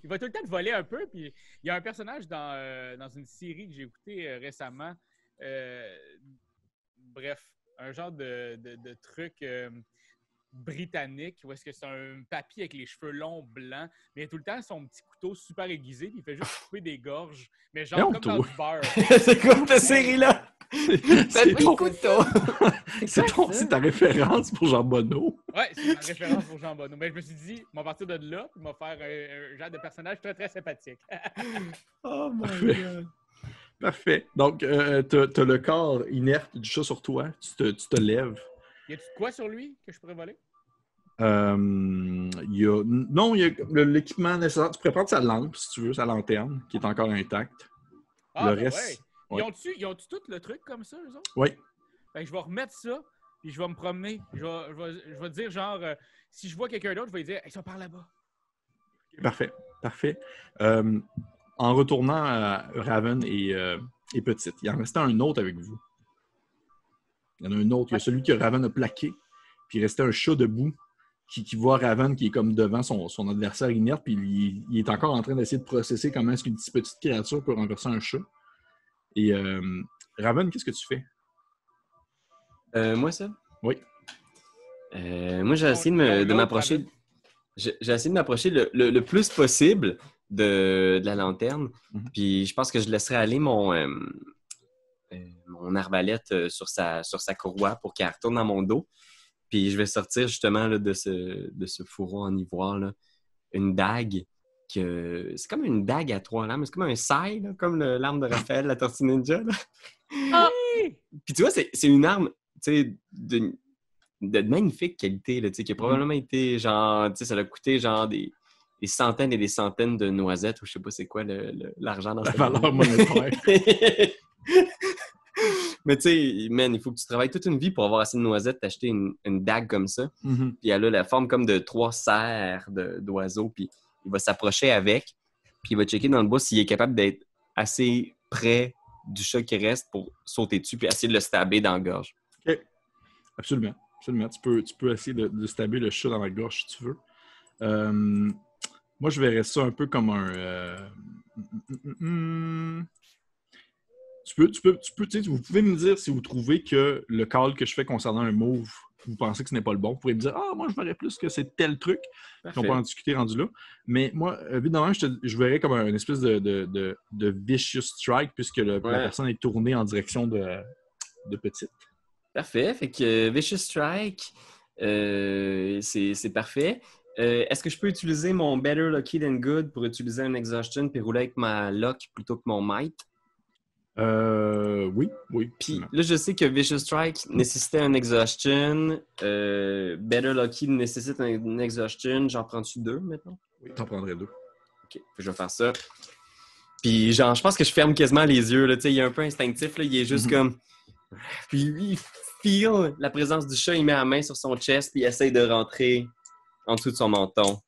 il 0.02 0.08
va 0.08 0.18
tout 0.18 0.24
le 0.24 0.32
temps 0.32 0.42
te 0.42 0.48
voler 0.48 0.72
un 0.72 0.82
peu. 0.82 1.06
Puis 1.06 1.34
il 1.62 1.66
y 1.66 1.70
a 1.70 1.74
un 1.74 1.82
personnage 1.82 2.26
dans, 2.26 2.54
euh, 2.54 2.96
dans 2.96 3.10
une 3.10 3.26
série 3.26 3.68
que 3.68 3.74
j'ai 3.74 3.82
écoutée 3.82 4.28
euh, 4.28 4.38
récemment. 4.38 4.94
Euh, 5.42 5.94
bref, 6.96 7.42
un 7.78 7.92
genre 7.92 8.12
de, 8.12 8.56
de, 8.56 8.76
de 8.76 8.94
truc 9.02 9.34
euh, 9.42 9.68
britannique 10.52 11.36
où 11.44 11.52
est-ce 11.52 11.64
que 11.64 11.72
c'est 11.72 11.86
un 11.86 12.22
papy 12.28 12.60
avec 12.60 12.74
les 12.74 12.86
cheveux 12.86 13.12
longs 13.12 13.42
blancs, 13.42 13.88
mais 14.14 14.22
il 14.22 14.24
a 14.24 14.28
tout 14.28 14.36
le 14.38 14.42
temps 14.42 14.60
son 14.62 14.86
petit 14.86 15.02
couteau 15.02 15.34
super 15.34 15.66
aiguisé, 15.66 16.08
puis 16.08 16.18
il 16.18 16.22
fait 16.24 16.36
juste 16.36 16.58
couper 16.64 16.80
des 16.80 16.98
gorges, 16.98 17.48
mais 17.72 17.84
genre 17.86 18.00
Non, 18.00 18.12
comme 18.12 18.20
dans 18.20 18.38
du 18.38 18.48
beurre. 18.56 18.80
C'est 19.20 19.38
quoi 19.40 19.66
cette 19.66 19.80
série-là? 19.82 20.46
C'est 21.30 21.54
ton- 21.56 21.74
couteau. 21.74 22.22
c'est 23.06 23.26
ton- 23.26 23.50
ta 23.68 23.78
référence 23.78 24.52
pour 24.52 24.68
Jean 24.68 24.84
Bonneau. 24.84 25.36
Ouais, 25.52 25.68
c'est 25.72 25.94
ma 25.94 26.00
référence 26.00 26.44
pour 26.44 26.58
Jean 26.60 26.76
Bonneau. 26.76 26.96
Mais 26.96 27.08
je 27.08 27.14
me 27.14 27.20
suis 27.20 27.34
dit, 27.34 27.64
on 27.74 27.78
va 27.78 27.84
partir 27.84 28.06
de 28.06 28.14
là, 28.30 28.48
puis 28.52 28.62
on 28.64 28.68
va 28.70 28.74
faire 28.74 28.96
un, 29.00 29.54
un 29.54 29.58
genre 29.58 29.70
de 29.70 29.78
personnage 29.78 30.20
très, 30.20 30.32
très 30.32 30.48
sympathique. 30.48 30.98
Oh 32.04 32.30
my 32.32 32.40
Parfait. 32.42 32.74
god. 32.74 33.06
Parfait. 33.80 34.26
Donc, 34.36 34.62
euh, 34.62 35.02
t'as 35.02 35.26
t'as 35.26 35.44
le 35.44 35.58
corps 35.58 36.02
inerte 36.08 36.56
du 36.56 36.68
chat 36.68 36.84
sur 36.84 37.02
toi. 37.02 37.30
Tu 37.40 37.54
te, 37.56 37.70
tu 37.72 37.88
te 37.88 38.00
lèves. 38.00 38.40
Y 38.90 38.94
a-tu 38.94 39.04
quoi 39.16 39.30
sur 39.30 39.48
lui 39.48 39.76
que 39.86 39.92
je 39.92 40.00
pourrais 40.00 40.14
voler? 40.14 40.36
Euh, 41.20 42.30
y 42.48 42.66
a... 42.66 42.82
Non, 42.84 43.34
il 43.34 43.40
y 43.42 43.44
a 43.44 43.84
l'équipement 43.84 44.36
nécessaire. 44.36 44.70
Tu 44.70 44.78
pourrais 44.78 44.92
prendre 44.92 45.08
sa 45.08 45.20
lampe, 45.20 45.54
si 45.56 45.70
tu 45.70 45.80
veux, 45.82 45.92
sa 45.92 46.06
lanterne, 46.06 46.62
qui 46.68 46.78
est 46.78 46.84
encore 46.84 47.10
intacte? 47.10 47.68
Ah, 48.34 48.50
le 48.50 48.56
ben 48.56 48.64
reste. 48.64 49.00
ouais. 49.30 49.38
Ils 49.38 49.42
ont-tu 49.42 49.74
ils 49.76 49.86
ont-tu 49.86 50.08
tout 50.08 50.20
le 50.28 50.40
truc 50.40 50.60
comme 50.66 50.82
ça, 50.82 50.96
eux 50.96 51.16
autres? 51.16 51.30
Oui. 51.36 51.50
Que 52.14 52.24
je 52.24 52.32
vais 52.32 52.38
remettre 52.38 52.72
ça, 52.72 53.00
puis 53.40 53.50
je 53.50 53.58
vais 53.58 53.68
me 53.68 53.74
promener. 53.74 54.20
Je 54.32 54.42
vais, 54.42 54.66
je 54.70 54.74
vais, 54.74 55.14
je 55.14 55.20
vais 55.20 55.30
dire, 55.30 55.50
genre, 55.50 55.78
euh, 55.82 55.94
si 56.30 56.48
je 56.48 56.56
vois 56.56 56.68
quelqu'un 56.68 56.94
d'autre, 56.94 57.08
je 57.08 57.12
vais 57.12 57.18
lui 57.18 57.24
dire, 57.26 57.40
ils 57.44 57.52
sont 57.52 57.62
par 57.62 57.78
là-bas. 57.78 58.06
Parfait. 59.22 59.52
Parfait. 59.82 60.18
Euh, 60.60 61.00
en 61.58 61.74
retournant 61.74 62.24
à 62.24 62.68
Raven 62.74 63.22
et, 63.24 63.50
et 64.14 64.22
Petite, 64.22 64.54
il 64.62 64.70
en 64.70 64.78
restait 64.78 64.98
un 64.98 65.20
autre 65.20 65.40
avec 65.40 65.56
vous. 65.56 65.78
Il 67.40 67.46
y 67.46 67.48
en 67.48 67.58
a 67.58 67.60
un 67.60 67.70
autre. 67.70 67.90
Il 67.90 67.94
y 67.94 67.96
a 67.96 67.98
celui 68.00 68.22
que 68.22 68.32
Raven 68.32 68.64
a 68.64 68.70
plaqué. 68.70 69.10
Puis 69.68 69.78
il 69.78 69.82
restait 69.82 70.02
un 70.02 70.10
chat 70.10 70.34
debout 70.34 70.72
qui, 71.32 71.44
qui 71.44 71.56
voit 71.56 71.78
Raven 71.78 72.16
qui 72.16 72.26
est 72.26 72.30
comme 72.30 72.54
devant 72.54 72.82
son, 72.82 73.08
son 73.08 73.28
adversaire 73.28 73.70
inerte. 73.70 74.02
Puis 74.04 74.14
il, 74.14 74.64
il 74.70 74.78
est 74.78 74.88
encore 74.88 75.14
en 75.14 75.22
train 75.22 75.34
d'essayer 75.34 75.58
de 75.58 75.64
processer 75.64 76.10
comment 76.10 76.32
est-ce 76.32 76.42
qu'une 76.44 76.56
petite, 76.56 76.72
petite 76.74 76.98
créature 77.00 77.42
peut 77.42 77.54
renverser 77.54 77.88
un 77.88 78.00
chat. 78.00 78.18
Et 79.16 79.32
euh, 79.32 79.82
Raven, 80.18 80.50
qu'est-ce 80.50 80.64
que 80.64 80.70
tu 80.70 80.86
fais? 80.86 81.04
Euh, 82.76 82.96
moi, 82.96 83.10
ça? 83.12 83.28
Oui. 83.62 83.76
Euh, 84.94 85.42
moi, 85.44 85.54
j'ai 85.56 85.68
essayé 85.68 85.94
de 86.24 86.34
m'approcher. 86.34 86.86
J'ai 87.56 87.72
essayé 87.80 88.08
de 88.10 88.14
m'approcher 88.14 88.50
le, 88.50 88.70
le- 88.72 88.90
le 88.90 89.04
plus 89.04 89.28
possible 89.28 89.98
de, 90.30 91.00
de 91.02 91.06
la 91.06 91.14
lanterne. 91.16 91.68
Mhm. 91.92 92.04
Puis 92.12 92.46
je 92.46 92.54
pense 92.54 92.70
que 92.72 92.80
je 92.80 92.88
laisserai 92.88 93.16
aller 93.16 93.38
mon, 93.38 93.72
euh, 93.72 93.88
mon 95.46 95.74
arbalète 95.74 96.32
euh, 96.32 96.48
sur 96.48 96.68
sa, 96.68 97.02
sur 97.02 97.20
sa 97.20 97.34
courroie 97.34 97.76
pour 97.76 97.94
qu'elle 97.94 98.08
retourne 98.08 98.34
dans 98.36 98.44
mon 98.44 98.62
dos. 98.62 98.88
Puis 99.48 99.70
je 99.70 99.76
vais 99.76 99.86
sortir 99.86 100.28
justement 100.28 100.66
là, 100.68 100.78
de, 100.78 100.92
ce, 100.92 101.50
de 101.52 101.66
ce 101.66 101.82
fourreau 101.82 102.22
en 102.24 102.36
ivoire 102.36 102.78
là, 102.78 102.92
une 103.52 103.74
dague. 103.74 104.24
que 104.72 105.32
C'est 105.36 105.48
comme 105.48 105.64
une 105.64 105.84
dague 105.84 106.12
à 106.12 106.20
trois 106.20 106.46
lames. 106.46 106.64
C'est 106.64 106.72
comme 106.72 106.84
un 106.84 106.94
sail, 106.94 107.40
là, 107.40 107.50
comme 107.58 107.78
l'arme 107.82 108.20
de 108.20 108.26
Raphaël, 108.26 108.66
la 108.66 108.76
tortue 108.76 109.04
ninja. 109.04 109.42
Ah! 110.32 110.48
Puis 111.24 111.34
tu 111.34 111.42
vois, 111.42 111.50
c'est 111.50 111.70
une 111.84 112.04
arme, 112.04 112.30
de, 112.66 113.52
de 114.20 114.40
magnifique 114.42 114.96
qualité, 114.98 115.40
là, 115.40 115.50
qui 115.50 115.70
a 115.72 115.74
probablement 115.74 116.12
été, 116.14 116.58
genre, 116.58 117.10
ça 117.14 117.34
a 117.34 117.44
coûté, 117.44 117.78
genre, 117.80 118.06
des, 118.06 118.32
des 118.80 118.86
centaines 118.86 119.32
et 119.32 119.38
des 119.38 119.48
centaines 119.48 119.96
de 119.96 120.08
noisettes, 120.10 120.62
ou 120.62 120.66
je 120.66 120.72
sais 120.72 120.80
pas 120.80 120.90
c'est 120.90 121.06
quoi 121.06 121.24
le- 121.24 121.50
le- 121.52 121.74
l'argent 121.78 122.14
dans 122.14 122.22
La 122.22 122.30
valeur 122.32 122.72
monétaire. 122.72 123.30
Mais 125.86 125.96
tu 125.96 126.02
sais, 126.02 126.48
man, 126.50 126.74
il 126.74 126.80
faut 126.80 126.92
que 126.92 126.98
tu 126.98 127.06
travailles 127.06 127.30
toute 127.30 127.46
une 127.46 127.58
vie 127.58 127.70
pour 127.70 127.84
avoir 127.84 128.00
assez 128.00 128.16
de 128.18 128.22
noisettes, 128.22 128.60
t'acheter 128.60 128.88
une, 128.88 129.14
une 129.24 129.42
dague 129.44 129.66
comme 129.66 129.88
ça. 129.88 130.10
Mhm. 130.22 130.56
Puis 130.60 130.70
elle 130.70 130.84
a 130.84 130.90
la 130.90 131.04
forme 131.04 131.26
comme 131.26 131.46
de 131.46 131.58
trois 131.58 131.92
serres 131.92 132.66
de- 132.70 132.98
d'oiseaux, 133.00 133.48
puis 133.48 133.70
il 134.04 134.12
va 134.12 134.18
s'approcher 134.18 134.70
avec, 134.72 135.14
puis 135.62 135.72
il 135.72 135.76
va 135.76 135.84
checker 135.84 136.08
dans 136.08 136.22
le 136.22 136.28
bois 136.28 136.38
s'il 136.40 136.58
est 136.58 136.66
capable 136.66 136.94
d'être 136.94 137.24
assez 137.56 138.14
près 138.28 138.74
du 139.08 139.22
chat 139.22 139.42
qui 139.42 139.56
reste 139.56 139.88
pour 139.90 140.10
sauter 140.24 140.58
dessus, 140.60 140.76
puis 140.76 140.86
essayer 140.86 141.08
de 141.08 141.14
le 141.14 141.20
stabber 141.20 141.60
dans 141.60 141.72
la 141.72 141.80
gorge. 141.80 142.14
Absolument. 143.38 143.74
Absolument. 143.98 144.28
Tu 144.28 144.40
peux, 144.40 144.62
tu 144.62 144.74
peux 144.74 144.92
essayer 144.92 145.14
de, 145.14 145.28
de 145.28 145.46
stabber 145.46 145.78
le 145.78 145.90
chat 145.90 146.08
dans 146.10 146.18
la 146.18 146.30
gorge 146.30 146.66
si 146.66 146.76
tu 146.76 146.84
veux. 146.84 146.96
Euh, 147.62 148.30
moi, 149.00 149.10
je 149.10 149.20
verrais 149.20 149.42
ça 149.42 149.62
un 149.62 149.70
peu 149.70 149.86
comme 149.86 150.10
un. 150.10 150.28
euh, 150.28 150.76
hum, 151.36 151.78
hum, 151.84 151.96
hum. 152.00 152.86
Tu 154.30 154.36
peux, 154.36 154.48
tu 154.48 154.60
peux, 154.60 154.78
tu 154.78 154.92
peux, 154.92 155.06
tu 155.06 155.22
sais, 155.22 155.28
vous 155.28 155.40
pouvez 155.42 155.60
me 155.60 155.74
dire 155.76 155.98
si 155.98 156.10
vous 156.10 156.20
trouvez 156.20 156.62
que 156.62 157.04
le 157.08 157.24
call 157.26 157.54
que 157.54 157.66
je 157.66 157.74
fais 157.74 157.84
concernant 157.84 158.20
un 158.20 158.30
move, 158.30 158.70
vous 159.06 159.16
pensez 159.16 159.42
que 159.42 159.48
ce 159.50 159.54
n'est 159.54 159.60
pas 159.60 159.72
le 159.72 159.78
bon. 159.78 159.94
Vous 159.94 159.98
pouvez 159.98 160.14
me 160.14 160.20
dire 160.20 160.34
Ah, 160.36 160.54
moi, 160.54 160.68
je 160.70 160.74
verrais 160.76 160.94
plus 160.94 161.16
que 161.16 161.28
c'est 161.28 161.56
tel 161.56 161.78
truc. 161.78 161.98
On 162.44 162.62
peut 162.62 162.68
en 162.74 162.80
discuter 162.82 163.14
rendu 163.14 163.36
là. 163.36 163.46
Mais 163.88 164.12
moi, 164.14 164.38
évidemment, 164.52 164.92
je, 164.92 165.06
te- 165.06 165.18
je 165.26 165.36
verrais 165.36 165.58
comme 165.58 165.72
un- 165.72 165.86
une 165.86 165.96
espèce 165.96 166.20
de, 166.20 166.38
de, 166.38 166.66
de, 166.66 166.96
de 167.12 167.34
vicious 167.44 167.82
strike 167.82 168.30
puisque 168.36 168.58
le- 168.58 168.78
la 168.92 168.98
personne 169.02 169.26
est 169.28 169.40
tournée 169.40 169.74
en 169.74 169.84
direction 169.84 170.26
de, 170.28 170.44
de 171.26 171.36
petite. 171.36 171.70
Parfait. 172.32 172.72
Fait 172.74 172.88
que 172.90 173.02
euh, 173.02 173.30
Vicious 173.30 173.56
Strike, 173.56 174.32
euh, 174.80 175.80
c'est 175.82 176.14
c'est 176.14 176.30
parfait. 176.30 176.80
Euh, 177.18 177.44
Est-ce 177.50 177.62
que 177.62 177.70
je 177.70 177.78
peux 177.78 177.88
utiliser 177.88 178.32
mon 178.32 178.56
Better 178.56 178.88
Lucky 178.90 179.18
Than 179.18 179.34
Good 179.34 179.72
pour 179.72 179.84
utiliser 179.84 180.22
un 180.22 180.34
Exhaustion 180.34 180.88
puis 180.88 181.00
rouler 181.00 181.20
avec 181.20 181.36
ma 181.36 181.70
Luck 181.72 182.08
plutôt 182.14 182.36
que 182.36 182.42
mon 182.46 182.62
Might? 182.62 182.94
Euh, 184.00 184.86
oui, 184.94 185.10
oui. 185.30 185.50
Puis 185.60 185.80
là, 185.92 186.02
je 186.02 186.16
sais 186.16 186.34
que 186.34 186.44
Vicious 186.44 186.78
Strike 186.78 187.26
nécessitait 187.28 187.80
un 187.80 187.92
Exhaustion. 187.92 189.00
euh, 189.22 189.96
Better 189.98 190.32
Lucky 190.32 190.68
nécessite 190.68 191.20
un, 191.20 191.58
Exhaustion. 191.58 192.28
J'en 192.28 192.44
prends-tu 192.44 192.78
deux 192.80 192.98
maintenant? 193.00 193.38
Oui, 193.62 193.70
t'en 193.74 193.84
prendrais 193.84 194.14
deux. 194.14 194.28
OK, 194.84 195.00
je 195.18 195.30
vais 195.30 195.36
faire 195.36 195.50
ça. 195.50 195.72
Puis 196.82 197.12
genre, 197.12 197.34
je 197.34 197.42
pense 197.42 197.56
que 197.56 197.64
je 197.64 197.72
ferme 197.72 197.94
quasiment 197.94 198.24
les 198.24 198.52
yeux. 198.52 198.64
Là. 198.66 198.76
Tu 198.76 198.82
sais, 198.82 198.92
Il 198.92 198.98
est 198.98 199.02
un 199.02 199.10
peu 199.10 199.22
instinctif. 199.22 199.76
Là. 199.76 199.84
Il 199.84 199.94
est 199.96 200.04
juste 200.06 200.26
Mhm. 200.26 200.30
comme... 200.32 200.58
Puis 201.48 201.64
lui, 201.64 201.84
il 201.92 201.98
feel 202.42 202.94
la 202.98 203.10
présence 203.10 203.46
du 203.46 203.54
chat. 203.56 203.74
Il 203.74 203.84
met 203.84 203.92
la 203.92 204.04
main 204.04 204.22
sur 204.22 204.36
son 204.36 204.56
chest 204.56 204.92
puis 204.92 205.02
il 205.02 205.04
essaye 205.04 205.30
de 205.32 205.46
rentrer 205.46 206.06
en 206.66 206.76
dessous 206.76 206.90
de 206.92 206.96
son 206.96 207.08
menton. 207.08 207.60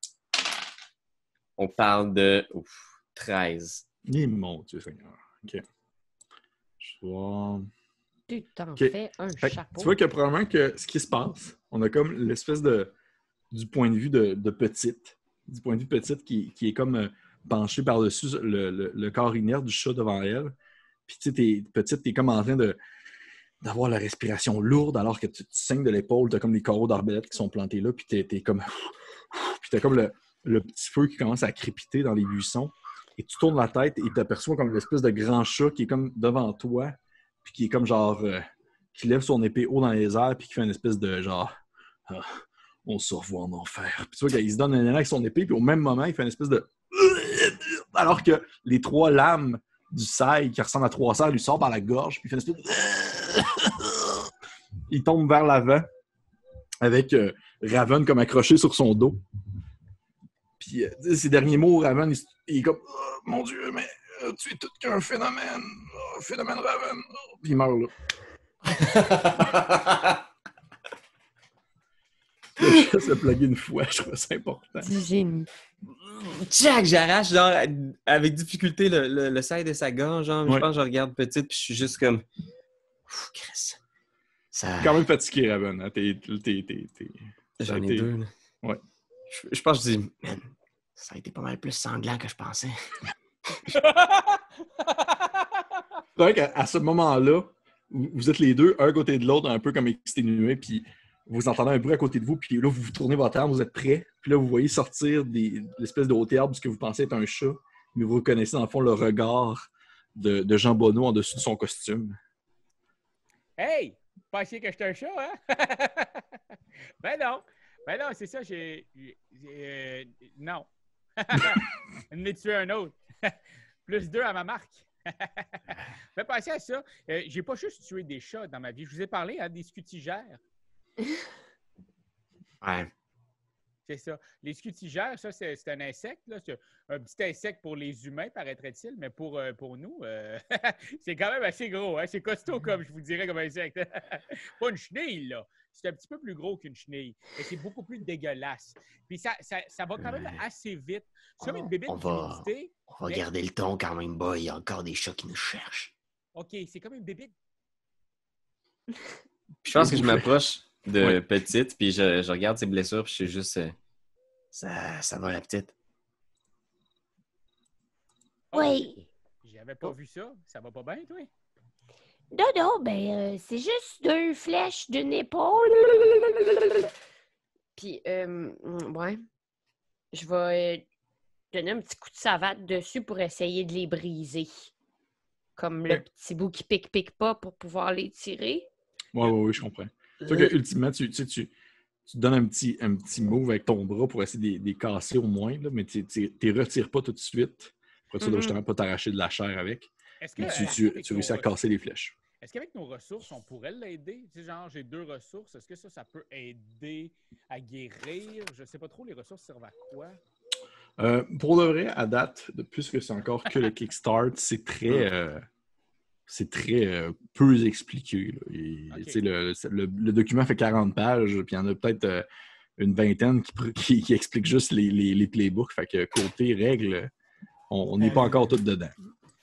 On 1.58 1.68
parle 1.68 2.14
de 2.14 2.46
ouf, 2.54 2.70
13. 3.16 3.86
Eh, 4.14 4.26
mon 4.26 4.62
Dieu 4.62 4.80
Seigneur. 4.80 5.12
OK. 5.44 5.60
Tu 8.28 8.44
t'en 8.54 8.74
fais 8.90 9.10
un 9.18 9.28
Fait 9.30 9.50
chapeau. 9.50 9.80
tu 9.80 9.84
vois 9.84 9.96
que 9.96 10.04
probablement 10.04 10.46
que 10.46 10.72
ce 10.76 10.86
qui 10.86 11.00
se 11.00 11.06
passe, 11.08 11.58
on 11.70 11.82
a 11.82 11.88
comme 11.88 12.12
l'espèce 12.12 12.62
de 12.62 12.92
du 13.50 13.66
point 13.66 13.90
de 13.90 13.96
vue 13.96 14.08
de, 14.08 14.32
de 14.34 14.50
petite, 14.50 15.18
du 15.46 15.60
point 15.60 15.76
de 15.76 15.80
vue 15.82 15.86
petite 15.88 16.24
qui, 16.24 16.54
qui 16.54 16.68
est 16.68 16.72
comme 16.72 16.94
euh, 16.96 17.08
penché 17.48 17.82
par-dessus 17.82 18.28
le, 18.40 18.70
le- 18.70 18.92
le 18.94 19.10
corps 19.10 19.36
inerte 19.36 19.64
du 19.64 19.72
chat 19.72 19.92
devant 19.92 20.22
elle. 20.22 20.50
Puis 21.06 21.18
tu 21.20 21.28
sais, 21.28 21.34
t'es 21.34 21.64
petite, 21.74 22.02
t'es 22.02 22.12
comme 22.14 22.30
en 22.30 22.42
train 22.42 22.56
de 22.56 22.76
d'avoir 23.60 23.88
la 23.90 23.98
respiration 23.98 24.60
lourde 24.60 24.96
alors 24.96 25.20
que 25.20 25.26
tu, 25.28 25.44
tu 25.44 25.50
saignes 25.52 25.84
de 25.84 25.90
l'épaule, 25.90 26.28
t'as 26.30 26.38
comme 26.40 26.52
des 26.52 26.62
carreaux 26.62 26.88
d'arbalète 26.88 27.28
qui 27.28 27.36
sont 27.36 27.48
plantés 27.48 27.80
là, 27.80 27.92
puis 27.92 28.06
t'es, 28.06 28.24
t'es 28.26 28.40
comme 28.40 28.60
puis 29.60 29.70
t'as 29.70 29.78
comme 29.80 29.94
le, 29.94 30.10
le 30.44 30.60
petit 30.62 30.88
feu 30.90 31.06
qui 31.06 31.16
commence 31.16 31.42
à 31.42 31.52
crépiter 31.52 32.02
dans 32.02 32.14
les 32.14 32.24
buissons. 32.24 32.70
Et 33.18 33.24
tu 33.24 33.36
tournes 33.38 33.56
la 33.56 33.68
tête 33.68 33.98
et 33.98 34.10
t'aperçois 34.14 34.56
comme 34.56 34.72
l'espèce 34.72 35.02
de 35.02 35.10
grand 35.10 35.44
chat 35.44 35.70
qui 35.70 35.82
est 35.82 35.86
comme 35.86 36.12
devant 36.16 36.52
toi, 36.52 36.92
puis 37.44 37.52
qui 37.52 37.64
est 37.64 37.68
comme 37.68 37.86
genre 37.86 38.22
euh, 38.24 38.40
qui 38.94 39.08
lève 39.08 39.20
son 39.20 39.42
épée 39.42 39.66
haut 39.66 39.80
dans 39.80 39.92
les 39.92 40.16
airs 40.16 40.36
puis 40.36 40.48
qui 40.48 40.54
fait 40.54 40.62
une 40.62 40.70
espèce 40.70 40.98
de 40.98 41.20
genre 41.20 41.52
Ah, 42.08 42.20
on 42.86 42.98
se 42.98 43.14
revoit 43.14 43.42
en 43.42 43.52
enfer. 43.52 44.06
Puis 44.10 44.18
tu 44.18 44.26
vois 44.26 44.38
qu'il 44.38 44.50
se 44.50 44.56
donne 44.56 44.74
un 44.74 44.82
élan 44.82 44.94
avec 44.94 45.06
son 45.06 45.24
épée 45.24 45.46
puis 45.46 45.54
au 45.54 45.60
même 45.60 45.80
moment 45.80 46.04
il 46.04 46.14
fait 46.14 46.22
une 46.22 46.28
espèce 46.28 46.48
de 46.48 46.66
alors 47.94 48.22
que 48.22 48.42
les 48.64 48.80
trois 48.80 49.10
lames 49.10 49.58
du 49.90 50.04
sail 50.04 50.50
qui 50.50 50.60
ressemblent 50.62 50.86
à 50.86 50.90
trois 50.90 51.14
serres 51.14 51.30
lui 51.30 51.40
sortent 51.40 51.60
par 51.60 51.70
la 51.70 51.80
gorge 51.80 52.20
puis 52.20 52.28
il 52.28 52.30
fait 52.30 52.36
une 52.36 52.56
espèce 52.56 52.56
de 52.56 53.42
il 54.90 55.02
tombe 55.02 55.28
vers 55.28 55.44
l'avant 55.44 55.80
avec 56.80 57.12
euh, 57.12 57.32
Raven 57.62 58.04
comme 58.04 58.18
accroché 58.18 58.56
sur 58.56 58.74
son 58.74 58.94
dos. 58.94 59.16
Puis 60.64 60.84
euh, 60.84 60.90
ses 61.16 61.28
derniers 61.28 61.56
mots, 61.56 61.78
Raven, 61.78 62.14
il, 62.46 62.58
est 62.58 62.62
comme 62.62 62.78
Oh, 62.86 63.18
Mon 63.26 63.42
Dieu, 63.42 63.70
mais 63.72 63.84
euh, 64.22 64.32
tu 64.38 64.52
es 64.52 64.56
tout 64.56 64.68
qu'un 64.80 65.00
phénomène. 65.00 65.62
Oh, 65.94 66.20
phénomène 66.20 66.58
Raven. 66.58 66.96
Oh, 67.10 67.36
Puis 67.42 67.50
il 67.50 67.56
meurt 67.56 67.72
là. 67.80 67.88
Je 72.60 72.98
se 72.98 73.12
plugger 73.14 73.46
une 73.46 73.56
fois, 73.56 73.84
je 73.90 74.02
trouve 74.02 74.14
ça 74.14 74.34
important. 74.34 74.78
Du 74.88 75.00
génie. 75.00 75.44
Jack, 76.50 76.84
j'arrache, 76.84 77.30
genre, 77.30 77.52
avec 78.06 78.34
difficulté, 78.34 78.88
le, 78.88 79.08
le, 79.08 79.30
le 79.30 79.42
side 79.42 79.66
de 79.66 79.72
sa 79.72 79.90
gorge. 79.90 80.26
Genre, 80.26 80.46
Je 80.46 80.52
Ouais. 80.52 80.60
pense 80.60 80.76
que 80.76 80.80
je 80.80 80.84
regarde 80.84 81.14
petite, 81.14 81.48
puis 81.48 81.56
je 81.56 81.62
suis 81.62 81.74
juste 81.74 81.98
comme. 81.98 82.22
Ouf, 83.06 83.30
Chris. 83.34 83.72
Ça. 84.50 84.78
Quand 84.84 84.94
même 84.94 85.06
fatigué, 85.06 85.50
Raven. 85.50 85.80
hein. 85.80 85.90
T'es- 85.90 86.20
J'en 87.58 87.82
ai 87.82 87.96
deux. 87.96 88.16
là. 88.18 88.26
Ouais. 88.62 88.78
Je, 89.32 89.48
je 89.52 89.62
pense 89.62 89.82
que 89.82 89.90
je 89.90 89.96
dis. 89.96 90.12
Man, 90.22 90.40
ça 90.94 91.14
a 91.14 91.18
été 91.18 91.30
pas 91.30 91.40
mal 91.40 91.58
plus 91.58 91.72
sanglant 91.72 92.18
que 92.18 92.28
je 92.28 92.34
pensais. 92.34 92.68
C'est 93.66 93.82
vrai 96.16 96.34
qu'à 96.34 96.52
à 96.54 96.66
ce 96.66 96.78
moment-là, 96.78 97.42
vous 97.90 98.10
vous 98.12 98.30
êtes 98.30 98.38
les 98.38 98.54
deux, 98.54 98.76
un 98.78 98.92
côté 98.92 99.18
de 99.18 99.26
l'autre, 99.26 99.48
un 99.50 99.58
peu 99.58 99.72
comme 99.72 99.88
exténués, 99.88 100.56
puis 100.56 100.84
vous 101.26 101.48
entendez 101.48 101.72
un 101.72 101.78
bruit 101.78 101.94
à 101.94 101.96
côté 101.96 102.20
de 102.20 102.24
vous, 102.24 102.36
puis 102.36 102.56
là, 102.60 102.68
vous 102.68 102.82
vous 102.82 102.90
tournez 102.90 103.16
votre 103.16 103.38
arme, 103.38 103.50
vous 103.50 103.62
êtes 103.62 103.72
prêts, 103.72 104.06
puis 104.20 104.30
là, 104.30 104.36
vous 104.36 104.46
voyez 104.46 104.68
sortir 104.68 105.24
des 105.24 105.62
l'espèce 105.78 106.06
de 106.06 106.12
haute 106.12 106.32
herbe, 106.32 106.54
ce 106.54 106.60
que 106.60 106.68
vous 106.68 106.78
pensez 106.78 107.04
être 107.04 107.12
un 107.14 107.26
chat, 107.26 107.52
mais 107.94 108.04
vous 108.04 108.16
reconnaissez 108.16 108.56
dans 108.56 108.62
le 108.62 108.68
fond 108.68 108.80
le 108.80 108.92
regard 108.92 109.70
de, 110.14 110.42
de 110.42 110.56
Jean 110.56 110.74
Bonneau 110.74 111.06
en 111.06 111.12
dessous 111.12 111.36
de 111.36 111.40
son 111.40 111.56
costume. 111.56 112.16
Hey! 113.56 113.96
Pensiez 114.30 114.60
que 114.60 114.70
j'étais 114.70 114.84
un 114.84 114.94
chat, 114.94 115.08
hein? 115.18 115.32
ben 117.00 117.18
non! 117.20 117.42
Ben 117.86 117.98
non, 117.98 118.10
c'est 118.12 118.26
ça, 118.26 118.42
j'ai. 118.42 118.86
euh, 119.44 120.04
non. 120.36 120.66
Ai 122.10 122.34
tué 122.34 122.54
un 122.54 122.70
autre. 122.70 122.94
Plus 123.86 124.08
deux 124.08 124.22
à 124.22 124.32
ma 124.32 124.44
marque. 124.44 124.86
Fais 126.14 126.24
penser 126.24 126.52
à 126.52 126.58
ça. 126.58 126.82
Euh, 127.10 127.22
j'ai 127.26 127.42
pas 127.42 127.56
juste 127.56 127.82
tué 127.84 128.04
des 128.04 128.20
chats 128.20 128.46
dans 128.46 128.60
ma 128.60 128.70
vie. 128.70 128.84
Je 128.84 128.90
vous 128.94 129.02
ai 129.02 129.06
parlé 129.06 129.38
à 129.40 129.48
des 129.48 129.62
scutigères. 129.62 130.38
Ouais. 130.96 132.86
C'est 133.88 133.96
ça. 133.96 134.18
Les 134.42 134.54
scutigères, 134.54 135.18
ça, 135.18 135.32
c'est 135.32 135.68
un 135.68 135.80
insecte. 135.80 136.22
là. 136.28 136.38
C'est 136.44 136.58
un 136.88 137.00
petit 137.00 137.22
insecte 137.24 137.60
pour 137.62 137.74
les 137.74 138.06
humains, 138.06 138.30
paraîtrait-il, 138.30 138.94
mais 138.96 139.10
pour, 139.10 139.38
euh, 139.38 139.52
pour 139.52 139.76
nous, 139.76 139.98
euh, 140.02 140.38
c'est 141.02 141.16
quand 141.16 141.32
même 141.32 141.42
assez 141.42 141.68
gros. 141.68 141.98
Hein? 141.98 142.06
C'est 142.06 142.20
costaud, 142.22 142.60
comme 142.60 142.84
je 142.84 142.92
vous 142.92 143.00
dirais, 143.00 143.26
comme 143.26 143.38
insecte. 143.38 143.80
Pas 144.60 144.70
une 144.70 144.76
chenille, 144.76 145.28
là. 145.28 145.46
C'est 145.72 145.88
un 145.88 145.92
petit 145.92 146.06
peu 146.06 146.20
plus 146.20 146.34
gros 146.34 146.56
qu'une 146.58 146.74
chenille. 146.74 147.16
Et 147.38 147.42
c'est 147.42 147.56
beaucoup 147.56 147.82
plus 147.82 147.98
dégueulasse. 147.98 148.74
Puis 149.08 149.18
ça, 149.18 149.34
ça, 149.40 149.58
ça 149.68 149.84
va 149.86 149.96
quand 149.96 150.12
même 150.12 150.26
assez 150.40 150.76
vite. 150.76 151.04
C'est 151.40 151.46
comme 151.46 151.56
une 151.56 151.68
bébête 151.68 151.88
On 151.90 151.96
va-. 151.96 152.42
On 152.86 153.04
va 153.04 153.08
Mais- 153.08 153.14
garder 153.16 153.42
le 153.42 153.50
ton 153.50 153.76
quand 153.78 153.94
même, 153.94 154.16
boy. 154.16 154.40
Il 154.42 154.44
y 154.44 154.48
a 154.50 154.56
encore 154.56 154.84
des 154.84 154.94
chats 154.94 155.14
qui 155.14 155.26
nous 155.26 155.34
cherchent. 155.34 155.96
OK, 156.34 156.54
c'est 156.68 156.78
comme 156.80 156.94
une 156.94 157.04
bébête. 157.04 157.32
Puis 158.86 158.96
je 159.64 159.72
pense 159.72 159.90
que 159.90 159.96
je 159.96 160.02
m'approche 160.02 160.60
de 160.86 161.04
Ouais. 161.04 161.20
petite, 161.22 161.76
puis 161.78 161.90
je, 161.92 162.22
je 162.22 162.30
regarde 162.30 162.58
ses 162.58 162.66
blessures, 162.66 163.04
puis 163.04 163.10
je 163.10 163.14
suis 163.24 163.28
juste. 163.28 163.56
euh, 163.56 163.70
Ça, 164.50 165.00
ça 165.02 165.18
va, 165.18 165.32
la 165.32 165.40
petite? 165.40 165.74
Oh, 168.52 168.58
Oui. 168.58 169.08
J'avais 169.44 169.74
pas 169.74 169.90
vu 169.92 170.06
ça. 170.06 170.32
Ça 170.46 170.60
va 170.60 170.70
pas 170.70 170.82
bien, 170.82 171.04
toi? 171.06 171.18
Non, 172.38 172.46
non, 172.56 172.78
ben, 172.80 173.10
euh, 173.10 173.36
c'est 173.38 173.58
juste 173.58 174.02
deux 174.02 174.32
flèches 174.32 174.90
d'une 174.90 175.12
épaule. 175.12 175.70
Puis, 177.76 178.00
euh, 178.06 178.26
mm, 178.62 178.96
ouais. 178.96 179.18
Je 180.12 180.26
vais 180.26 180.78
euh, 180.78 180.82
donner 181.52 181.72
un 181.72 181.80
petit 181.80 181.96
coup 181.96 182.10
de 182.10 182.16
savate 182.16 182.64
dessus 182.64 183.02
pour 183.02 183.18
essayer 183.20 183.64
de 183.64 183.72
les 183.72 183.86
briser. 183.86 184.48
Comme 185.54 185.86
le 185.86 185.94
Ouais. 185.94 186.00
petit 186.00 186.34
bout 186.34 186.50
qui 186.50 186.64
pique-pique 186.64 187.10
pas 187.12 187.34
pour 187.34 187.54
pouvoir 187.56 187.92
les 187.92 188.10
tirer. 188.10 188.62
Ouais, 189.12 189.24
ouais, 189.28 189.40
ouais, 189.42 189.52
je 189.52 189.60
comprends. 189.60 189.86
C'est 190.18 190.28
sûr 190.28 190.36
que, 190.38 190.54
ultimement, 190.54 190.90
tu, 190.90 191.08
tu, 191.08 191.14
sais, 191.14 191.26
tu, 191.26 191.50
tu 192.06 192.16
donnes 192.16 192.34
un 192.34 192.46
petit, 192.46 192.78
un 192.80 192.94
petit 192.96 193.20
move 193.22 193.50
avec 193.50 193.66
ton 193.66 193.84
bras 193.84 194.08
pour 194.08 194.22
essayer 194.22 194.58
de 194.58 194.64
les- 194.64 194.74
casser 194.74 195.18
au 195.18 195.26
moins, 195.26 195.56
là, 195.58 195.68
mais 195.70 195.84
tu 195.84 195.98
ne 196.02 196.28
les 196.40 196.52
retires 196.58 196.90
pas 196.90 197.02
tout 197.02 197.12
de 197.12 197.18
suite. 197.18 197.74
Après, 198.06 198.18
tu 198.18 198.26
dois 198.26 198.36
Mhm. 198.36 198.40
justement 198.42 198.62
pas 198.62 198.74
t'arracher 198.74 199.10
de 199.10 199.18
la 199.18 199.28
chair 199.28 199.58
avec. 199.58 199.92
Que, 200.20 200.26
Mais 200.38 200.46
tu, 200.48 200.66
tu, 200.66 201.02
tu 201.02 201.12
réussis 201.14 201.32
à 201.32 201.38
casser 201.38 201.68
les 201.68 201.78
flèches. 201.78 202.16
Est-ce 202.42 202.52
qu'avec 202.52 202.74
nos 202.74 202.86
ressources, 202.86 203.30
on 203.30 203.40
pourrait 203.40 203.70
l'aider? 203.70 204.26
Tu 204.32 204.40
sais, 204.40 204.46
genre, 204.46 204.68
j'ai 204.68 204.82
deux 204.82 205.04
ressources. 205.04 205.54
Est-ce 205.54 205.68
que 205.68 205.76
ça, 205.76 205.88
ça 205.88 206.04
peut 206.04 206.24
aider 206.32 207.12
à 207.48 207.60
guérir? 207.60 208.44
Je 208.58 208.64
sais 208.64 208.78
pas 208.80 208.88
trop, 208.88 209.04
les 209.04 209.12
ressources 209.12 209.42
servent 209.42 209.62
à 209.62 209.70
quoi? 209.92 210.08
Euh, 210.98 211.22
pour 211.38 211.56
le 211.56 211.68
vrai, 211.68 211.86
à 211.86 212.04
date, 212.04 212.50
de 212.52 212.64
plus 212.64 212.90
que 212.90 212.98
c'est 212.98 213.12
encore 213.12 213.44
que 213.44 213.60
le 213.60 213.70
Kickstart, 213.70 214.32
c'est 214.38 214.64
très, 214.64 215.12
euh, 215.12 215.38
c'est 216.26 216.50
très 216.50 216.84
euh, 216.84 217.12
peu 217.32 217.64
expliqué. 217.64 218.36
Et, 218.50 218.88
le, 219.20 219.52
le- 219.70 219.86
le 219.86 220.12
document 220.12 220.44
fait 220.44 220.56
40 220.56 220.96
pages, 220.96 221.30
puis 221.46 221.46
il 221.52 221.54
y 221.54 221.58
en 221.58 221.66
a 221.68 221.74
peut-être 221.76 222.04
euh, 222.04 222.22
une 222.76 222.92
vingtaine 222.92 223.40
qui, 223.44 223.72
qui, 223.72 224.02
qui 224.02 224.14
expliquent 224.14 224.46
juste 224.46 224.72
les, 224.72 224.90
les, 224.90 225.14
les 225.14 225.28
playbooks. 225.28 225.72
Fait 225.72 225.86
que 225.86 226.04
côté 226.06 226.54
règles, 226.54 227.08
on 227.70 227.98
n'est 227.98 228.12
pas 228.12 228.22
encore 228.22 228.48
tout 228.48 228.56
dedans. 228.56 228.90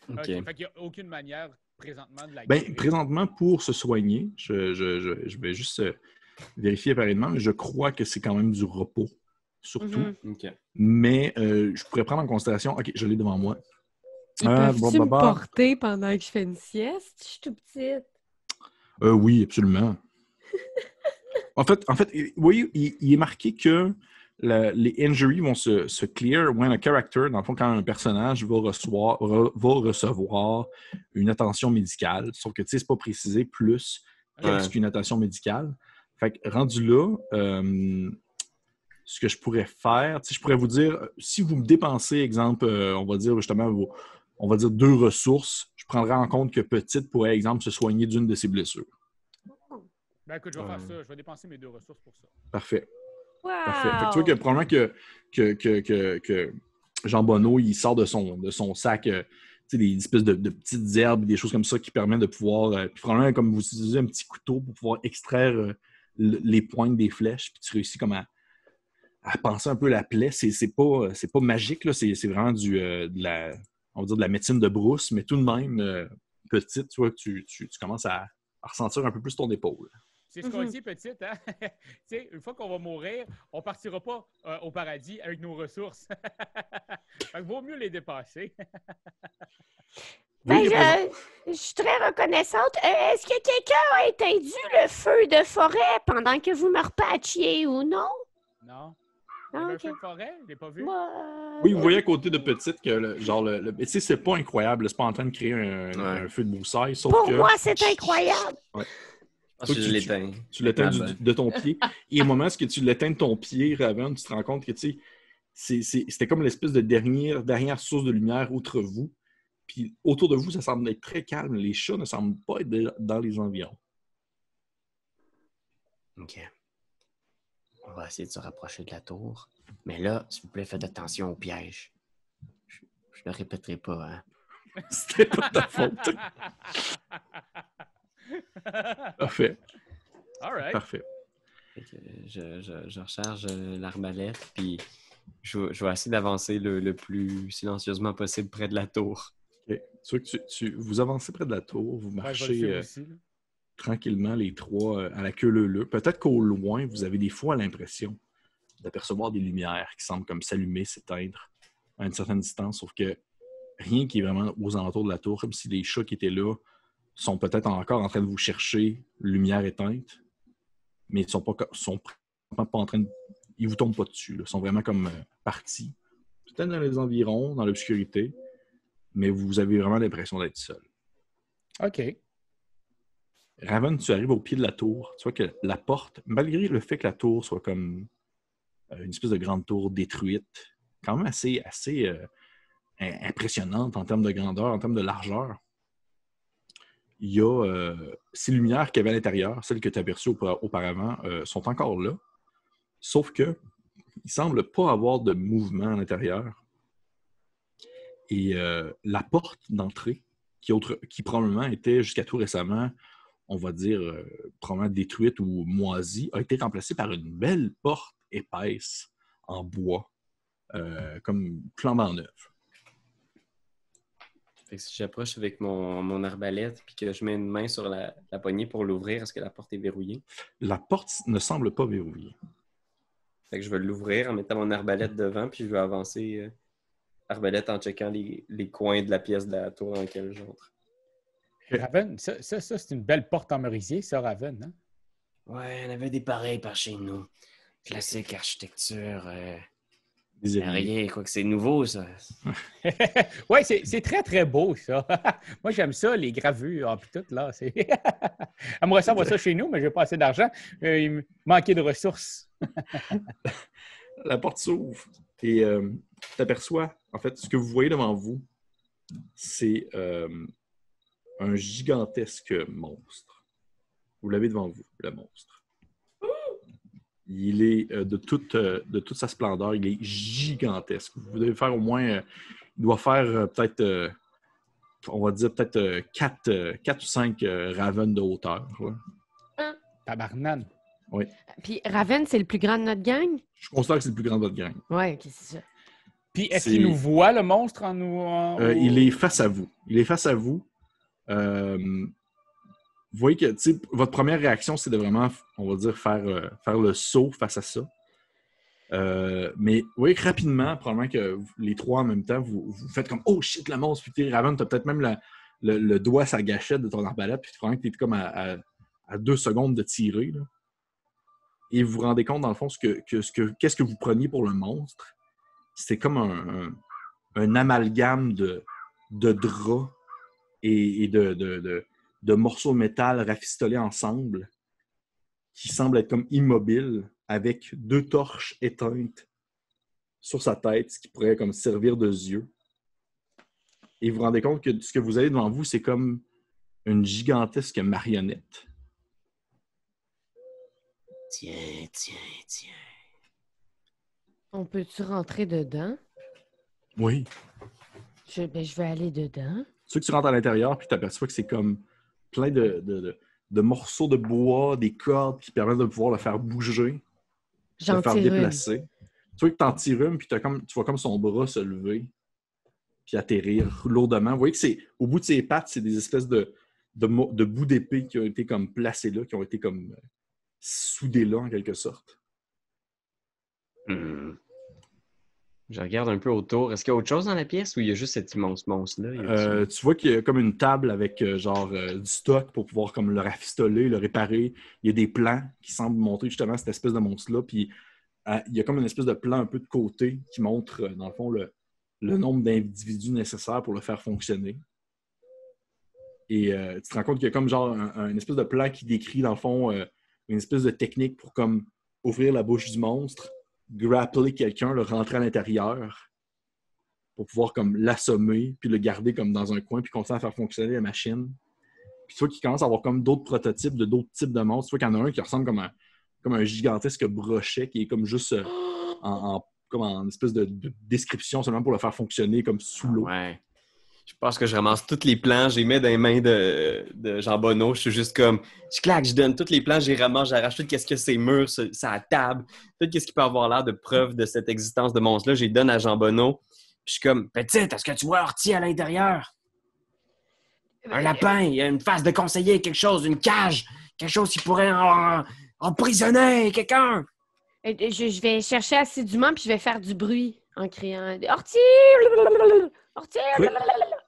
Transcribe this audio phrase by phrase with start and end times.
[0.09, 0.17] OK.
[0.17, 0.25] Ok.
[0.25, 1.49] Fait qu'il n'y a aucune manière
[1.80, 5.93] présentement de la Ben, présentement, pour se soigner, je, je- je- je vais juste euh,
[6.57, 9.07] vérifier apparemment, mais je crois que c'est quand même du repos,
[9.61, 9.99] surtout.
[9.99, 10.15] Mhm.
[10.32, 10.45] Ok.
[10.75, 12.73] Mais euh, je pourrais prendre en considération.
[12.77, 13.57] OK, je l'ai devant moi.
[14.41, 17.17] Ils peuvent-tu bon, me porter pendant que je fais une sieste?
[17.23, 18.05] Je suis tout petite.
[19.01, 19.95] Euh, oui, absolument.
[21.55, 23.93] en fait, en fait, vous voyez, il, il est marqué que
[24.41, 28.43] les injuries vont se, se clear when a character, dans le fond, quand un personnage
[28.45, 30.65] va recevoir, re- va recevoir
[31.13, 32.29] une attention médicale.
[32.33, 34.01] Sauf que, tu sais, c'est pas précisé plus
[34.41, 34.69] qu'est-ce Ouais.
[34.71, 35.75] qu'une attention médicale.
[36.17, 38.09] Fait que, rendu là, euh,
[39.03, 42.17] ce que je pourrais faire, tu sais, je pourrais vous dire, si vous me dépensez,
[42.19, 43.91] exemple, euh, on va dire justement, vos-
[44.37, 48.05] on va dire deux ressources, je prendrai en compte que petite pourrait, exemple, se soigner
[48.05, 48.85] d'une de ses blessures.
[50.27, 51.03] Ben, écoute, je vais faire ça.
[51.03, 52.27] Je vais dépenser mes deux ressources pour ça.
[52.51, 52.87] Parfait.
[53.43, 53.51] Wow!
[53.65, 53.89] Parfait.
[53.99, 54.93] Fait que tu vois que probablement que,
[55.31, 56.53] que, que, que, que
[57.05, 59.23] Jean Bonneau, il sort de son, de son sac euh,
[59.71, 62.71] des espèces de, de petites herbes, des choses comme ça qui permettent de pouvoir.
[62.73, 65.73] euh, puis probablement, comme vous utilisez un petit couteau pour pouvoir extraire euh,
[66.17, 68.25] le- les pointes des flèches, puis tu réussis comme à,
[69.23, 70.31] à penser un peu la plaie.
[70.31, 71.93] C'est c'est pas, c'est pas magique, là.
[71.93, 73.51] C'est c'est vraiment du, euh, de la,
[73.95, 76.05] on va dire de la médecine de brousse, mais tout de même, euh,
[76.49, 78.23] petite, tu vois, tu, tu, tu commences à,
[78.63, 79.89] à ressentir un peu plus ton épaule.
[80.30, 80.69] C'est ce qu'on Mhm.
[80.69, 81.34] dit, petite, hein?
[81.61, 81.69] tu
[82.05, 86.07] sais, une fois qu'on va mourir, on partira pas euh, au paradis avec nos ressources.
[87.32, 88.53] fait que vaut mieux les dépasser.
[90.45, 92.71] Ben, Oui, il je, je suis très reconnaissante.
[92.84, 94.32] Euh, Est-ce que quelqu'un a éteint
[94.82, 98.07] le feu de forêt pendant que vous me repatchiez ou non?
[98.65, 98.95] non?
[99.51, 99.82] Il y Ah, avait un ok.
[99.82, 100.34] feu de forêt?
[100.43, 100.84] Je l'ai pas vu.
[100.84, 103.86] Moi, euh, Oui, vous voyez à côté de petite que le, genre le, le- tu
[103.86, 106.21] sais, c'est pas incroyable, c'est pas en train de créer un, Ouais.
[106.21, 108.57] un feu de broussailles, sauf Pour que moi, c'est incroyable.
[109.66, 110.32] Toi, que tu- l'éteins.
[110.51, 111.18] tu l'éteins Ah ben.
[111.20, 111.78] de ton pied.
[112.12, 114.72] Et au moment où tu l'éteins de ton pied, Raven, tu te rends compte que
[114.72, 114.97] tu sais,
[115.53, 119.12] c'est- c'est- c'était comme l'espèce de dernière, dernière source de lumière outre vous.
[119.68, 121.55] Puis autour de vous, ça semble être très calme.
[121.55, 123.78] Les chats ne semblent pas être dans les environs.
[126.18, 126.39] OK.
[127.86, 129.47] On va essayer de se rapprocher de la tour.
[129.86, 131.91] Mais là, s'il vous plaît, faites attention au piège.
[132.68, 132.80] Je,
[133.14, 134.24] je le répéterai pas, hein.
[134.91, 136.10] C'était pas ta faute.
[139.17, 139.57] Parfait,
[140.41, 140.71] All right.
[140.71, 141.01] parfait.
[141.77, 144.77] Je, je, je recharge euh, l'arbalète, puis
[145.41, 149.34] je, vais- je vais essayer d'avancer le, le plus silencieusement possible près de la tour.
[149.69, 149.80] Ok.
[150.03, 152.63] Tu vois que tu, tu- vous avancez près de la tour, vous Ouais, le marchez.
[152.63, 153.07] euh, aussi,
[153.77, 157.55] tranquillement les trois euh, à la queue leu Peut-être qu'au loin, vous avez des fois
[157.55, 158.17] l'impression
[158.82, 161.49] d'apercevoir des lumières qui semblent comme s'allumer, s'éteindre
[161.97, 163.17] à une certaine distance, sauf que
[163.77, 166.30] rien qui est vraiment aux alentours de la tour, comme si les chats qui étaient
[166.30, 166.53] là
[167.16, 170.20] sont peut-être encore en train de vous chercher, lumière éteinte,
[171.10, 171.99] mais ils sont pas, sont
[172.55, 173.10] pas en train de...
[173.57, 174.43] Ils vous tombent pas dessus, là.
[174.45, 175.93] ils sont vraiment comme euh, partis,
[176.45, 178.34] peut-être dans les environs, dans l'obscurité,
[179.14, 180.82] mais vous avez vraiment l'impression d'être seul.
[181.82, 182.01] OK.
[183.62, 185.14] Raven, tu arrives au pied de la tour.
[185.18, 188.07] Tu vois que la porte, malgré le fait que la tour soit comme
[188.93, 192.26] euh, une espèce de grande tour détruite, quand même assez, assez euh,
[192.99, 195.57] im- impressionnante en termes de grandeur, en termes de largeur,
[197.20, 200.03] il y a euh, ces lumières qu'il y avait à l'intérieur, celles que tu as
[200.03, 202.17] aupa- auparavant, euh, sont encore là.
[202.99, 203.55] Sauf que
[204.26, 206.63] il semble pas avoir de mouvement à l'intérieur.
[208.30, 210.24] Et euh, la porte d'entrée,
[210.61, 212.91] qui, autre- qui probablement était jusqu'à tout récemment,
[213.47, 214.01] on va dire,
[214.59, 219.09] probablement détruite ou moisie, a été remplacée par une belle porte épaisse
[219.47, 220.11] en bois,
[221.24, 222.48] comme flambant neuve.
[224.70, 227.89] Fait que si j'approche avec mon, mon arbalète puis que je mets une main sur
[227.89, 230.22] la, la poignée pour l'ouvrir, est-ce que la porte est verrouillée?
[230.61, 232.36] La porte ne semble pas verrouillée.
[233.49, 236.49] Fait que je vais l'ouvrir en mettant mon arbalète devant, puis je vais avancer euh,
[237.30, 240.72] arbalète en checkant les, les coins de la pièce de la tour dans laquelle j'entre.
[241.72, 244.63] Raven, ça, ça, ça, c'est une belle porte en merisier, ça, Raven.
[244.63, 244.72] Hein?
[245.47, 247.28] Ouais, on avait des pareils par chez nous.
[247.84, 249.24] Classique architecture.
[249.26, 249.57] euh,
[250.43, 252.05] rien, quoi que c'est nouveau, ça.
[253.49, 255.05] oui, c'est c'est très, très beau, ça.
[255.63, 257.51] Moi, j'aime ça, les gravures, puis tout, là.
[257.51, 257.73] c'est-
[258.81, 260.49] J'aimerais ça avoir ça chez nous, mais j'ai pas assez d'argent.
[260.83, 262.49] Euh, il me manquait de ressources.
[264.25, 265.03] La porte s'ouvre
[265.41, 265.63] et
[266.35, 268.41] tu aperçois, en fait, ce que vous voyez devant vous,
[269.35, 270.45] c'est euh,
[271.39, 273.45] un gigantesque monstre.
[274.21, 275.59] Vous l'avez devant vous, le monstre.
[277.32, 281.13] Il est euh, de, toute, euh, de toute sa splendeur, il est gigantesque.
[281.15, 282.21] Vous devez faire au moins, euh,
[282.77, 284.11] il doit faire peut-être,
[285.07, 288.67] on va dire peut-être 4, ou 5 ravens de hauteur.
[288.80, 288.91] ouais.
[290.05, 290.65] Tabarnane.
[291.63, 293.27] Puis Raven, c'est le plus grand de notre gang?
[293.55, 294.73] Je considère que c'est le plus grand de votre gang.
[294.89, 295.61] Ouais, ok, c'est ça.
[296.34, 298.19] Puis, est-ce qu'il nous voit, le monstre, en nous.
[298.19, 299.69] en- Euh, il est face à vous.
[299.88, 300.63] Il est face à vous.
[301.30, 302.05] Euh,
[303.12, 303.55] vous voyez que
[303.91, 307.57] votre première réaction, c'est de vraiment, on va dire, faire, euh, faire le saut face
[307.57, 307.82] à ça.
[308.91, 312.88] Euh, mais vous voyez que rapidement, probablement que les trois en même temps, vous, vous
[312.89, 314.03] faites comme Oh shit, le monstre!
[314.03, 317.41] Puis tu Raven, tu as peut-être même le, le doigt sa gâchette de ton arbalète,
[317.41, 318.57] puis probablement que tu es comme à,
[319.07, 320.32] à- deux secondes de tirer.
[321.72, 323.95] Et vous vous rendez compte, dans le fond, que, que- ce que, qu'est-ce que vous
[323.95, 325.16] preniez pour le monstre?
[325.76, 326.72] C'était comme un,
[327.36, 328.64] un- amalgame de,
[329.12, 329.89] de draps
[330.64, 331.86] et, de- de-
[332.22, 334.49] de morceaux de métal rafistolés ensemble
[335.53, 339.28] qui semble être comme immobile avec deux torches éteintes
[340.22, 342.49] sur sa tête, ce qui pourrait comme servir de yeux.
[344.01, 346.22] Et vous vous rendez compte que ce que vous avez devant vous, c'est comme
[346.86, 348.65] une gigantesque marionnette.
[351.32, 352.15] Tiens, tiens,
[352.47, 352.70] tiens.
[354.51, 355.97] On peut-tu rentrer dedans?
[356.97, 357.26] Oui.
[358.28, 359.63] Je, ben, je vais aller dedans.
[359.86, 361.84] Ceux que tu rentres à l'intérieur, puis tu aperçois que c'est comme
[362.32, 363.17] plein de, de- de-
[363.51, 366.91] de morceaux de bois, des cordes qui permettent de pouvoir le faire bouger,
[367.93, 368.84] de le faire déplacer.
[369.38, 371.47] Tu vois que tu en tires une, puis t'as comme, tu vois comme son bras
[371.47, 372.05] se lever,
[373.05, 374.32] puis atterrir lourdement.
[374.34, 376.53] Vous voyez que c'est au bout de ses pattes, c'est des espèces de,
[376.95, 379.95] de, mo- de bouts d'épée qui ont été comme placés là, qui ont été comme
[380.59, 382.19] soudés là, en quelque sorte.
[383.88, 384.34] Hmm.
[385.70, 386.74] Je regarde un peu autour.
[386.74, 388.34] Est-ce qu'il y a autre chose dans la pièce ou il y a juste cet
[388.34, 389.09] immense monstre-là?
[389.09, 392.51] Euh, tu vois qu'il y a comme une table avec euh, genre euh, du stock
[392.51, 394.53] pour pouvoir comme le rafistoler, le réparer.
[394.82, 397.43] Il y a des plans qui semblent montrer justement cette espèce de monstre-là.
[397.43, 397.70] Puis
[398.28, 400.88] euh, il y a comme une espèce de plan un peu de côté qui montre,
[400.95, 401.53] dans le fond, le,
[402.01, 404.57] le nombre d'individus nécessaires pour le faire fonctionner.
[406.32, 408.43] Et tu te rends compte qu'il y a comme genre un, un- une espèce de
[408.43, 409.72] plan qui décrit, dans le fond,
[410.28, 411.65] une espèce de technique pour comme
[412.03, 413.32] ouvrir la bouche du monstre,
[413.72, 416.09] grappler quelqu'un, le rentrer à l'intérieur
[417.15, 420.34] pour pouvoir comme l'assommer, puis le garder comme dans un coin, puis continuer à faire
[420.34, 421.30] fonctionner la machine.
[422.07, 424.70] Puis tu vois qu'il commence à avoir comme d'autres prototypes de d'autres types de monstres.
[424.70, 425.70] Tu vois qu'il y en a un qui ressemble comme un,
[426.22, 428.43] comme un gigantesque brochet qui est comme juste euh,
[429.01, 433.07] en, comme en espèce de, de description seulement pour le faire fonctionner comme sous l'eau.
[434.10, 436.84] Je pense que je ramasse tous les plans, je les mets dans les mains de,
[436.95, 437.76] de Jean Bonneau.
[437.76, 438.41] Je suis juste comme,
[438.76, 441.16] je claque, je donne tous les plans, je les ramasse, j'arrache tout ce que c'est
[441.16, 442.43] murs, sa table,
[442.82, 445.49] tout ce qui peut avoir l'air de preuve de cette existence de monstre-là, je les
[445.49, 446.41] donne à Jean Bonneau.
[446.86, 449.36] Je suis comme, petite, est-ce que tu vois Ortie à l'intérieur?
[450.91, 453.64] Un lapin, il y a une face de conseiller, quelque chose, une cage,
[453.97, 455.24] quelque chose qui pourrait en- en-
[455.60, 457.05] emprisonner quelqu'un.
[457.64, 457.72] Je,
[458.10, 461.57] je vais chercher assidûment, puis je vais faire du bruit en criant Ortie!
[462.95, 463.20] Ortie!
[463.39, 463.47] Oui.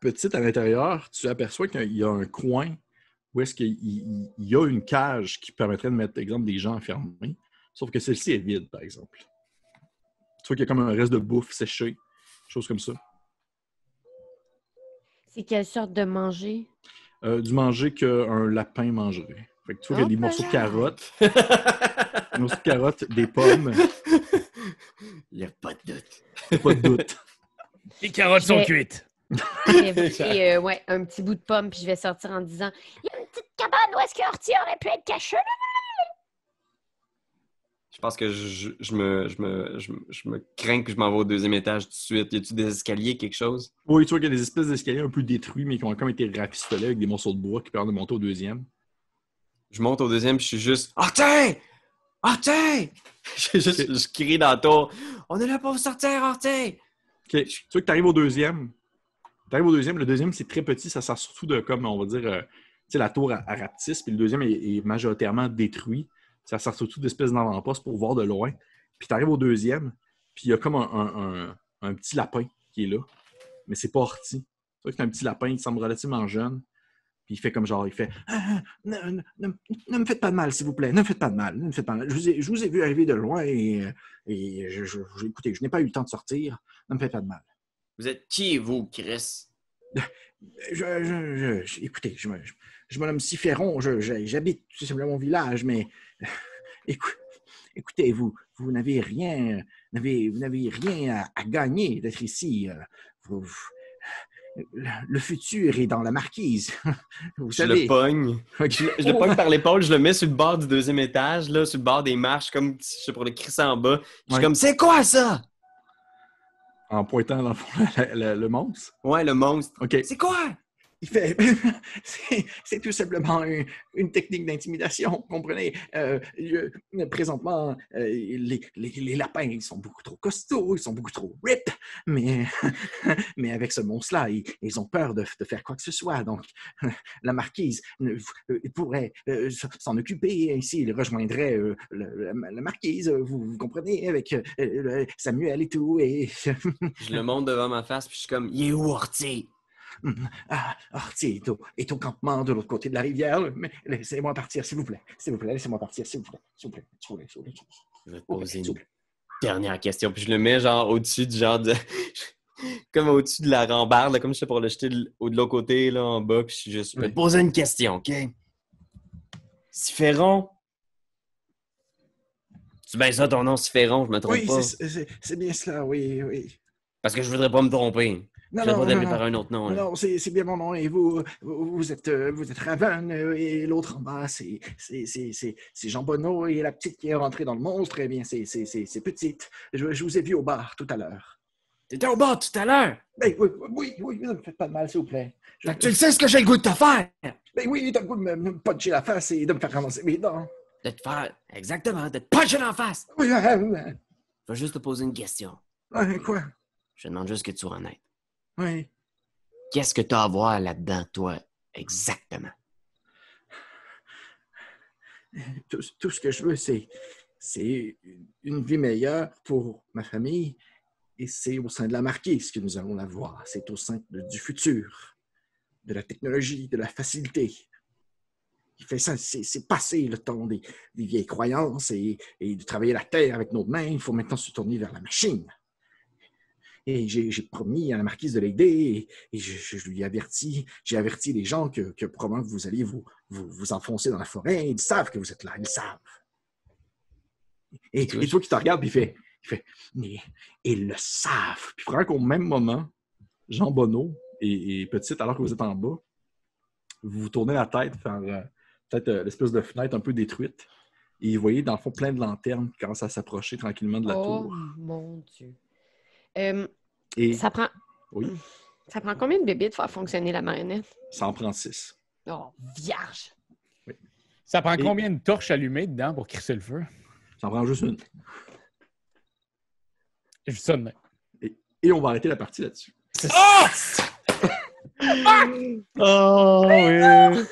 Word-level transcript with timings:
Petite 0.01 0.35
à 0.35 0.39
l'intérieur, 0.41 1.09
tu 1.11 1.27
aperçois 1.29 1.67
qu'il 1.69 1.93
y 1.93 2.03
a 2.03 2.09
un 2.09 2.25
coin 2.25 2.75
où 3.33 3.39
est-ce 3.41 3.53
qu'il 3.55 3.67
il- 3.81 4.33
il 4.37 4.45
y 4.49 4.55
a 4.55 4.67
une 4.67 4.83
cage 4.83 5.39
qui 5.39 5.51
permettrait 5.53 5.89
de 5.89 5.95
mettre, 5.95 6.17
exemple, 6.17 6.45
des 6.45 6.57
gens 6.57 6.75
enfermés. 6.75 7.37
Sauf 7.73 7.89
que 7.91 7.99
celle-ci 7.99 8.33
est 8.33 8.39
vide, 8.39 8.69
par 8.69 8.81
exemple. 8.81 9.19
Tu 10.43 10.47
vois 10.47 10.55
qu'il 10.55 10.59
y 10.59 10.63
a 10.63 10.65
comme 10.65 10.79
un 10.81 10.91
reste 10.91 11.13
de 11.13 11.17
bouffe 11.19 11.53
séchée, 11.53 11.95
chose 12.49 12.67
comme 12.67 12.79
ça. 12.79 12.93
C'est 15.29 15.43
quelle 15.43 15.65
sorte 15.65 15.93
de 15.93 16.03
manger? 16.03 16.67
Euh, 17.23 17.39
du 17.41 17.53
manger 17.53 17.93
qu'un 17.93 18.47
lapin 18.49 18.91
mangerait. 18.91 19.47
Fait 19.67 19.75
que 19.75 19.79
tu 19.81 19.93
vois 19.93 20.03
qu'il 20.03 20.03
y 20.03 20.05
a 20.05 20.09
des 20.09 20.15
Oh, 20.17 20.19
morceaux 20.19 20.43
de 20.43 20.51
carottes, 20.51 21.13
des 21.21 22.39
morceaux 22.39 22.55
de 22.55 22.61
carottes, 22.63 23.03
des 23.11 23.27
pommes, 23.27 23.71
Il 25.31 25.37
n'y 25.37 25.43
a 25.45 25.51
pas 25.51 25.73
de 25.75 25.79
doute. 25.85 26.23
y 26.51 26.55
a 26.55 26.57
pas 26.57 26.73
de 26.73 26.81
doute. 26.81 27.17
Les 28.01 28.09
carottes 28.09 28.41
sont 28.43 28.63
cuites. 28.63 29.07
Euh, 30.21 30.57
ouais, 30.59 30.81
un 30.87 31.05
petit 31.05 31.21
bout 31.23 31.35
de 31.35 31.39
pomme, 31.39 31.69
puis 31.69 31.79
je 31.81 31.85
vais 31.85 31.95
sortir 31.95 32.31
en 32.31 32.41
disant 32.41 32.71
Il 33.03 33.09
y 33.11 33.15
a 33.15 33.19
une 33.21 33.27
petite 33.27 33.47
cabane 33.57 33.79
où 33.95 33.99
est-ce 33.99 34.13
que 34.13 34.21
Horty 34.27 34.51
aurait 34.61 34.77
pu 34.79 34.87
être 34.89 35.05
caché, 35.05 35.37
là? 35.37 35.41
Je 37.93 37.99
pense 37.99 38.15
que 38.15 38.29
je, 38.31 38.71
je 38.79 38.95
me, 38.95 39.27
je, 39.27 39.41
me, 39.41 39.79
je, 39.79 39.91
me- 39.91 40.05
je 40.09 40.29
me 40.29 40.45
crains 40.57 40.81
que 40.81 40.91
je 40.91 40.97
m'en 40.97 41.11
vais 41.11 41.17
au 41.17 41.23
deuxième 41.23 41.53
étage 41.53 41.83
tout 41.83 41.89
de 41.89 41.93
suite. 41.95 42.33
Y 42.33 42.37
a-tu 42.37 42.53
des 42.53 42.67
escaliers, 42.67 43.17
quelque 43.17 43.35
chose? 43.35 43.73
Oui, 43.85 44.05
tu 44.05 44.09
vois 44.11 44.19
qu'il 44.19 44.29
y 44.29 44.31
a 44.31 44.35
des 44.35 44.41
espèces 44.41 44.67
d'escaliers 44.67 45.01
un 45.01 45.09
peu 45.09 45.21
détruits, 45.23 45.65
mais 45.65 45.77
qui 45.77 45.83
ont 45.83 45.93
comme 45.95 46.09
été 46.09 46.29
rafistolés 46.35 46.85
avec 46.85 46.97
des 46.99 47.05
morceaux 47.05 47.33
de 47.33 47.37
bois 47.37 47.61
qui 47.61 47.69
permettent 47.69 47.93
de 47.93 47.99
monter 47.99 48.15
au 48.15 48.19
deuxième. 48.19 48.63
Je 49.69 49.81
monte 49.81 50.01
au 50.01 50.09
deuxième 50.09 50.37
puis 50.37 50.43
je 50.43 50.47
suis 50.49 50.59
juste 50.59 50.93
Hortin! 50.95 51.53
Hortin! 52.23 52.85
Je, 53.37 54.07
crie 54.11 54.37
dans 54.37 54.49
la 54.49 54.57
tour 54.57 54.91
On 55.29 55.39
est 55.39 55.47
là 55.47 55.59
pour 55.59 55.71
vous 55.73 55.77
sortir, 55.77 56.21
Hortin! 56.23 56.69
Ok, 56.69 57.45
Tu 57.45 57.61
vois 57.71 57.81
que 57.81 57.85
tu 57.85 57.91
arrives 57.91 58.05
au 58.05 58.13
deuxième. 58.13 58.71
Tu 59.51 59.55
arrives 59.57 59.67
au 59.67 59.71
deuxième. 59.71 59.97
Le 59.97 60.05
deuxième, 60.05 60.31
c'est 60.33 60.47
très 60.47 60.61
petit. 60.61 60.89
Ça 60.89 61.01
sert 61.01 61.17
surtout 61.17 61.45
de, 61.45 61.59
comme 61.59 61.85
on 61.85 61.99
va 61.99 62.05
dire, 62.05 62.25
euh, 62.25 62.41
tu 62.41 62.47
sais, 62.93 62.97
la 62.97 63.09
tour 63.09 63.31
à, 63.33 63.43
à 63.47 63.55
rapetisse. 63.55 64.01
Puis 64.01 64.11
le 64.13 64.17
deuxième 64.17 64.41
est, 64.41 64.83
majoritairement 64.85 65.49
détruit. 65.49 66.07
Ça 66.45 66.57
sert 66.57 66.73
surtout 66.73 66.99
d'espèces 67.01 67.31
d'avant-poste 67.33 67.83
pour 67.83 67.97
voir 67.97 68.15
de 68.15 68.23
loin. 68.23 68.51
Puis 68.97 69.07
tu 69.07 69.13
arrives 69.13 69.29
au 69.29 69.37
deuxième. 69.37 69.91
Puis 70.33 70.45
il 70.47 70.49
y 70.51 70.53
a 70.53 70.57
comme 70.57 70.75
un, 70.75 71.53
un- 71.81 71.93
petit 71.95 72.15
lapin 72.15 72.45
qui 72.71 72.85
est 72.85 72.87
là. 72.87 72.99
Mais 73.67 73.75
c'est 73.75 73.91
pas 73.91 74.05
que 74.05 74.91
c'est 74.91 74.99
un 75.01 75.09
petit 75.09 75.25
lapin 75.25 75.51
qui 75.51 75.59
semble 75.59 75.79
relativement 75.79 76.25
jeune. 76.27 76.61
Puis 77.25 77.35
il 77.35 77.37
fait 77.37 77.51
comme 77.51 77.67
genre, 77.67 77.85
il 77.87 77.93
fait 77.93 78.09
Ah, 78.27 78.61
ne, 78.85 78.97
ne- 79.11 79.21
ne- 79.39 79.53
ne 79.89 79.97
me 79.97 80.05
faites 80.05 80.19
pas 80.21 80.31
de 80.31 80.35
mal, 80.35 80.53
s'il 80.53 80.65
vous 80.65 80.73
plaît. 80.73 80.91
Ne 80.93 80.99
me 80.99 81.03
faites 81.03 81.19
pas 81.19 81.29
de 81.29 81.35
mal. 81.35 81.57
Ne 81.57 81.65
me 81.65 81.71
faites 81.71 81.85
pas 81.85 81.93
de 81.93 81.99
mal. 81.99 82.09
Je 82.09 82.15
vous 82.15 82.29
ai, 82.29 82.41
je 82.41 82.47
vous 82.49 82.63
ai 82.63 82.69
vu 82.69 82.81
arriver 82.81 83.05
de 83.05 83.13
loin 83.13 83.43
et, 83.43 83.85
et 84.27 84.69
je, 84.69 84.85
je- 84.85 84.99
je- 85.17 85.25
écoutez, 85.27 85.53
je 85.53 85.61
n'ai 85.61 85.69
pas 85.69 85.81
eu 85.81 85.85
le 85.85 85.91
temps 85.91 86.03
de 86.03 86.09
sortir. 86.09 86.57
Ne 86.89 86.95
me 86.95 86.99
faites 86.99 87.11
pas 87.11 87.21
de 87.21 87.27
mal. 87.27 87.41
Vous 87.97 88.07
êtes 88.07 88.27
qui, 88.29 88.57
vous, 88.57 88.85
Chris? 88.85 89.45
Je, 89.95 90.01
je- 90.73 91.35
je- 91.37 91.61
je- 91.65 91.81
écoutez, 91.81 92.15
je, 92.17 92.27
me- 92.27 92.41
je, 92.43 92.53
je 92.89 92.99
me 92.99 93.05
nomme 93.05 93.19
je- 93.99 94.25
j'habite 94.25 94.63
tout 94.77 94.85
simplement 94.85 95.11
mon 95.11 95.17
village, 95.17 95.63
mais 95.63 95.87
écou- 96.87 97.11
écoutez, 97.75 98.11
vous, 98.11 98.33
vous 98.57 98.71
n'avez 98.71 99.01
rien, 99.01 99.61
n'avez, 99.93 100.29
vous 100.29 100.39
n'avez 100.39 100.69
rien 100.69 101.15
à, 101.35 101.41
à 101.41 101.43
gagner 101.43 101.99
d'être 102.01 102.21
ici. 102.21 102.69
euh, 102.69 102.73
vous- 103.27 103.41
vous- 103.41 103.55
le, 104.73 104.89
le 105.07 105.19
futur 105.19 105.79
est 105.79 105.87
dans 105.87 106.01
la 106.01 106.11
marquise. 106.11 106.71
Vous 107.37 107.51
Je 107.51 107.55
savez. 107.57 107.83
le 107.83 107.87
pogne. 107.87 108.37
Je, 108.69 108.83
le- 108.83 108.93
je 108.99 109.07
le 109.07 109.13
pogne 109.17 109.33
par 109.33 109.47
l'épaule, 109.47 109.81
je 109.81 109.89
le 109.93 109.97
mets 109.97 110.11
sur 110.13 110.27
le 110.27 110.33
bord 110.35 110.57
du 110.57 110.67
deuxième 110.67 110.99
étage, 110.99 111.47
là, 111.49 111.65
sur 111.65 111.77
le 111.79 111.85
bord 111.85 112.03
des 112.03 112.17
marches, 112.17 112.51
comme 112.51 112.75
je 112.81 112.83
sais 113.05 113.13
pour 113.13 113.23
le 113.23 113.31
crisser 113.31 113.61
en 113.61 113.77
bas. 113.77 114.01
Je 114.03 114.33
suis 114.33 114.35
Ouais. 114.35 114.41
comme 114.41 114.55
C'est 114.55 114.75
quoi 114.75 115.05
ça? 115.05 115.41
En 116.91 117.05
pointant 117.05 117.41
dans 117.41 117.49
le, 117.49 117.55
fond, 117.55 117.85
le- 118.13 118.47
monstre. 118.49 118.93
Ouais, 119.03 119.23
le 119.23 119.33
monstre. 119.33 119.73
OK. 119.81 119.97
C'est 120.03 120.17
quoi? 120.17 120.37
Il 121.01 121.07
fait. 121.09 121.35
c'est- 122.63 122.79
tout 122.79 122.91
simplement 122.91 123.41
un- 123.41 123.63
une 123.95 124.11
technique 124.11 124.45
d'intimidation, 124.45 125.21
comprenez? 125.29 125.73
Euh, 125.95 126.19
présentement, 127.09 127.75
euh, 127.95 128.05
les, 128.07 128.61
les- 128.75 129.15
lapins, 129.15 129.41
ils 129.43 129.61
sont 129.61 129.77
beaucoup 129.77 130.01
trop 130.03 130.15
costauds, 130.15 130.75
ils 130.75 130.79
sont 130.79 130.93
beaucoup 130.93 131.11
trop 131.11 131.35
rip, 131.43 131.69
mais, 132.07 132.45
mais 133.37 133.51
avec 133.51 133.71
ce 133.71 133.81
monstre-là, 133.81 134.29
ils, 134.29 134.43
ils 134.61 134.79
ont 134.79 134.85
peur 134.85 135.13
de, 135.13 135.23
de 135.39 135.45
faire 135.45 135.63
quoi 135.63 135.75
que 135.75 135.81
ce 135.81 135.91
soit. 135.91 136.23
Donc, 136.23 136.43
la 137.23 137.33
marquise 137.33 137.81
euh, 138.01 138.17
pourrait 138.73 139.11
s'en 139.79 139.97
occuper, 139.97 140.53
ainsi 140.55 140.81
il 140.81 140.93
rejoindrait 140.93 141.57
la, 141.91 142.61
marquise, 142.61 143.09
vous, 143.09 143.57
comprenez, 143.57 144.07
avec 144.07 144.35
Samuel 145.17 145.61
et 145.63 145.67
tout. 145.67 145.99
Et, 145.99 146.29
Je 146.45 147.11
le 147.13 147.21
monte 147.23 147.45
devant 147.45 147.69
ma 147.69 147.83
face, 147.83 148.07
puis 148.07 148.15
je 148.15 148.19
suis 148.21 148.27
comme 148.29 148.49
Il 148.53 148.69
est 148.69 148.71
où, 148.73 148.93
Horty? 150.03 150.21
Ah, 150.49 150.77
Horty 150.93 151.27
est 151.37 151.49
au, 151.49 151.59
est 151.77 151.91
au 151.91 151.97
campement 151.97 152.43
de 152.43 152.53
l'autre 152.53 152.67
côté 152.67 152.89
de 152.89 152.93
la 152.95 153.01
rivière, 153.01 153.39
laissez-moi 153.85 154.33
partir, 154.33 154.63
s'il 154.65 154.77
vous 154.77 154.83
plaît. 154.83 155.01
S'il 155.17 155.33
vous 155.33 155.39
plaît, 155.39 155.53
laissez-moi 155.53 155.79
partir, 155.79 156.05
s'il 156.05 156.21
vous 156.21 156.29
plaît. 156.31 156.39
S'il 156.55 156.69
vous 156.69 156.73
plaît, 156.73 156.85
s'il 156.99 157.09
vous 157.09 157.17
plaît, 157.17 157.27
s'il 157.27 157.39
vous 157.39 157.43
plaît. 157.43 157.53
s'il 157.53 157.65
Je 158.07 158.11
vais 158.13 158.21
te 158.21 158.25
poser 158.25 158.59
une 158.59 158.73
dernière 159.41 159.79
question, 159.79 160.11
puis 160.11 160.23
je 160.23 160.29
le 160.29 160.37
mets 160.37 160.59
genre 160.59 160.89
au-dessus 160.89 161.25
du 161.27 161.37
genre 161.37 161.59
de. 161.59 161.73
comme 162.91 163.07
au-dessus 163.09 163.41
de 163.41 163.49
la 163.49 163.65
rambarde, 163.65 164.13
là, 164.13 164.19
comme 164.19 164.33
je 164.33 164.39
fais 164.39 164.45
pour 164.45 164.59
le 164.59 164.67
jeter 164.69 164.89
de, 164.89 165.13
au- 165.19 165.29
de 165.29 165.35
l'autre 165.35 165.49
côté, 165.51 165.89
là, 165.91 166.03
en 166.03 166.21
bas, 166.21 166.43
puis 166.43 166.55
je 166.55 166.61
suis 166.61 166.71
juste. 166.71 166.93
Je 166.95 167.01
vais 167.01 167.09
te 167.09 167.15
poser 167.15 167.39
une 167.39 167.51
question, 167.51 167.95
OK? 167.95 168.11
Siferon. 169.71 170.49
C'est 172.85 172.97
bien 172.97 173.11
ça 173.11 173.27
ton 173.27 173.43
nom, 173.43 173.55
Siferon, 173.55 174.05
je 174.05 174.11
me 174.11 174.19
trompe 174.19 174.33
Oui, 174.33 174.45
pas. 174.45 174.61
c'est- 174.61 174.87
c'est 174.87 175.07
c'est 175.21 175.37
bien 175.39 175.53
cela, 175.53 175.85
oui, 175.85 176.21
oui. 176.23 176.59
Parce 177.01 177.15
que 177.15 177.21
je 177.23 177.29
voudrais 177.29 177.49
pas 177.49 177.61
me 177.61 177.69
tromper. 177.69 178.29
Non, 178.53 178.65
non, 178.65 178.85
non, 178.85 179.03
par 179.09 179.21
un 179.21 179.33
autre 179.33 179.51
nom. 179.51 179.69
Non, 179.69 179.75
là. 179.75 179.83
non, 179.83 179.95
c'est 179.95 180.17
c'est 180.19 180.31
bien 180.31 180.43
mon 180.43 180.57
nom. 180.57 180.73
Et 180.73 180.87
vous, 180.89 181.23
vous, 181.41 181.91
êtes, 181.91 182.07
euh, 182.09 182.31
vous 182.33 182.51
êtes 182.51 182.57
Raven, 182.59 183.11
euh, 183.11 183.33
et 183.37 183.65
l'autre 183.65 183.97
en 183.97 183.99
bas, 184.01 184.27
c'est 184.27 184.59
c'est- 184.77 185.05
c'est- 185.05 185.31
c'est- 185.33 185.55
c'est 185.73 185.89
Jean 185.89 186.03
Bonneau, 186.03 186.47
et 186.47 186.61
la 186.61 186.71
petite 186.71 186.97
qui 186.97 187.07
est 187.09 187.15
rentrée 187.15 187.45
dans 187.45 187.55
le 187.55 187.61
monstre, 187.61 187.99
eh 187.99 188.07
bien, 188.07 188.23
c'est 188.23 188.45
c'est- 188.45 188.65
c'est- 188.65 188.85
c'est 188.85 189.01
petite. 189.01 189.49
Je, 189.73 189.91
je 189.91 190.03
vous 190.03 190.17
ai 190.17 190.21
vu 190.21 190.33
au 190.33 190.41
bar 190.41 190.75
tout 190.75 190.87
à 190.89 190.97
l'heure. 190.97 191.39
T'étais 191.87 192.07
au 192.07 192.15
bord 192.15 192.39
tout 192.39 192.57
à 192.57 192.65
l'heure? 192.65 192.97
Ben, 193.17 193.35
oui, 193.37 193.49
oui, 193.71 193.93
oui, 193.99 194.19
ne 194.19 194.33
me 194.33 194.41
faites 194.41 194.55
pas 194.57 194.67
de 194.67 194.73
mal, 194.73 194.89
s'il 194.89 195.01
vous 195.01 195.07
plaît. 195.07 195.35
Je- 195.59 195.71
tu 195.71 195.87
le 195.89 195.93
sais 195.93 196.11
ce 196.11 196.17
que 196.19 196.27
j'ai 196.27 196.39
le 196.39 196.45
goût 196.45 196.55
de 196.57 196.61
te 196.61 196.69
faire. 196.69 197.09
Ben 197.55 197.67
oui, 197.67 197.91
t'as 197.93 197.99
le 198.01 198.07
goût 198.07 198.15
de 198.15 198.21
me, 198.21 198.35
me 198.35 198.57
puncher 198.59 198.91
la 198.91 199.01
face 199.01 199.31
et 199.31 199.45
de 199.45 199.51
me 199.53 199.59
faire 199.59 199.71
ramasser 199.71 200.01
mes 200.03 200.17
dents. 200.17 200.47
De 200.85 200.89
te 200.89 201.01
faire. 201.03 201.35
Exactement, 201.53 202.09
de 202.09 202.19
te 202.19 202.25
puncher 202.25 202.63
en 202.63 202.73
face. 202.73 203.07
Oui, 203.17 203.29
euh, 203.29 203.35
euh, 203.35 203.91
Je 204.47 204.53
vais 204.53 204.59
juste 204.59 204.73
te 204.73 204.79
poser 204.79 205.03
une 205.03 205.13
question. 205.13 205.57
euh, 205.95 206.17
quoi? 206.19 206.43
Je 206.95 207.07
demande 207.09 207.27
juste 207.27 207.45
que 207.45 207.51
tu 207.51 207.57
sois 207.57 207.75
honnête. 207.75 207.99
Oui. 208.61 208.87
Qu'est-ce 209.71 209.93
que 209.93 210.01
tu 210.01 210.13
as 210.13 210.23
à 210.23 210.27
voir 210.27 210.59
là-dedans, 210.59 211.05
toi, 211.11 211.39
exactement? 211.73 212.51
tout, 215.69 215.79
tout 215.99 216.09
ce 216.09 216.19
que 216.19 216.29
je 216.31 216.43
veux, 216.43 216.55
c'est, 216.55 216.87
c'est 217.39 217.97
une 218.43 218.63
vie 218.63 218.77
meilleure 218.77 219.31
pour 219.43 219.83
ma 219.93 220.03
famille 220.03 220.57
et 221.17 221.27
c'est 221.27 221.57
au 221.57 221.69
sein 221.69 221.87
de 221.87 221.93
la 221.93 222.01
marquise 222.01 222.51
que 222.51 222.59
nous 222.59 222.77
allons 222.77 222.95
la 222.95 223.05
voir. 223.05 223.41
C'est 223.45 223.69
au 223.69 223.77
sein 223.77 224.01
de- 224.09 224.21
du 224.29 224.39
futur, 224.39 225.15
de 225.85 225.93
la 225.93 226.03
technologie, 226.03 226.67
de 226.67 226.77
la 226.77 226.87
facilité. 226.87 227.51
Il 228.77 228.85
fait 228.85 228.99
ça, 228.99 229.15
c'est, 229.15 229.67
passer 229.67 230.07
le 230.07 230.17
temps 230.17 230.47
des, 230.47 230.61
des 230.95 231.05
vieilles 231.05 231.25
croyances 231.25 231.91
et, 231.91 232.17
et 232.39 232.55
de 232.55 232.63
travailler 232.63 232.93
la 232.93 233.05
terre 233.05 233.35
avec 233.35 233.53
nos 233.53 233.63
mains. 233.63 233.83
Il 233.83 233.99
faut 234.01 234.11
maintenant 234.13 234.37
se 234.37 234.51
tourner 234.51 234.77
vers 234.79 234.91
la 234.91 235.01
machine. 235.01 235.45
Et 236.87 237.07
j'ai, 237.07 237.29
promis 237.43 237.93
à 237.93 237.97
la 237.97 238.03
marquise 238.03 238.33
de 238.33 238.39
l'aider 238.39 239.07
et, 239.31 239.37
et 239.37 239.39
je, 239.39 239.77
je 239.77 239.87
lui 239.87 240.01
ai 240.01 240.03
averti, 240.03 240.65
j'ai 240.83 240.97
averti 240.97 241.31
les 241.31 241.45
gens 241.45 241.69
que, 241.69 241.91
que 241.91 242.07
probablement 242.07 242.47
vous 242.47 242.67
alliez 242.67 242.83
vous, 242.83 243.03
vous, 243.29 243.47
vous 243.51 243.73
enfoncer 243.73 244.09
dans 244.09 244.17
la 244.17 244.25
forêt. 244.25 244.67
Ils 244.67 244.79
savent 244.79 245.11
que 245.11 245.19
vous 245.19 245.31
êtes 245.31 245.43
là, 245.43 245.53
ils 245.59 245.67
savent. 245.67 245.99
Et, 247.93 248.03
et 248.03 248.27
toi 248.27 248.39
qui 248.39 248.49
te 248.49 248.55
regardes, 248.55 248.79
puis 248.79 248.89
il 248.89 248.91
fait, 248.91 249.15
il 249.43 249.47
fait, 249.47 249.65
mais 249.93 250.17
ils 250.63 250.87
le 250.87 250.95
savent. 250.97 251.71
Puis 251.75 251.85
probablement 251.85 252.17
qu'au 252.17 252.25
même 252.25 252.43
moment, 252.43 252.89
Jean 253.47 253.69
Bonneau 253.69 254.17
et, 254.39 254.81
et 254.81 254.85
Petite, 254.87 255.21
alors 255.21 255.37
que 255.37 255.41
vous 255.43 255.53
êtes 255.53 255.61
en 255.61 255.75
bas, 255.75 255.97
vous 257.03 257.21
vous 257.21 257.29
tournez 257.29 257.53
la 257.53 257.67
tête 257.67 257.95
vers 258.03 258.21
euh, 258.21 258.41
peut-être 258.89 259.07
euh, 259.07 259.23
l'espèce 259.23 259.51
de 259.51 259.61
fenêtre 259.61 259.95
un 259.95 259.99
peu 259.99 260.13
détruite. 260.13 260.65
Et 261.19 261.35
vous 261.35 261.41
voyez, 261.41 261.61
dans 261.61 261.73
le 261.73 261.77
fond, 261.77 261.91
plein 261.91 262.11
de 262.11 262.19
lanternes 262.19 262.71
qui 262.71 262.79
commencent 262.79 263.03
à 263.03 263.09
s'approcher 263.09 263.57
tranquillement 263.57 264.01
de 264.01 264.07
la 264.07 264.17
Oh 264.17 264.23
tour. 264.23 264.55
mon 264.77 265.23
Dieu. 265.37 265.53
Euh, 266.37 266.67
Et 267.17 267.33
ça 267.33 267.51
prend. 267.51 267.67
Oui. 268.11 268.27
Ça 268.87 269.01
prend 269.01 269.15
combien 269.15 269.39
de 269.39 269.45
bébés 269.45 269.69
de 269.69 269.75
faire 269.75 269.89
fonctionner 269.89 270.31
la 270.31 270.41
marionnette? 270.41 270.85
ça 271.11 271.27
en 271.27 271.33
prend 271.33 271.51
six. 271.53 271.97
Oh, 272.27 272.53
vierge! 272.77 273.33
Ça 274.45 274.61
prend 274.61 274.73
Et- 274.73 274.83
combien 274.83 275.09
de 275.09 275.19
torches 275.19 275.51
allumées 275.51 275.87
dedans 275.87 276.13
pour 276.13 276.27
crisser 276.27 276.53
le 276.53 276.59
feu? 276.61 276.83
Ça 277.39 277.47
en 277.47 277.51
prend 277.51 277.65
juste 277.65 277.81
une. 277.81 277.97
Je 280.47 280.71
de 280.73 280.83
même. 280.83 280.93
Et 281.83 281.91
on 281.91 281.99
va 282.01 282.09
arrêter 282.09 282.27
la 282.29 282.35
partie 282.35 282.61
là-dessus. 282.63 282.93
Oh, 285.99 286.65
oui! 286.67 287.45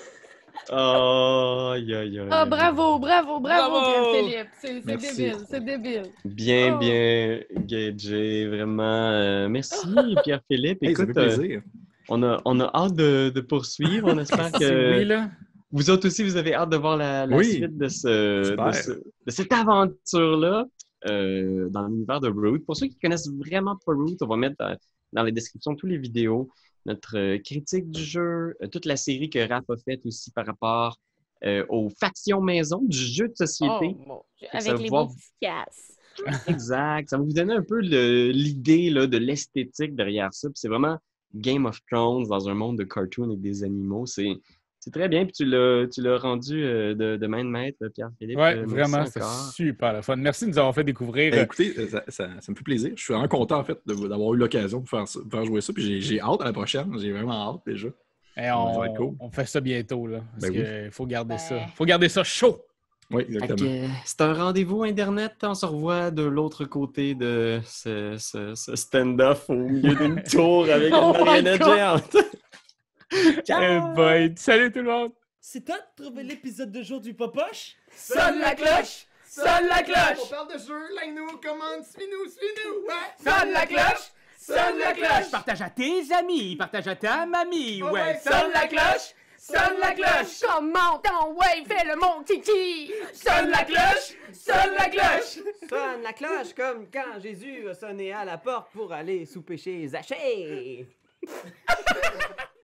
Oh, 0.72 1.72
aïe, 1.74 1.94
aïe, 1.96 2.20
aïe. 2.20 2.28
Ah, 2.30 2.46
bravo, 2.46 3.00
bravo, 3.00 3.40
bravo, 3.40 3.70
Bravo! 3.72 4.26
Pierre 4.28 4.48
Philippe. 4.52 4.52
C'est 4.62 4.86
débile, 4.86 5.38
c'est 5.50 5.64
débile. 5.66 6.04
Bien, 6.26 6.76
Oh. 6.76 6.80
bien 6.80 7.40
gagé, 7.66 8.48
vraiment. 8.48 8.84
euh, 9.12 9.48
merci, 9.50 9.88
Pierre-Philippe. 10.24 10.80
Hey, 10.84 10.96
ça 10.96 11.04
Écoute, 11.04 11.16
fait 11.16 11.20
euh, 11.22 11.36
plaisir. 11.38 11.62
on, 12.10 12.22
a, 12.24 12.40
on 12.46 12.60
a 12.60 12.70
hâte 12.74 12.94
de, 12.96 13.32
de 13.34 13.42
poursuivre. 13.42 14.10
On 14.14 14.18
espère 14.20 14.52
que 14.52 15.00
oui, 15.00 15.06
là. 15.06 15.32
vous 15.72 15.90
autres 15.90 16.06
aussi, 16.08 16.24
vous 16.24 16.38
avez 16.38 16.54
hâte 16.54 16.70
de 16.70 16.78
voir 16.78 16.98
la, 16.98 17.26
la 17.26 17.36
Oui. 17.36 17.46
suite 17.46 17.76
de, 17.78 17.88
ce, 17.88 18.52
de, 18.56 18.72
ce- 18.74 18.92
de 18.92 19.32
cette 19.32 19.52
aventure-là 19.52 20.66
euh, 21.08 21.68
dans 21.70 21.88
l'univers 21.88 22.20
de 22.20 22.30
Root. 22.30 22.60
Pour 22.60 22.76
ceux 22.76 22.88
qui 22.88 23.00
connaissent 23.00 23.30
vraiment 23.44 23.76
pas 23.86 23.94
Root, 23.94 24.18
on 24.22 24.28
va 24.28 24.38
mettre 24.38 24.56
dans, 24.60 24.76
dans 25.14 25.24
les 25.24 25.32
descriptions 25.32 25.74
toutes 25.76 25.90
les 25.90 25.98
vidéos 25.98 26.50
notre 26.86 27.18
euh, 27.18 27.38
critique 27.40 27.90
du 27.92 28.04
jeu, 28.04 28.56
euh, 28.62 28.68
toute 28.68 28.86
la 28.86 28.98
série 28.98 29.30
que 29.30 29.40
Raph 29.40 29.70
a 29.70 29.78
faite 29.78 30.06
aussi 30.06 30.32
par 30.32 30.46
rapport 30.46 30.98
euh, 31.44 31.66
aux 31.70 31.90
factions 31.90 32.42
maison 32.42 32.82
du 32.84 32.98
jeu 32.98 33.28
de 33.28 33.36
société. 33.36 33.96
Oh, 34.08 34.26
Avec 34.52 34.80
les 34.80 34.90
voir-. 34.90 35.10
Exact. 36.48 37.10
Ça 37.10 37.18
va 37.18 37.24
vous 37.24 37.34
donner 37.34 37.54
un 37.54 37.64
peu 37.64 37.80
l'idée 37.80 38.92
de 38.92 39.18
l'esthétique 39.18 39.96
derrière 39.96 40.34
ça. 40.34 40.50
C'est 40.54 40.68
vraiment 40.68 40.98
Game 41.34 41.66
of 41.66 41.80
Thrones 41.90 42.28
dans 42.28 42.50
un 42.50 42.56
monde 42.56 42.78
de 42.78 42.84
cartoons 42.84 43.26
avec 43.26 43.42
des 43.42 43.64
animaux. 43.64 44.06
C'est 44.06 44.34
c'est 44.80 44.92
très 44.92 45.10
bien. 45.10 45.24
Puis 45.26 45.34
tu 45.34 45.46
l'as 45.46 45.86
tu 45.88 46.02
l'as 46.02 46.18
rendu 46.18 46.64
euh, 46.64 46.96
de, 46.96 47.18
de 47.18 47.28
main 47.28 47.44
de 47.44 47.50
maître, 47.50 47.88
Pierre-Philippe. 47.94 48.38
Ouais, 48.38 48.56
Euh, 48.58 48.66
vraiment, 48.66 49.06
c'était 49.06 49.20
encore. 49.22 49.52
super 49.54 49.94
le 49.94 50.02
fun. 50.02 50.16
Merci 50.16 50.46
de 50.46 50.50
nous 50.52 50.58
avoir 50.60 50.74
fait 50.74 50.84
découvrir. 50.84 51.32
Ben, 51.32 51.40
euh, 51.40 51.44
écoutez, 51.44 51.74
euh, 51.78 51.88
ça, 51.88 52.04
ça- 52.08 52.30
ça 52.40 52.52
me 52.52 52.56
fait 52.58 52.64
plaisir. 52.64 52.92
Je 52.96 53.04
suis 53.04 53.14
vraiment 53.14 53.28
content 53.28 53.60
en 53.60 53.64
fait 53.64 53.78
d'avoir 53.86 54.34
eu 54.34 54.38
l'occasion 54.38 54.80
de 54.80 54.88
faire, 54.88 55.08
ça- 55.08 55.20
de 55.24 55.30
faire 55.30 55.46
jouer 55.46 55.62
ça. 55.62 55.74
Puis 55.74 56.02
j'ai- 56.02 56.22
hâte 56.22 56.42
à 56.42 56.46
la 56.46 56.54
prochaine. 56.54 56.92
J'ai 57.00 57.12
vraiment 57.12 57.52
hâte 57.54 57.62
déjà. 57.66 57.88
et 58.38 58.44
ça 58.46 58.58
on, 58.58 58.80
va 58.80 58.88
être 58.88 58.96
cool. 58.96 59.16
on 59.20 59.30
fait 59.30 59.46
ça 59.46 59.60
bientôt, 59.60 60.08
là. 60.08 60.20
Parce 60.40 60.52
Ben 60.54 60.60
oui. 60.60 60.64
qu'il 60.84 60.92
faut 60.92 61.06
garder 61.06 61.38
ça. 61.38 61.56
Ben. 61.56 61.66
faut 61.76 61.86
garder 61.86 62.08
ça 62.10 62.24
chaud. 62.24 62.62
Oui, 63.12 63.24
exactement. 63.28 63.70
euh, 63.70 63.88
C'est 64.06 64.22
un 64.22 64.34
rendez-vous 64.34 64.84
Internet. 64.84 65.34
On 65.42 65.56
se 65.56 65.66
revoit 65.66 66.12
de 66.12 66.22
l'autre 66.22 66.64
côté 66.66 67.16
de 67.16 67.60
ce, 67.66 68.16
ce- 68.20 68.54
ce 68.56 68.76
stand-off 68.76 69.50
au 69.50 69.56
milieu 69.56 69.96
d'une 69.96 70.22
tour 70.32 70.70
avec 70.70 70.94
Oh 70.96 71.14
une 71.18 71.26
marionnette 71.26 71.64
géante. 71.66 72.16
Eh 73.12 73.80
boy. 73.96 74.34
Salut 74.38 74.72
tout 74.72 74.80
le 74.80 74.92
monde! 74.92 75.12
C'est 75.42 75.66
toi 75.66 75.78
de 75.78 76.04
trouver 76.04 76.24
l'épisode 76.24 76.72
de 76.72 76.84
jour 76.84 77.00
du 77.02 77.14
Popoche? 77.14 77.76
Sonne 77.96 78.40
la 78.40 78.54
cloche! 78.56 79.08
Sonne 79.28 79.68
la 79.68 79.84
cloche! 79.84 80.20
On 80.26 80.28
parle 80.28 80.54
de 80.54 80.60
jeu, 80.60 80.80
like-nous, 80.96 81.38
commande, 81.38 81.84
suis-nous, 81.84 82.30
suis-nous! 82.30 82.86
Ouais! 82.88 83.16
Sonne 83.24 83.52
la 83.52 83.66
cloche! 83.66 84.12
Sonne 84.38 84.78
la 84.80 84.94
cloche! 84.94 85.32
Partage 85.32 85.62
à 85.62 85.70
tes 85.70 86.12
amis, 86.14 86.56
partage 86.56 86.88
à 86.88 86.96
ta 86.96 87.26
mamie, 87.26 87.82
Ouais, 87.84 87.92
ouais. 87.92 88.20
sonne 88.24 88.52
la 88.54 88.68
cloche! 88.68 89.14
Sonne 89.38 89.80
la 89.80 89.92
cloche! 89.94 90.42
Comment 90.42 91.00
ton 91.00 91.34
ouais, 91.34 91.64
fais 91.68 91.88
le 91.88 91.96
mon 91.96 92.24
kiki! 92.24 92.92
Sonne 93.14 93.50
la 93.50 93.64
cloche! 93.64 94.16
Sonne 94.34 94.74
la 94.78 94.90
cloche! 94.90 95.40
Sonne 95.70 96.02
la 96.04 96.14
cloche 96.14 96.54
comme 96.56 96.88
quand 96.92 97.20
Jésus 97.22 97.68
a 97.70 97.74
sonné 97.74 98.12
à 98.14 98.26
la 98.26 98.38
porte 98.38 98.72
pour 98.74 98.92
aller 98.92 99.26
souper 99.26 99.58
chez 99.58 99.88
Zachée. 99.88 100.86